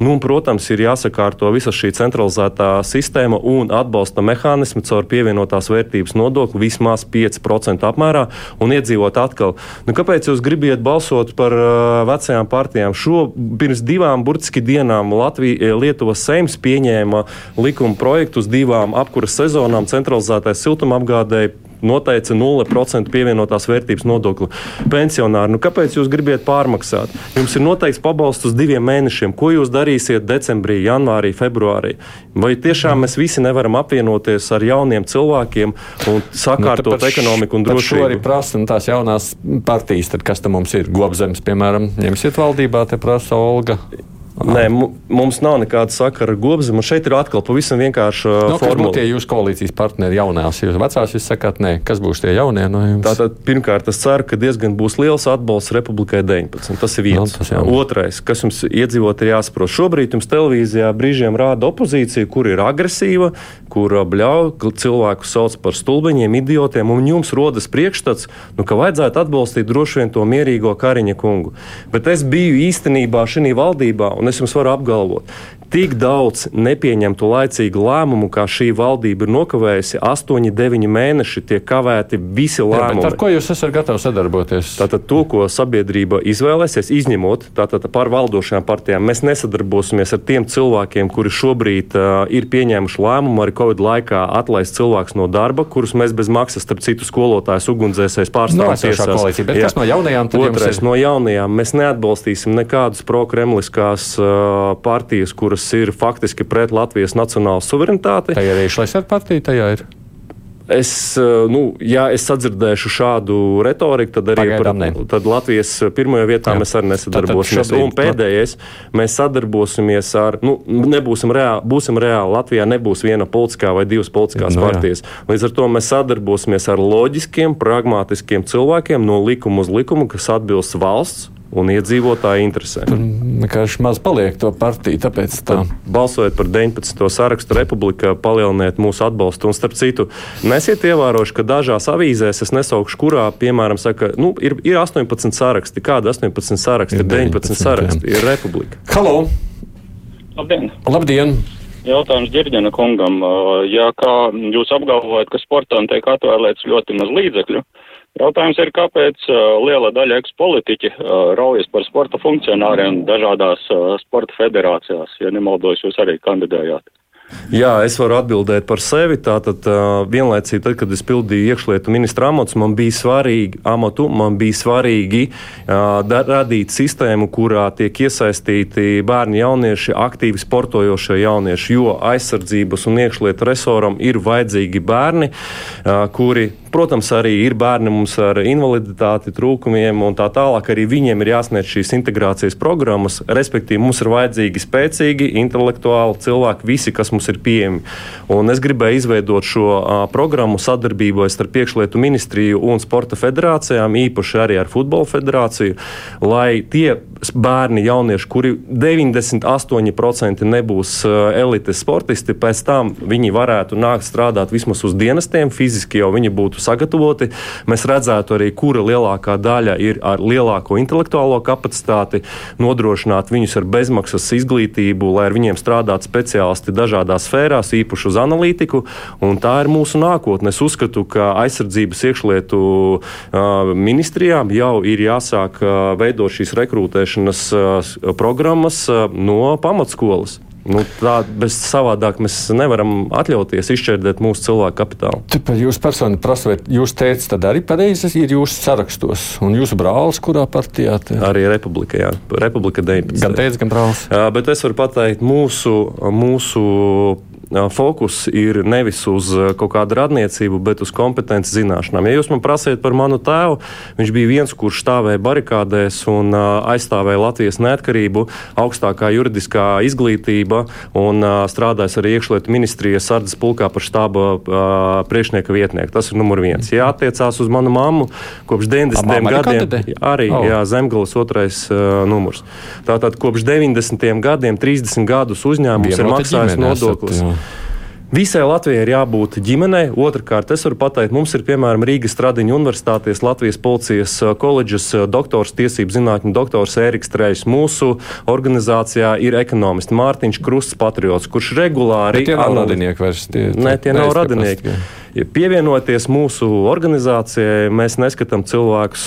Nu, 0.00 0.16
un, 0.16 0.20
protams, 0.22 0.70
ir 0.72 0.82
jāsakārto 0.86 1.52
viss 1.54 1.65
visa 1.66 1.74
šī 1.74 1.90
centralizētā 1.96 2.82
sistēma 2.86 3.38
un 3.42 3.72
atbalsta 3.74 4.22
mehānismi 4.22 4.84
caur 4.86 5.06
pievienotās 5.10 5.68
vērtības 5.72 6.14
nodokli 6.14 6.60
vismaz 6.66 7.04
5% 7.10 7.82
apmērā 7.82 8.28
un 8.62 8.74
iedzīvot 8.76 9.18
atkal. 9.18 9.56
Nu, 9.86 9.94
kāpēc 9.96 10.28
jūs 10.30 10.42
gribiet 10.44 10.82
balsot 10.86 11.34
par 11.36 11.52
uh, 11.52 12.06
vecajām 12.06 12.46
partijām? 12.46 12.94
Šo 12.94 13.26
pirms 13.34 13.82
divām 13.82 14.22
burtiski 14.26 14.62
dienām 14.62 15.10
Latvija, 15.16 15.58
eh, 15.58 15.74
Lietuvas 15.74 16.22
Seims 16.22 16.56
pieņēma 16.56 17.24
likuma 17.58 17.98
projektu 17.98 18.44
uz 18.44 18.50
divām 18.50 18.94
apkuras 18.94 19.34
sezonām 19.34 19.90
centralizētai 19.90 20.54
siltumapgādēji 20.54 21.54
noteica 21.86 22.34
0% 22.36 23.12
pievienotās 23.12 23.68
vērtības 23.70 24.06
nodokli 24.08 24.48
pensionāri. 24.92 25.54
Nu, 25.54 25.60
kāpēc 25.62 25.98
jūs 25.98 26.10
gribiet 26.12 26.44
pārmaksāt? 26.46 27.12
Jums 27.36 27.56
ir 27.56 27.64
noteikts 27.64 28.02
pabalsts 28.02 28.48
uz 28.50 28.56
diviem 28.58 28.84
mēnešiem. 28.86 29.34
Ko 29.36 29.52
jūs 29.54 29.70
darīsiet 29.74 30.26
decembrī, 30.28 30.80
janvārī, 30.86 31.32
februārī? 31.36 31.96
Vai 32.36 32.54
tiešām 32.60 33.04
mēs 33.04 33.16
visi 33.20 33.44
nevaram 33.44 33.78
apvienoties 33.80 34.50
ar 34.56 34.66
jauniem 34.66 35.06
cilvēkiem 35.08 35.76
un 36.12 36.26
sakārtot 36.32 36.98
nu, 36.98 37.12
ekonomiku 37.12 37.60
un 37.60 37.68
drošību? 37.70 38.02
To 38.02 38.10
arī 38.10 38.20
prasa 38.22 38.60
nu, 38.60 38.68
tās 38.68 38.90
jaunās 38.90 39.32
partijas, 39.66 40.12
tad 40.14 40.26
kas 40.26 40.44
tam 40.44 40.58
mums 40.58 40.74
ir? 40.78 40.90
Gobzems, 40.92 41.42
piemēram, 41.46 41.92
ņemsiet 42.00 42.38
valdībā, 42.40 42.86
te 42.90 43.00
prasa 43.00 43.38
Olga. 43.38 43.80
Nē, 44.36 44.66
mums 45.08 45.38
nav 45.40 45.56
nekāda 45.62 45.94
sakara 45.94 46.34
ar 46.34 46.38
gobzemu. 46.40 46.82
Šeit 46.84 47.06
ir 47.08 47.14
atkal 47.16 47.40
pavisam 47.44 47.80
vienkārša 47.80 48.28
no, 48.28 48.48
nu, 48.52 48.58
formula. 48.60 48.92
Tie 48.92 49.06
jūsu 49.08 49.28
koalīcijas 49.30 49.72
partneri 49.76 50.18
jaunās? 50.18 50.60
Jūs 50.60 50.76
vecās 50.80 51.14
jūs 51.16 51.28
sakāt, 51.30 51.60
nē, 51.62 51.78
kas 51.86 52.02
būs 52.04 52.20
tie 52.20 52.34
jaunie 52.36 52.66
no 52.68 52.82
jums? 52.84 53.04
Tātad, 53.06 53.38
pirmkārt, 53.48 53.88
es 53.88 54.00
ceru, 54.02 54.26
ka 54.28 54.36
diezgan 54.40 54.76
būs 54.76 54.98
liels 55.00 55.24
atbalsts 55.32 55.72
Republikai 55.72 56.20
19. 56.26 56.76
Tas 56.82 56.98
ir 57.00 57.06
viens. 57.08 57.32
No, 57.32 57.40
tas 57.40 57.52
jau. 57.54 57.62
Otrais, 57.78 58.20
kas 58.20 58.44
jums 58.44 58.60
iedzīvot 58.68 59.24
ir 59.24 59.32
jāsaprot. 59.32 59.72
Šobrīd 59.72 60.18
jums 60.18 60.28
televīzijā 60.28 60.92
brīžiem 60.96 61.38
rāda 61.40 61.70
opozīcija, 61.72 62.28
kur 62.28 62.50
ir 62.52 62.60
agresīva, 62.60 63.32
kur 63.72 63.96
bļauj, 64.04 64.52
cilvēku 64.76 65.26
sauc 65.28 65.56
par 65.64 65.76
stulbeņiem, 65.76 66.36
idiotiem, 66.42 66.92
un 66.92 67.08
jums 67.08 67.32
rodas 67.36 67.70
priekšstats, 67.72 68.28
nu, 68.58 68.68
ka 68.68 68.76
vajadzētu 68.78 69.24
atbalstīt 69.24 69.68
droši 69.68 70.02
vien 70.02 70.12
to 70.12 70.28
mierīgo 70.28 70.76
Kariņa 70.76 71.16
kungu. 71.18 71.56
Bet 71.92 72.08
es 72.12 72.24
biju 72.26 72.60
īstenībā 72.68 73.24
šī 73.24 73.56
valdībā 73.56 74.12
un 74.26 74.32
es 74.34 74.42
jums 74.42 74.54
varu 74.58 74.74
apgalvot, 74.74 75.30
tik 75.70 75.96
daudz 75.98 76.46
nepieņemtu 76.54 77.28
laicīgu 77.30 77.82
lēmumu, 77.82 78.28
kā 78.32 78.46
šī 78.50 78.70
valdība 78.76 79.26
ir 79.26 79.32
nokavējusi. 79.34 79.98
8, 80.02 80.50
9 80.56 80.86
mēneši 80.90 81.42
tiek 81.46 81.64
kavēti 81.66 82.18
visi 82.18 82.62
lēmumi. 82.62 83.02
Jā, 83.02 83.10
ar 83.10 83.16
ko 83.18 83.30
jūs 83.30 83.50
esat 83.54 83.74
gatavi 83.74 84.02
sadarboties? 84.02 84.76
Tātad 84.80 85.06
to, 85.10 85.22
ko 85.28 85.46
sabiedrība 85.50 86.20
izvēlēsies, 86.26 86.90
izņemot 86.94 87.48
tātad 87.58 87.88
par 87.92 88.10
valdošajām 88.14 88.66
partijām, 88.66 89.06
mēs 89.06 89.22
nesadarbosimies 89.26 90.14
ar 90.16 90.22
tiem 90.26 90.46
cilvēkiem, 90.50 91.10
kuri 91.12 91.32
šobrīd 91.34 91.96
uh, 91.98 92.06
ir 92.30 92.48
pieņēmuši 92.52 93.02
lēmumu 93.02 93.44
arī 93.44 93.56
Covid 93.58 93.82
laikā 93.82 94.22
atlaist 94.38 94.78
cilvēkus 94.78 95.18
no 95.18 95.28
darba, 95.30 95.66
kurus 95.66 95.96
mēs 95.98 96.14
bez 96.16 96.30
maksas, 96.32 96.66
starp 96.66 96.82
citu, 96.86 97.06
skolotājus 97.06 97.68
ugunsdzēsēs 97.74 98.32
pārstāvjam. 98.34 98.74
No, 99.76 99.86
jaunajām? 99.86 100.30
Otrais, 100.36 100.80
no 100.84 100.94
jaunajām 100.98 101.52
mēs 101.58 101.74
neatbalstīsim 101.76 102.54
nekādas 102.56 103.02
prokremliskās 103.06 104.15
partijas, 104.82 105.34
kuras 105.36 105.66
ir 105.76 105.92
faktiski 105.96 106.46
pret 106.48 106.74
Latvijas 106.74 107.16
nacionālo 107.18 107.62
suverenitāti. 107.64 108.36
Tā 108.36 108.44
ir 108.44 108.56
arī 108.56 108.72
Šlesera 108.72 109.06
partija, 109.08 109.44
tajā 109.50 109.70
ir. 109.76 109.86
Es, 110.68 111.16
eh, 111.16 111.22
nu, 111.46 111.76
ja 111.78 112.08
es 112.10 112.24
sadzirdēšu 112.26 112.90
šādu 112.90 113.36
retoriku, 113.62 114.16
tad 114.16 114.32
arī 114.34 114.48
Pagaidām 114.56 114.80
par, 114.82 115.04
tad 115.12 115.28
Latvijas 115.30 115.70
pirmajā 115.94 116.26
vietā 116.26 116.54
Jā. 116.54 116.58
mēs 116.58 116.74
arī 116.74 116.90
nesadarbosimies. 116.90 117.70
Tad, 117.70 117.76
tad 117.76 117.84
un 117.84 117.92
pēdējais, 117.94 118.56
mēs 118.98 119.14
sadarbosimies 119.20 120.10
ar, 120.18 120.40
nu, 120.42 120.56
nebūsim 120.66 121.30
reāli, 121.30 121.62
būsim 121.70 122.02
reāli. 122.02 122.34
Latvijā 122.34 122.66
nebūs 122.66 123.06
viena 123.06 123.28
politiskā 123.30 123.70
vai 123.78 123.86
divas 123.86 124.10
politiskās 124.10 124.58
no, 124.58 124.66
partijas. 124.66 125.04
Līdz 125.30 125.46
ar 125.46 125.54
to 125.54 125.70
mēs 125.70 125.92
sadarbosimies 125.94 126.66
ar 126.74 126.82
loģiskiem, 126.82 127.54
pragmatiskiem 127.54 128.42
cilvēkiem 128.50 129.06
no 129.06 129.22
likuma 129.22 129.62
uz 129.62 129.70
likumu, 129.70 130.10
kas 130.10 130.32
atbilst 130.34 130.74
valsts 130.82 131.30
un 131.54 131.70
iedzīvotāju 131.70 132.44
interesēm. 132.46 132.88
Tur 132.90 133.00
vienkārši 133.44 133.82
maz 133.86 134.00
paliek 134.02 134.36
to 134.40 134.50
partiju. 134.56 135.00
Tāpēc 135.02 135.36
tā. 135.40 135.60
Tad, 135.62 135.72
balsojot 135.92 136.36
par 136.38 136.50
19. 136.50 137.06
sarakstu, 137.12 137.56
Republika 137.58 138.14
palieliniet 138.18 138.80
mūsu 138.82 139.06
atbalstu. 139.06 139.50
Un, 139.50 139.56
starp 139.56 139.76
citu, 139.78 140.08
nesiet 140.46 140.84
ievērojuši, 140.86 141.36
ka 141.36 141.46
dažās 141.46 141.88
avīzēs, 141.92 142.42
es 142.46 142.54
nesaukšu, 142.56 143.00
kurā, 143.00 143.26
piemēram, 143.40 143.80
saka, 143.80 144.12
nu, 144.20 144.34
ir, 144.42 144.58
ir 144.66 144.80
18 144.82 145.36
saraksti. 145.36 145.84
Kāda 145.84 146.12
18 146.14 146.60
saraksti? 146.60 147.00
Ir 147.00 147.06
19, 147.06 147.54
19 147.54 147.62
saraksti. 147.62 148.02
Jā. 148.06 148.18
Ir 148.18 148.30
Republika. 148.34 148.80
Halo! 148.94 149.26
Labdien! 150.36 150.72
Labdien. 150.90 151.38
Jautājums 151.86 152.32
Girģena 152.34 152.72
kungam. 152.74 153.20
Ja 153.70 153.92
kā 153.94 154.14
jūs 154.34 154.72
apgalvojat, 154.74 155.30
ka 155.30 155.38
sportam 155.38 155.86
tiek 155.90 156.06
atvēlēts 156.10 156.66
ļoti 156.66 156.96
maz 156.98 157.12
līdzekļu, 157.14 157.62
Jautājums 158.16 158.60
ir, 158.62 158.70
kāpēc 158.72 159.26
liela 159.66 159.90
daļa 159.92 160.20
ekspolitiķi 160.22 160.92
raujas 161.36 161.68
par 161.72 161.84
sporta 161.84 162.20
funkcionāriem 162.22 163.02
dažādās 163.08 163.66
sporta 164.06 164.32
federācijās, 164.38 165.18
ja 165.20 165.32
nemaldos, 165.34 165.82
jūs 165.84 166.00
arī 166.00 166.16
kandidējāt. 166.24 166.86
Jā, 167.50 167.80
es 167.86 167.96
varu 167.98 168.16
atbildēt 168.20 168.66
par 168.66 168.80
sevi. 168.82 169.16
Tātad 169.22 169.66
vienlaicīgi, 170.10 170.62
tad, 170.62 170.76
kad 170.78 170.90
es 170.94 171.02
pildīju 171.06 171.54
iekšlietu 171.54 171.90
ministra 171.94 172.30
amatu, 172.30 172.58
man 172.62 172.76
bija 172.78 172.94
svarīgi, 172.94 173.60
amatu, 173.66 174.06
man 174.10 174.36
bija 174.38 174.54
svarīgi 174.54 175.22
uh, 175.30 176.02
radīt 176.06 176.74
sistēmu, 176.74 177.28
kurā 177.34 177.68
tiek 177.78 177.98
iesaistīti 178.06 179.02
bērni, 179.06 179.40
jaunieši, 179.42 179.94
aktīvi 180.06 180.42
sportojošie 180.42 181.18
jaunieši, 181.22 181.74
jo 181.74 181.96
aizsardzības 182.12 182.86
un 182.90 183.02
iekšlietu 183.06 183.50
resoram 183.50 183.98
ir 184.02 184.22
vajadzīgi 184.22 184.82
bērni, 184.86 185.30
uh, 185.30 186.06
kuri 186.14 186.50
Protams, 186.72 187.08
arī 187.14 187.32
ir 187.44 187.54
bērni 187.58 187.92
mums 187.92 188.16
ar 188.22 188.40
invaliditāti, 188.42 189.32
trūkumiem 189.34 190.02
un 190.06 190.16
tā 190.18 190.26
tālāk. 190.34 190.70
Arī 190.72 190.86
viņiem 190.90 191.22
ir 191.22 191.30
jāsniedz 191.32 191.70
šīs 191.70 191.92
integrācijas 191.98 192.58
programmas. 192.58 193.20
Respektīvi, 193.28 193.80
mums 193.82 194.02
ir 194.02 194.10
vajadzīgi 194.12 194.62
spēcīgi, 194.64 195.30
intelektuāli 195.42 196.18
cilvēki, 196.26 196.68
visi, 196.68 196.94
kas 196.96 197.12
mums 197.14 197.30
ir 197.32 197.40
pieejami. 197.44 197.82
Un 198.32 198.52
es 198.52 198.62
gribēju 198.64 199.00
izveidot 199.00 199.46
šo 199.46 199.66
a, 199.78 199.98
programmu 200.12 200.60
sadarbībā 200.62 201.28
starp 201.32 201.60
iekšlietu 201.62 202.02
ministriju 202.02 202.62
un 202.66 202.82
sporta 202.82 203.18
federācijām, 203.18 203.98
īpaši 204.06 204.42
arī 204.42 204.60
ar 204.62 204.72
futbola 204.72 205.08
federāciju, 205.08 205.78
lai 206.24 206.64
tie 206.72 206.98
bērni, 207.34 207.84
jaunieši, 207.84 208.28
kuri 208.28 208.52
98% 208.68 210.44
nebūs 210.44 210.92
elites 211.06 211.80
sportisti, 211.80 212.34
pēc 212.36 212.62
tam 212.66 212.92
viņi 212.96 213.32
varētu 213.34 213.78
nākt 213.80 214.06
strādāt 214.06 214.52
vismaz 214.52 214.82
uz 214.86 214.94
dienestiem, 214.98 215.50
fiziski 215.54 216.02
jau 216.02 216.10
viņi 216.14 216.32
būtu 216.36 216.62
sagatavoti. 216.62 217.30
Mēs 217.70 217.86
redzētu 217.88 218.36
arī, 218.36 218.50
kura 218.56 218.84
lielākā 218.84 219.38
daļa 219.40 219.78
ir 219.82 220.00
ar 220.04 220.20
lielāko 220.20 220.78
intelektuālo 220.80 221.40
kapacitāti, 221.46 222.22
nodrošināt 222.62 223.32
viņus 223.32 223.56
ar 223.60 223.68
bezmaksas 223.76 224.28
izglītību, 224.36 225.10
lai 225.16 225.28
ar 225.30 225.36
viņiem 225.36 225.60
strādātu 225.60 226.10
speciālisti 226.10 226.74
dažādās 226.76 227.30
sfērās, 227.30 227.72
īpaši 227.76 228.10
uz 228.12 228.20
analītiku. 228.20 228.84
Tā 229.40 229.56
ir 229.64 229.72
mūsu 229.72 230.00
nākotne. 230.02 230.52
Es 230.52 230.60
uzskatu, 230.64 231.04
ka 231.08 231.32
aizsardzības 231.42 232.04
iekšlietu 232.10 232.60
uh, 232.96 233.72
ministrijām 233.72 234.52
jau 234.54 234.80
ir 234.86 235.00
jāsāk 235.06 235.60
uh, 235.64 235.74
veidot 235.98 236.32
šīs 236.32 236.54
rekrutēšanas 236.56 237.05
uh, 237.54 237.94
programmas 238.18 238.84
no 239.14 239.54
pamatskolas. 239.62 240.40
Nu, 240.66 240.82
tā 240.98 241.20
bez 241.38 241.54
savādāk 241.60 242.18
mēs 242.22 242.34
nevaram 242.56 243.06
atļauties 243.14 243.70
izšķērdēt 243.70 244.18
mūsu 244.24 244.48
cilvēku 244.48 244.78
kapitālu. 244.80 245.20
Tāpēc 245.30 245.62
jūs 245.62 245.78
personīgi 245.82 246.18
prasat, 246.24 246.66
jūs 246.66 246.94
teicat, 246.98 247.28
tad 247.36 247.46
arī 247.52 247.62
pareizi 247.66 248.10
ir 248.18 248.34
jūsu 248.34 248.58
sarakstos. 248.64 249.26
Un 249.46 249.54
jūsu 249.54 249.78
brālis, 249.78 250.18
kurā 250.22 250.42
partijā? 250.50 250.98
Te? 251.06 251.20
Arī 251.22 251.46
Republika, 251.52 252.00
jā. 252.00 252.10
Republika 252.42 252.82
19. 252.82 253.22
Gan 253.22 253.38
teica, 253.38 253.62
gan 253.62 253.70
brālis. 253.70 254.02
Jā, 254.10 254.26
bet 254.34 254.50
es 254.50 254.66
varu 254.66 254.78
pateikt, 254.82 255.22
mūsu, 255.22 255.76
mūsu 256.10 256.64
fokus 257.70 258.26
ir 258.32 258.62
nevis 258.66 259.00
uz 259.06 259.30
kaut 259.58 259.72
kādu 259.74 259.96
radniecību, 259.98 260.58
bet 260.62 260.82
uz 260.82 260.90
kompetenci 260.94 261.54
zināšanām. 261.60 262.08
Ja 262.08 262.18
jūs 262.18 262.30
man 262.32 262.42
prasiet 262.44 262.82
par 262.82 262.96
manu 262.96 263.18
tēvu, 263.22 263.60
viņš 263.98 264.12
bija 264.14 264.30
viens, 264.30 264.54
kurš 264.56 264.82
stāvēja 264.82 265.22
barikādēs 265.22 266.00
un 266.10 266.34
aizstāvēja 266.34 267.22
Latvijas 267.22 267.60
neatkarību, 267.62 268.26
augstākā 268.58 269.12
juridiskā 269.14 269.66
izglītība 269.86 270.64
un 270.98 271.22
strādājis 271.50 271.98
arī 272.00 272.16
iekšlietu 272.16 272.52
ministrijas 272.52 273.06
sardzes 273.06 273.38
pulkā 273.38 273.70
par 273.72 273.84
štāba 273.84 275.04
priekšnieka 275.08 275.54
vietnieku. 275.54 275.94
Tas 275.94 276.10
ir 276.10 276.20
numur 276.20 276.42
viens. 276.42 276.72
Ja 276.74 276.90
attiecās 276.90 277.40
uz 277.42 277.50
manu 277.52 277.70
mammu, 277.74 278.08
kopš 278.50 278.70
90. 278.72 279.30
gadiem 279.30 279.96
arī 280.00 280.30
oh. 280.34 280.46
jā, 280.46 280.60
Zemgales 280.68 281.14
otrais 281.18 281.62
uh, 281.70 282.04
numurs. 282.08 282.42
Tātad 282.88 283.18
kopš 283.20 283.46
90. 283.46 284.06
gadiem 284.24 284.58
30 284.60 285.06
gadus 285.08 285.44
uzņēmums 285.48 286.00
ir 286.00 286.10
maksājis 286.10 286.58
nodokļus. 286.60 287.35
Visai 288.14 288.44
Latvijai 288.46 288.84
ir 288.84 288.90
jābūt 288.92 289.40
ģimenei. 289.42 289.88
Otrakārt, 289.90 290.52
es 290.54 290.62
varu 290.62 290.76
pateikt, 290.78 291.10
mums 291.14 291.32
ir 291.34 291.42
piemēram 291.46 291.82
Rīgas 291.88 292.14
Stradiņa 292.14 292.54
Universitātes 292.54 293.18
Latvijas 293.26 293.58
policijas 293.58 294.14
koledžas 294.38 294.86
doktors, 295.10 295.50
tiesību 295.58 295.96
zinātņu 295.96 296.30
doktors 296.36 296.78
Ēriks 296.78 297.10
Trējs. 297.10 297.42
Mūsu 297.50 297.96
organizācijā 298.30 299.16
ir 299.26 299.34
ekonomists 299.40 299.90
Mārtiņš 299.90 300.38
Krusts 300.38 300.78
Patriots, 300.78 301.26
kurš 301.26 301.50
regulāri. 301.58 302.22
Bet 302.22 302.30
tie 302.30 302.38
nav 302.38 302.54
radinieki 302.62 303.04
vairs. 303.08 303.26
Tie, 303.26 303.48
tie, 303.50 303.66
ne, 303.66 303.74
tie 303.74 303.96
nav 303.98 304.14
radinieki. 304.14 304.70
Pastīgi. 304.70 305.05
Pievienoties 305.16 306.10
mūsu 306.12 306.44
organizācijai, 306.68 307.70
mēs 307.72 307.94
neskatām 307.96 308.42
cilvēkus 308.44 309.04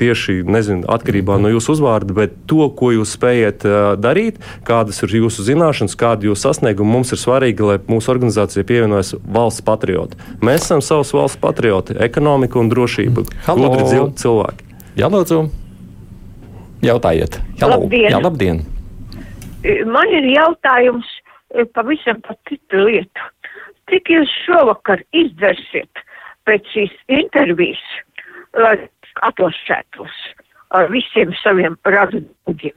tieši 0.00 0.38
nezinu, 0.48 0.86
atkarībā 0.88 1.36
no 1.42 1.50
jūsu 1.52 1.74
uzvārda, 1.74 2.14
bet 2.16 2.38
to, 2.48 2.64
ko 2.72 2.94
jūs 2.94 3.12
spējat 3.18 3.66
darīt, 4.00 4.38
kādas 4.64 5.02
ir 5.04 5.12
jūsu 5.18 5.44
zināšanas, 5.50 5.98
kāda 6.00 6.24
ir 6.24 6.30
jūsu 6.30 6.46
sasnieguma. 6.46 6.94
Mums 6.96 7.12
ir 7.12 7.20
svarīgi, 7.20 7.66
lai 7.68 7.76
mūsu 7.90 8.08
organizācija 8.14 8.64
pievienojas 8.64 9.12
valsts 9.28 9.66
patrioti. 9.68 10.16
Mēs 10.40 10.64
esam 10.64 10.80
savs 10.80 11.12
valsts 11.12 11.40
patrioti, 11.42 11.98
ekonomika 12.08 12.56
un 12.62 12.72
drošība. 12.72 13.28
Gudri 13.52 13.84
cilvēki. 14.16 14.68
Jā, 14.96 15.12
lūdzu. 15.12 15.44
Jautājiet. 16.88 17.40
Halo. 17.60 17.82
Labdien. 17.82 18.12
Jā, 18.14 18.22
labdien. 18.24 18.64
Man 19.92 20.08
ir 20.14 20.32
jautājums 20.32 21.08
pavisam 21.74 22.22
par 22.24 22.36
citu 22.48 22.86
lietu. 22.86 23.28
Cik 23.88 24.10
jūs 24.12 24.32
šovakar 24.44 25.00
izdzersiet 25.16 26.02
pēc 26.48 26.68
šīs 26.74 26.94
intervijas, 27.20 27.80
lai 28.56 28.76
atlasētos 29.28 30.18
ar 30.76 30.90
visiem 30.92 31.32
saviem 31.42 31.78
radumiem? 31.88 32.76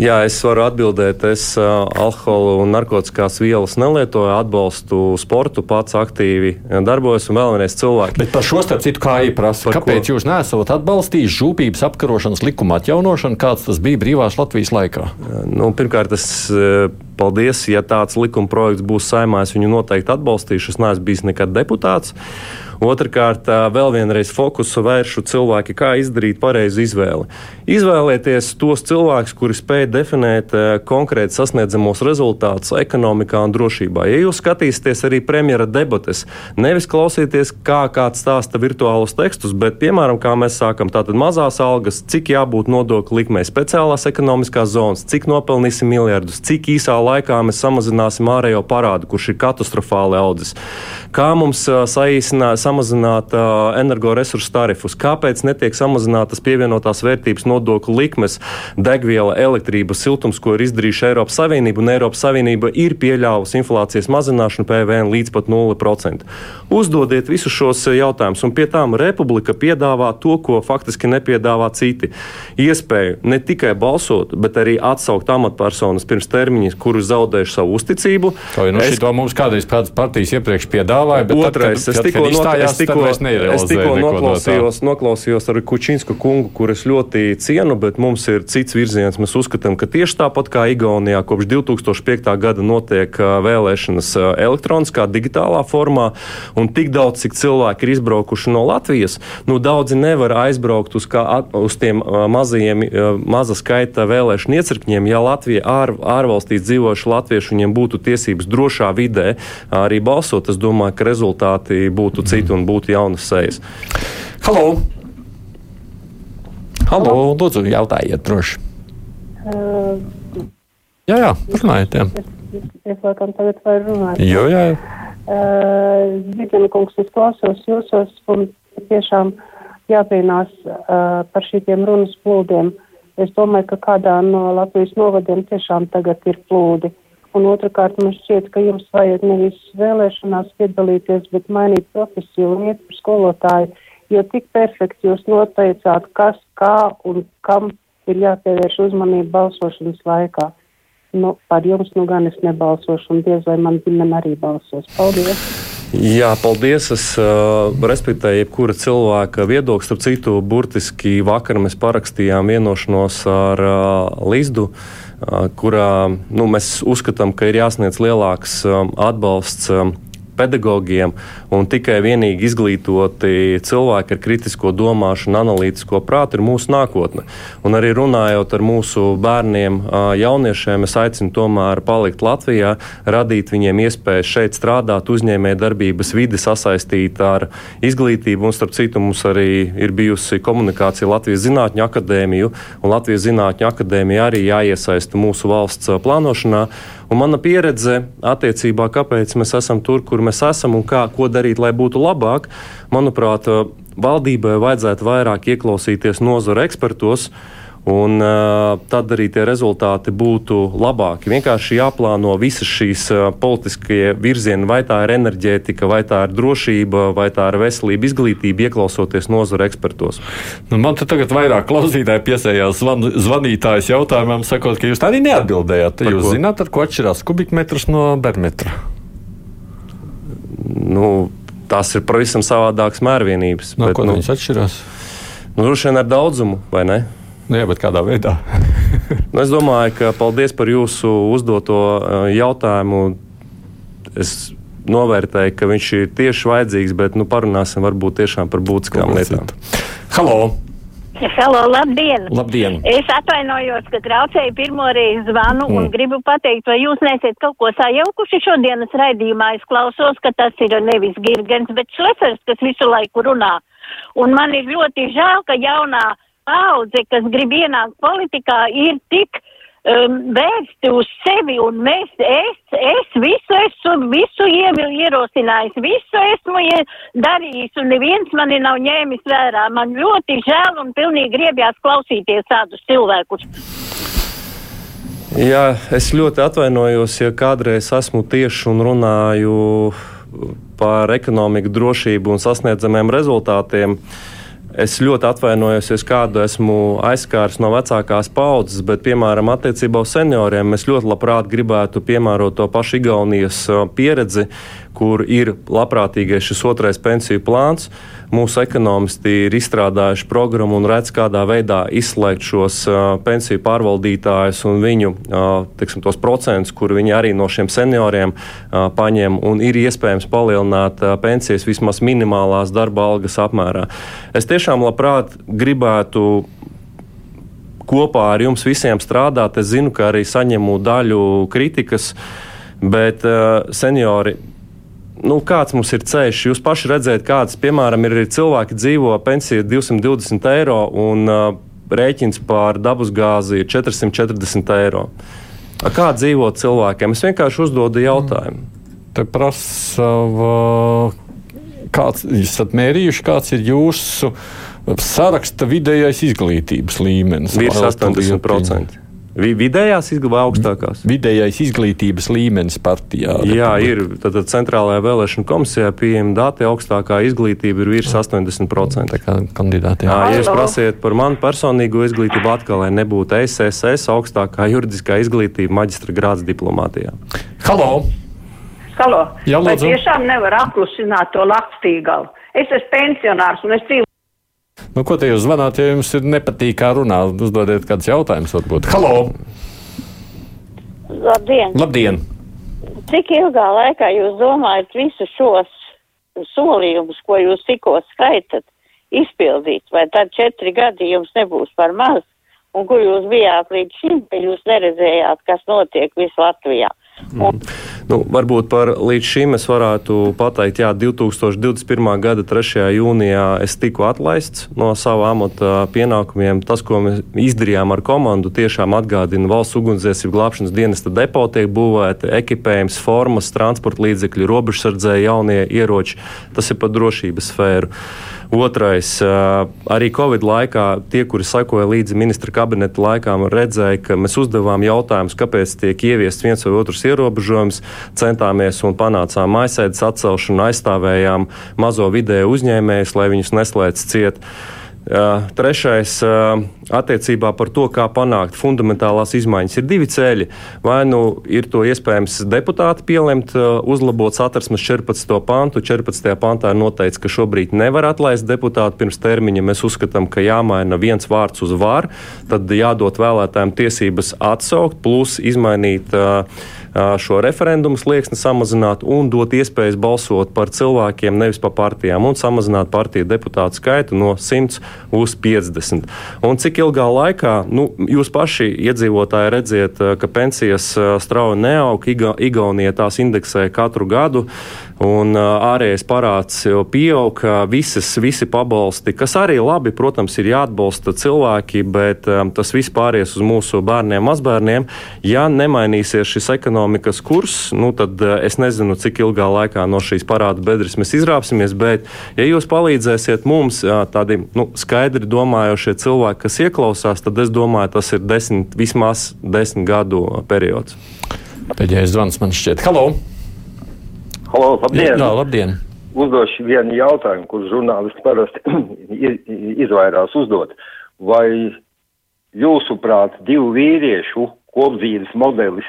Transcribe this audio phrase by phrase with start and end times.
[0.00, 1.24] Jā, es varu atbildēt.
[1.32, 6.54] Es alkohola un narkotikās vielas nelietoju, atbalstu sportu, pats aktīvi
[6.86, 8.20] darbojos un vēl vienreiz cilvēki.
[8.22, 10.16] Bet par šo starp citu, kā ir prasa, kāpēc ko?
[10.16, 15.08] jūs nesat atbalstījis žūpības apkarošanas likuma atjaunošanu, kāds tas bija brīvās Latvijas laikā?
[15.48, 16.26] Nu, pirmkārt, es
[17.22, 20.74] paldies, ja tāds likuma projekts būs saimā, es viņu noteikti atbalstīšu.
[20.74, 22.16] Es neesmu bijis nekad deputāts.
[22.82, 27.28] Otrakārt, vēl vienreiz fokusu vēršu cilvēki, kā izdarīt pareizu izvēli.
[27.70, 30.54] Izvēlieties tos cilvēkus, kuri spēj definēt
[30.88, 34.08] konkrēti sasniedzamos rezultātus ekonomikā un drošībā.
[34.10, 36.24] Ja jūs skatīsieties arī premjera debates,
[36.58, 42.02] nevis klausieties, kā kāds stāsta virtuālus tekstus, bet, piemēram, kā mēs sākam, tātad mazās algas,
[42.10, 48.26] cik jābūt nodokļu likmei, speciālās ekonomiskās zonas, cik nopelnīsim miljardus, cik īsā laikā mēs samazināsim
[48.34, 50.56] ārējo parādu, kurš ir katastrofāli audzis.
[51.14, 53.34] Kā mums saīsināt, samazināt
[53.78, 54.96] energoresursu tarifus?
[54.96, 58.38] Kāpēc netiek samazinātas pievienotās vērtības nodokļu likmes,
[58.76, 64.68] degviela, elektrība, siltums, ko ir izdarījuši Eiropas Savienība, un Eiropas Savienība ir pieļāvusi inflācijas mazināšanu
[64.68, 66.24] PVN līdz pat 0%?
[66.72, 72.12] Uzdodiet visus šos jautājumus, un pie tām Republika piedāvā to, ko faktiski nepiedāvā citi.
[72.60, 78.32] Iespēju ne tikai balsot, bet arī atsaukt amatpersonas pirms termiņa, kurus zaudējuši savu uzticību.
[78.56, 79.00] To, nu, es...
[79.12, 81.48] mums kādreiz partijas iepriekš piedāvāja piedāvāja.
[81.48, 82.24] Otrais, tad, kad, es tikko,
[82.64, 88.46] es tikko, es tikko noklausījos, noklausījos ar Kučinsku kungu, kurus ļoti cienu, bet mums ir
[88.48, 89.18] cits virziens.
[89.20, 92.30] Mēs uzskatām, ka tieši tāpat kā Igaunijā kopš 2005.
[92.42, 96.10] gada notiek vēlēšanas elektroniskā, digitālā formā,
[96.58, 101.24] un tik daudz, cik cilvēki ir izbraukuši no Latvijas, nu daudzi nevar aizbraukt uz, kā,
[101.56, 102.84] uz tiem mazajiem,
[103.22, 109.36] maza skaita vēlēšanu iecirkņiem, ja Latvija ār, ārvalstīs dzīvojuši latvieši viņiem būtu tiesības drošā vidē
[109.70, 110.50] arī balsot.
[110.52, 113.60] Es domāju, ka rezultāti būtu citi un būtu jaunas sejas.
[114.42, 114.80] Halo!
[116.90, 118.58] Halo, lūdzu, jautājiet droši.
[119.42, 119.96] Uh,
[121.08, 121.30] jā, jā,
[121.62, 121.94] runājiet.
[121.96, 122.04] Jā.
[122.52, 124.20] Es, es laikam tagad varu runāt.
[124.20, 124.64] Jo, jā.
[125.22, 128.48] Uh, Zigana kungs, es klausos jūsos un
[128.90, 129.32] tiešām
[129.92, 132.72] jābrīnās uh, par šītiem runas plūdiem.
[133.20, 136.92] Es domāju, ka kādā no Latvijas novadiem tiešām tagad ir plūdi.
[137.32, 142.80] Un otrkārt, man šķiet, ka jums vajag nevis vēlēšanās piedalīties, bet mainīt profesiju un iet
[142.84, 143.70] par skolotāju,
[144.12, 147.70] jo tik perfekti jūs noteicāt, kas, kā un kam
[148.10, 150.50] ir jāpievērš uzmanība balsošanas laikā.
[151.16, 154.84] Nu, par jums nu gan es nebalsošu, un diez vai man ģimene arī balsos.
[154.96, 155.40] Paldies!
[155.92, 156.86] Jā, paldies.
[156.94, 159.84] Es uh, respektēju jebkura cilvēka viedokli.
[159.84, 164.70] Starp citu, burtiski vakar mēs parakstījām vienošanos ar uh, Līsdu.
[164.72, 165.01] Uh,
[165.56, 169.70] kurā nu, mēs uzskatām, ka ir jāsniedz lielāks atbalsts
[170.42, 171.14] pedagogiem
[171.52, 177.24] un tikai vienīgi izglītoti cilvēki ar kritisko domāšanu, analītisko prātu ir mūsu nākotne.
[177.62, 179.80] Un arī runājot ar mūsu bērniem,
[180.18, 182.76] jauniešiem, es aicinu tomēr palikt Latvijā,
[183.06, 187.48] radīt viņiem iespēju šeit strādāt, uzņēmē darbības vidi sasaistīt ar
[187.84, 188.48] izglītību.
[188.48, 194.28] Un, starp citu, mums arī ir bijusi komunikācija Latvijas Zinātņu akadēmiju, un Latvijas Zinātņu akadēmija
[194.30, 196.66] arī jāiesaista mūsu valsts plānošanā.
[197.12, 201.58] Un mana pieredze attiecībā, kāpēc mēs esam tur, kur mēs esam un kā, ko darīt,
[201.60, 202.46] lai būtu labāk,
[202.94, 203.50] manuprāt,
[204.00, 207.28] valdībai vajadzētu vairāk ieklausīties nozara ekspertos.
[207.82, 211.26] Un uh, tad arī tie rezultāti būtu labāki.
[211.32, 217.08] Vienkārši jāplāno visas šīs uh, politiskie virzieni, vai tā ir enerģētika, vai tā ir drošība,
[217.16, 220.20] vai tā ir veselība, izglītība, ieklausoties nozara ekspertos.
[220.70, 225.18] Nu, man te tagad vairāk klausītāji piesējās zvan, zvanītājas jautājumam, sakot, ka jūs tā arī
[225.26, 226.04] neatbildējāt.
[226.04, 226.34] Par jūs ko?
[226.36, 228.76] zināt, ar ko atšķirās kubikmetrs no bermetra?
[230.70, 231.32] Nu,
[231.66, 233.74] tās ir pavisam savādākas mērvienības.
[233.74, 234.78] No bet, ko nu, viņas atšķirās?
[235.56, 237.00] Nu, droši vien ar daudzumu, vai ne?
[237.52, 238.38] Nu, jā, bet kādā veidā?
[239.34, 241.76] nu, es domāju, ka paldies par jūsu uzdoto
[242.32, 243.02] jautājumu.
[244.16, 244.54] Es
[244.88, 249.52] novērtēju, ka viņš ir tieši vajadzīgs, bet nu, parunāsim varbūt tiešām par būtiskām lietām.
[250.16, 250.54] Halo!
[251.36, 252.24] Halo, labdien!
[252.32, 252.80] labdien!
[252.88, 255.76] Es atvainojos, ka traucēju pirmo reizi zvanu mm.
[255.76, 259.52] un gribu pateikt, vai jūs nesat kaut ko sajaukuši šodienas raidījumā.
[259.60, 263.58] Es klausos, ka tas ir nevis Girgens, bet Šlefers, kas visu laiku runā.
[264.16, 266.06] Un man ir ļoti žēl, ka jaunā
[266.48, 273.16] paudze, kas grib ienākt politikā, ir tik um, vērsti uz sevi, un mēs, es, es
[273.22, 276.64] visu esmu, visu ievil ierosinājis, visu esmu
[277.26, 279.68] darījis, un neviens mani nav ņēmis vērā.
[279.76, 283.46] Man ļoti žēl un pilnīgi griebjās klausīties tādus cilvēkus.
[285.32, 289.54] Jā, es ļoti atvainojos, ja kādreiz esmu tieši un runāju
[290.76, 293.96] par ekonomiku, drošību un sasniedzamiem rezultātiem.
[293.96, 294.41] Uh,
[294.72, 300.72] Es ļoti atvainojos, ja kādu esmu aizskārs no vecākās paudzes, bet, piemēram, attiecībā uz senioriem
[300.72, 303.66] mēs ļoti labprāt gribētu piemērot to pašu Igaunijas
[303.96, 304.46] pieredzi,
[304.96, 307.88] kur ir labprātīgais šis otrais pensiju plāns.
[308.32, 312.78] Mūsu ekonomisti ir izstrādājuši programmu un redz, kādā veidā izslēgt šos
[313.24, 315.10] pensiju pārvaldītājus un viņu
[316.04, 318.32] tos procentus, kur viņi arī no šiem senioriem
[318.70, 323.84] paņem, ir iespējams palielināt pensijas vismaz minimālās darba algas apmērā.
[324.36, 326.44] Es tiešām labprāt gribētu
[327.88, 329.58] kopā ar jums visiem strādāt.
[329.58, 331.20] Es zinu, ka arī saņemu daļu
[331.52, 332.12] kritikas,
[332.82, 334.36] bet uh, seniori
[335.22, 336.46] nu, kāds mums ir ceļš.
[336.50, 341.44] Jūs paši redzat, kāds, piemēram, ir cilvēki dzīvo pensija 220 eiro un uh,
[341.92, 345.08] rēķins par dabasgāzi ir 440 eiro.
[345.82, 347.14] Kā dzīvo cilvēkiem?
[347.14, 348.68] Es vienkārši uzdodu jautājumu.
[349.12, 350.06] Te prasa,
[351.94, 354.32] kāds jūs esat mērījuši, kāds ir jūsu
[355.02, 357.56] saraksta vidējais izglītības līmenis?
[357.60, 358.98] Virs 80%.
[359.32, 361.02] Vidējās izglītības augstākās?
[361.08, 363.38] Vidējais izglītības līmenis partijā.
[363.48, 364.02] Jā, ir.
[364.20, 369.08] Tad, tad centrālajā vēlēšana komisijā pieejama dati augstākā izglītība ir virs 80%.
[369.08, 370.10] Tā kā kandidāti.
[370.10, 375.80] Jā, ja jūs prasiet par manu personīgo izglītību, atkal, lai nebūtu SSS augstākā juridiskā izglītība
[375.80, 377.16] maģistra grāds diplomātijā.
[377.64, 377.88] Halo!
[378.02, 378.18] Halo!
[379.48, 382.28] Jā, Vai tiešām nevar apklusināt to lakstīgalu?
[382.54, 384.08] Es esmu pensionārs un es dzīvoju.
[384.92, 387.22] Nu, ko te jūs zvanāt, ja jums ir nepatīk kā runā?
[387.32, 388.88] Uzdodiet kādus jautājumus, varbūt.
[388.92, 389.14] Halo!
[391.08, 391.72] Labdien!
[391.78, 392.20] Labdien!
[393.12, 395.70] Cik ilgā laikā jūs domājat visus šos
[396.52, 398.64] solījumus, ko jūs tikko skaitat,
[399.12, 399.84] izpildīt?
[399.92, 402.22] Vai tad četri gadi jums nebūs par maz?
[402.72, 406.88] Un kur jūs bijāt līdz šim, ka jūs neredzējāt, kas notiek visu Latvijā?
[407.36, 407.60] Un,
[408.10, 412.08] Nu, varbūt par līdz šim es varētu pateikt, jā, 2021.
[412.22, 412.88] gada 3.
[412.96, 416.64] jūnijā es tiku atlaists no sava amata pienākumiem.
[416.66, 422.32] Tas, ko mēs izdarījām ar komandu, tiešām atgādina valsts ugunsdzēsību glābšanas dienesta depo, tiek būvēti
[422.42, 426.18] ekipējums, formas, transporta līdzekļi, robežsardzē, jaunie ieroči.
[426.56, 427.92] Tas ir par drošības sfēru.
[428.52, 429.08] Otrais,
[429.88, 435.36] arī Covid laikā tie, kuri sekoja līdzi ministra kabineta laikām, redzēja, ka mēs uzdevām jautājumus,
[435.40, 437.80] kāpēc tiek ieviests viens vai otrs ierobežojums.
[438.20, 441.48] Centāmies un panācām aizsēdes atcelšanu, aizstāvējām
[441.80, 444.42] mazo vidēju uzņēmējus, lai viņus neslēdz ciet.
[444.42, 444.81] Uh,
[445.58, 446.62] trešais, uh,
[446.94, 450.46] attiecībā par to, kā panākt fundamentālās izmaiņas, ir divi ceļi.
[450.84, 455.40] Vai nu ir to iespējams deputāti pielemt, uh, uzlabot satversmes 14.
[455.46, 455.82] pantu.
[455.82, 456.36] 14.
[456.38, 459.64] pantā ir noteikts, ka šobrīd nevar atlaist deputātu pirms termiņa.
[459.72, 462.10] Mēs uzskatām, ka jāmaina viens vārds uz var,
[462.50, 466.14] tad jādod vēlētājiem tiesības atsaukt, plus izmainīt
[466.92, 472.90] šo referendumu slieksni samazināt un dot iespējas balsot par cilvēkiem, nevis par partijām, un samazināt
[472.92, 474.80] partiju deputātu skaitu no 100
[475.16, 476.08] uz 50.
[476.44, 480.92] Un cik ilgā laikā, nu, jūs paši iedzīvotāji redziet, ka pensijas
[481.24, 484.46] strauji neaug, Iga, Igaunija tās indeksē katru gadu.
[485.00, 487.38] Un ārējais parāds jau pieaug,
[487.70, 493.32] visas, visi pabalsti, kas arī labi, protams, ir jāatbalsta cilvēki, bet um, tas viss pāries
[493.38, 494.86] uz mūsu bērniem, mazbērniem.
[495.26, 500.26] Ja nemainīsies šis ekonomikas kurs, nu, tad uh, es nezinu, cik ilgā laikā no šīs
[500.28, 506.44] parāda bedres mēs izrāpsimies, bet ja jūs palīdzēsiet mums, uh, tādi nu, skaidri domājošie cilvēki,
[506.44, 510.98] kas ieklausās, tad es domāju, tas ir desmit, vismaz desmit gadu periods.
[511.72, 512.84] Pēdējais zvans man šķiet.
[512.84, 513.31] Halo!
[514.52, 515.16] Halo, labdien!
[515.16, 515.70] Jā, labdien!
[516.12, 518.60] Uzdošu vienu jautājumu, kurus žurnālisti parasti
[519.86, 520.74] izvairās uzdot.
[521.24, 521.46] Vai
[522.60, 524.44] jūsuprāt, divu vīriešu
[524.76, 525.88] kopdzīves modelis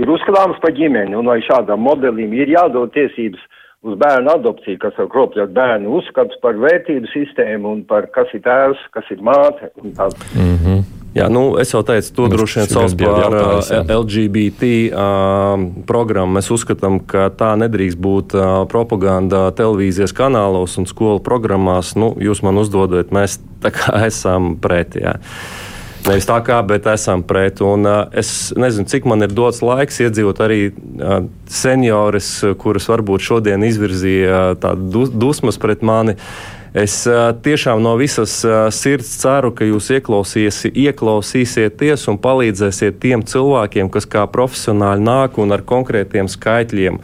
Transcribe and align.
ir 0.00 0.08
uzskatāms 0.08 0.56
par 0.62 0.72
ģimeni, 0.72 1.12
un 1.18 1.28
vai 1.28 1.42
šādam 1.44 1.84
modelim 1.84 2.32
ir 2.38 2.48
jādod 2.54 2.94
tiesības 2.96 3.44
uz 3.82 3.96
bērnu 3.98 4.28
adopciju, 4.34 4.78
kas 4.80 4.96
var 5.00 5.08
kropļot 5.12 5.52
bērnu 5.56 5.92
uzskats 6.00 6.36
par 6.42 6.58
vērtību 6.60 7.08
sistēmu 7.14 7.76
un 7.76 7.84
par 7.88 8.10
kas 8.14 8.32
ir 8.36 8.44
tēvs, 8.44 8.82
kas 8.94 9.08
ir 9.14 9.22
māte 9.24 9.70
un 9.80 9.94
tā. 9.96 10.10
Mm 10.36 10.56
-hmm. 10.56 10.82
Jā, 11.10 11.26
nu, 11.26 11.58
es 11.58 11.72
jau 11.74 11.80
teicu, 11.82 12.12
to 12.14 12.28
droši 12.30 12.60
vien 12.60 12.68
sauc 12.70 12.92
par 13.00 13.34
uh, 13.34 13.96
LGBT 13.98 14.62
uh, 14.94 15.64
programmu. 15.86 16.38
Mēs 16.38 16.50
uzskatām, 16.54 17.00
ka 17.02 17.30
tā 17.34 17.56
nedrīkst 17.58 17.98
būt 17.98 18.36
uh, 18.38 18.44
propaganda 18.70 19.50
televīzijas 19.50 20.14
kanālos 20.14 20.78
un 20.78 20.86
skolu 20.86 21.18
programmās. 21.18 21.96
Nu, 21.98 22.14
jūs 22.20 22.44
man 22.46 22.62
uzdodat, 22.62 23.10
mēs 23.10 23.40
tā 23.58 23.74
kā 23.74 23.96
esam 24.10 24.54
pret. 24.62 24.94
Jā. 24.94 25.18
Nevis 26.06 26.24
tā 26.24 26.38
kā, 26.44 26.62
bet 26.64 26.86
esam 26.88 27.22
pret. 27.26 27.60
Un, 27.64 27.84
uh, 27.84 28.06
es 28.16 28.54
nezinu, 28.56 28.88
cik 28.88 29.04
man 29.10 29.20
ir 29.26 29.32
dots 29.36 29.60
laiks 29.64 30.00
iedzīvot 30.00 30.40
arī 30.40 30.60
uh, 30.70 30.74
seniorus, 31.50 32.30
kuras 32.60 32.88
varbūt 32.88 33.20
šodien 33.26 33.60
izvirzīja 33.68 34.38
uh, 34.38 34.56
tādu 34.60 35.06
dusmas 35.12 35.60
pret 35.60 35.84
mani. 35.84 36.14
Es 36.70 37.02
uh, 37.10 37.34
tiešām 37.34 37.82
no 37.82 37.96
visas 37.98 38.44
uh, 38.46 38.70
sirds 38.70 39.08
ceru, 39.18 39.50
ka 39.50 39.66
jūs 39.66 39.90
ieklausīsieties 39.90 42.04
un 42.12 42.18
palīdzēsiet 42.22 43.00
tiem 43.02 43.26
cilvēkiem, 43.26 43.90
kas 43.90 44.06
kā 44.06 44.22
profesionāļi 44.30 45.02
nāk 45.02 45.34
un 45.42 45.50
ar 45.50 45.66
konkrētiem 45.66 46.30
skaitļiem 46.30 47.00
uh, 47.00 47.02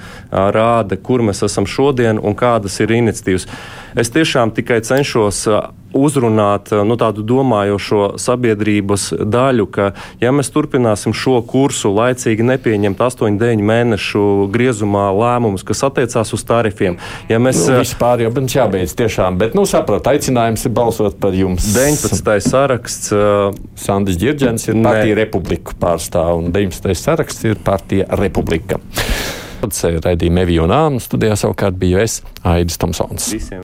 rāda, 0.54 0.94
kur 0.96 1.18
mēs 1.26 1.42
esam 1.48 1.66
šodien 1.66 2.14
un 2.22 2.38
kādas 2.38 2.78
ir 2.78 2.94
iniciatīvas. 2.94 3.50
Es 3.98 4.06
tiešām 4.14 4.54
tikai 4.54 4.78
cenšos 4.86 5.50
uzrunāt 5.96 6.72
nu, 6.86 6.96
tādu 7.00 7.24
domājošo 7.26 8.16
sabiedrības 8.20 9.08
daļu, 9.24 9.66
ka 9.72 9.90
ja 10.22 10.32
mēs 10.34 10.52
turpināsim 10.54 11.14
šo 11.16 11.38
kursu 11.48 11.92
laicīgi 11.96 12.46
nepieņemt 12.46 13.02
8-9 13.02 13.64
mēnešu 13.66 14.24
griezumā 14.54 15.08
lēmumus, 15.16 15.64
kas 15.66 15.84
attiecās 15.88 16.32
uz 16.36 16.44
tarifiem, 16.46 16.98
ja 17.30 17.40
mēs. 17.42 17.64
Nu, 17.66 17.80
vispār 17.80 18.26
jau 18.26 18.32
mums 18.36 18.56
jābeidz 18.56 18.96
tiešām, 18.98 19.40
bet, 19.40 19.56
nu, 19.58 19.66
saprot, 19.68 20.06
aicinājums 20.12 20.66
ir 20.68 20.76
balsot 20.76 21.18
par 21.22 21.36
jums. 21.36 21.72
19. 21.76 22.36
saraksts. 22.46 23.14
Sandis 23.76 24.18
Girģens 24.20 24.68
ir 24.70 24.78
partija 24.84 25.16
Republiku 25.18 25.76
pārstāv 25.80 26.40
un 26.40 26.52
19. 26.54 26.94
saraksts 26.98 27.46
ir 27.48 27.58
partija 27.64 28.08
Republika. 28.20 28.80
Tad 29.60 30.02
raidījuma 30.04 30.44
Evija 30.44 30.66
un 30.66 30.74
Āmas 30.74 31.08
studijā 31.08 31.36
savukārt 31.38 31.78
biju 31.80 32.00
es, 32.02 32.20
Aidis 32.46 32.78
Tomsons. 32.80 33.30
Visiem. 33.32 33.54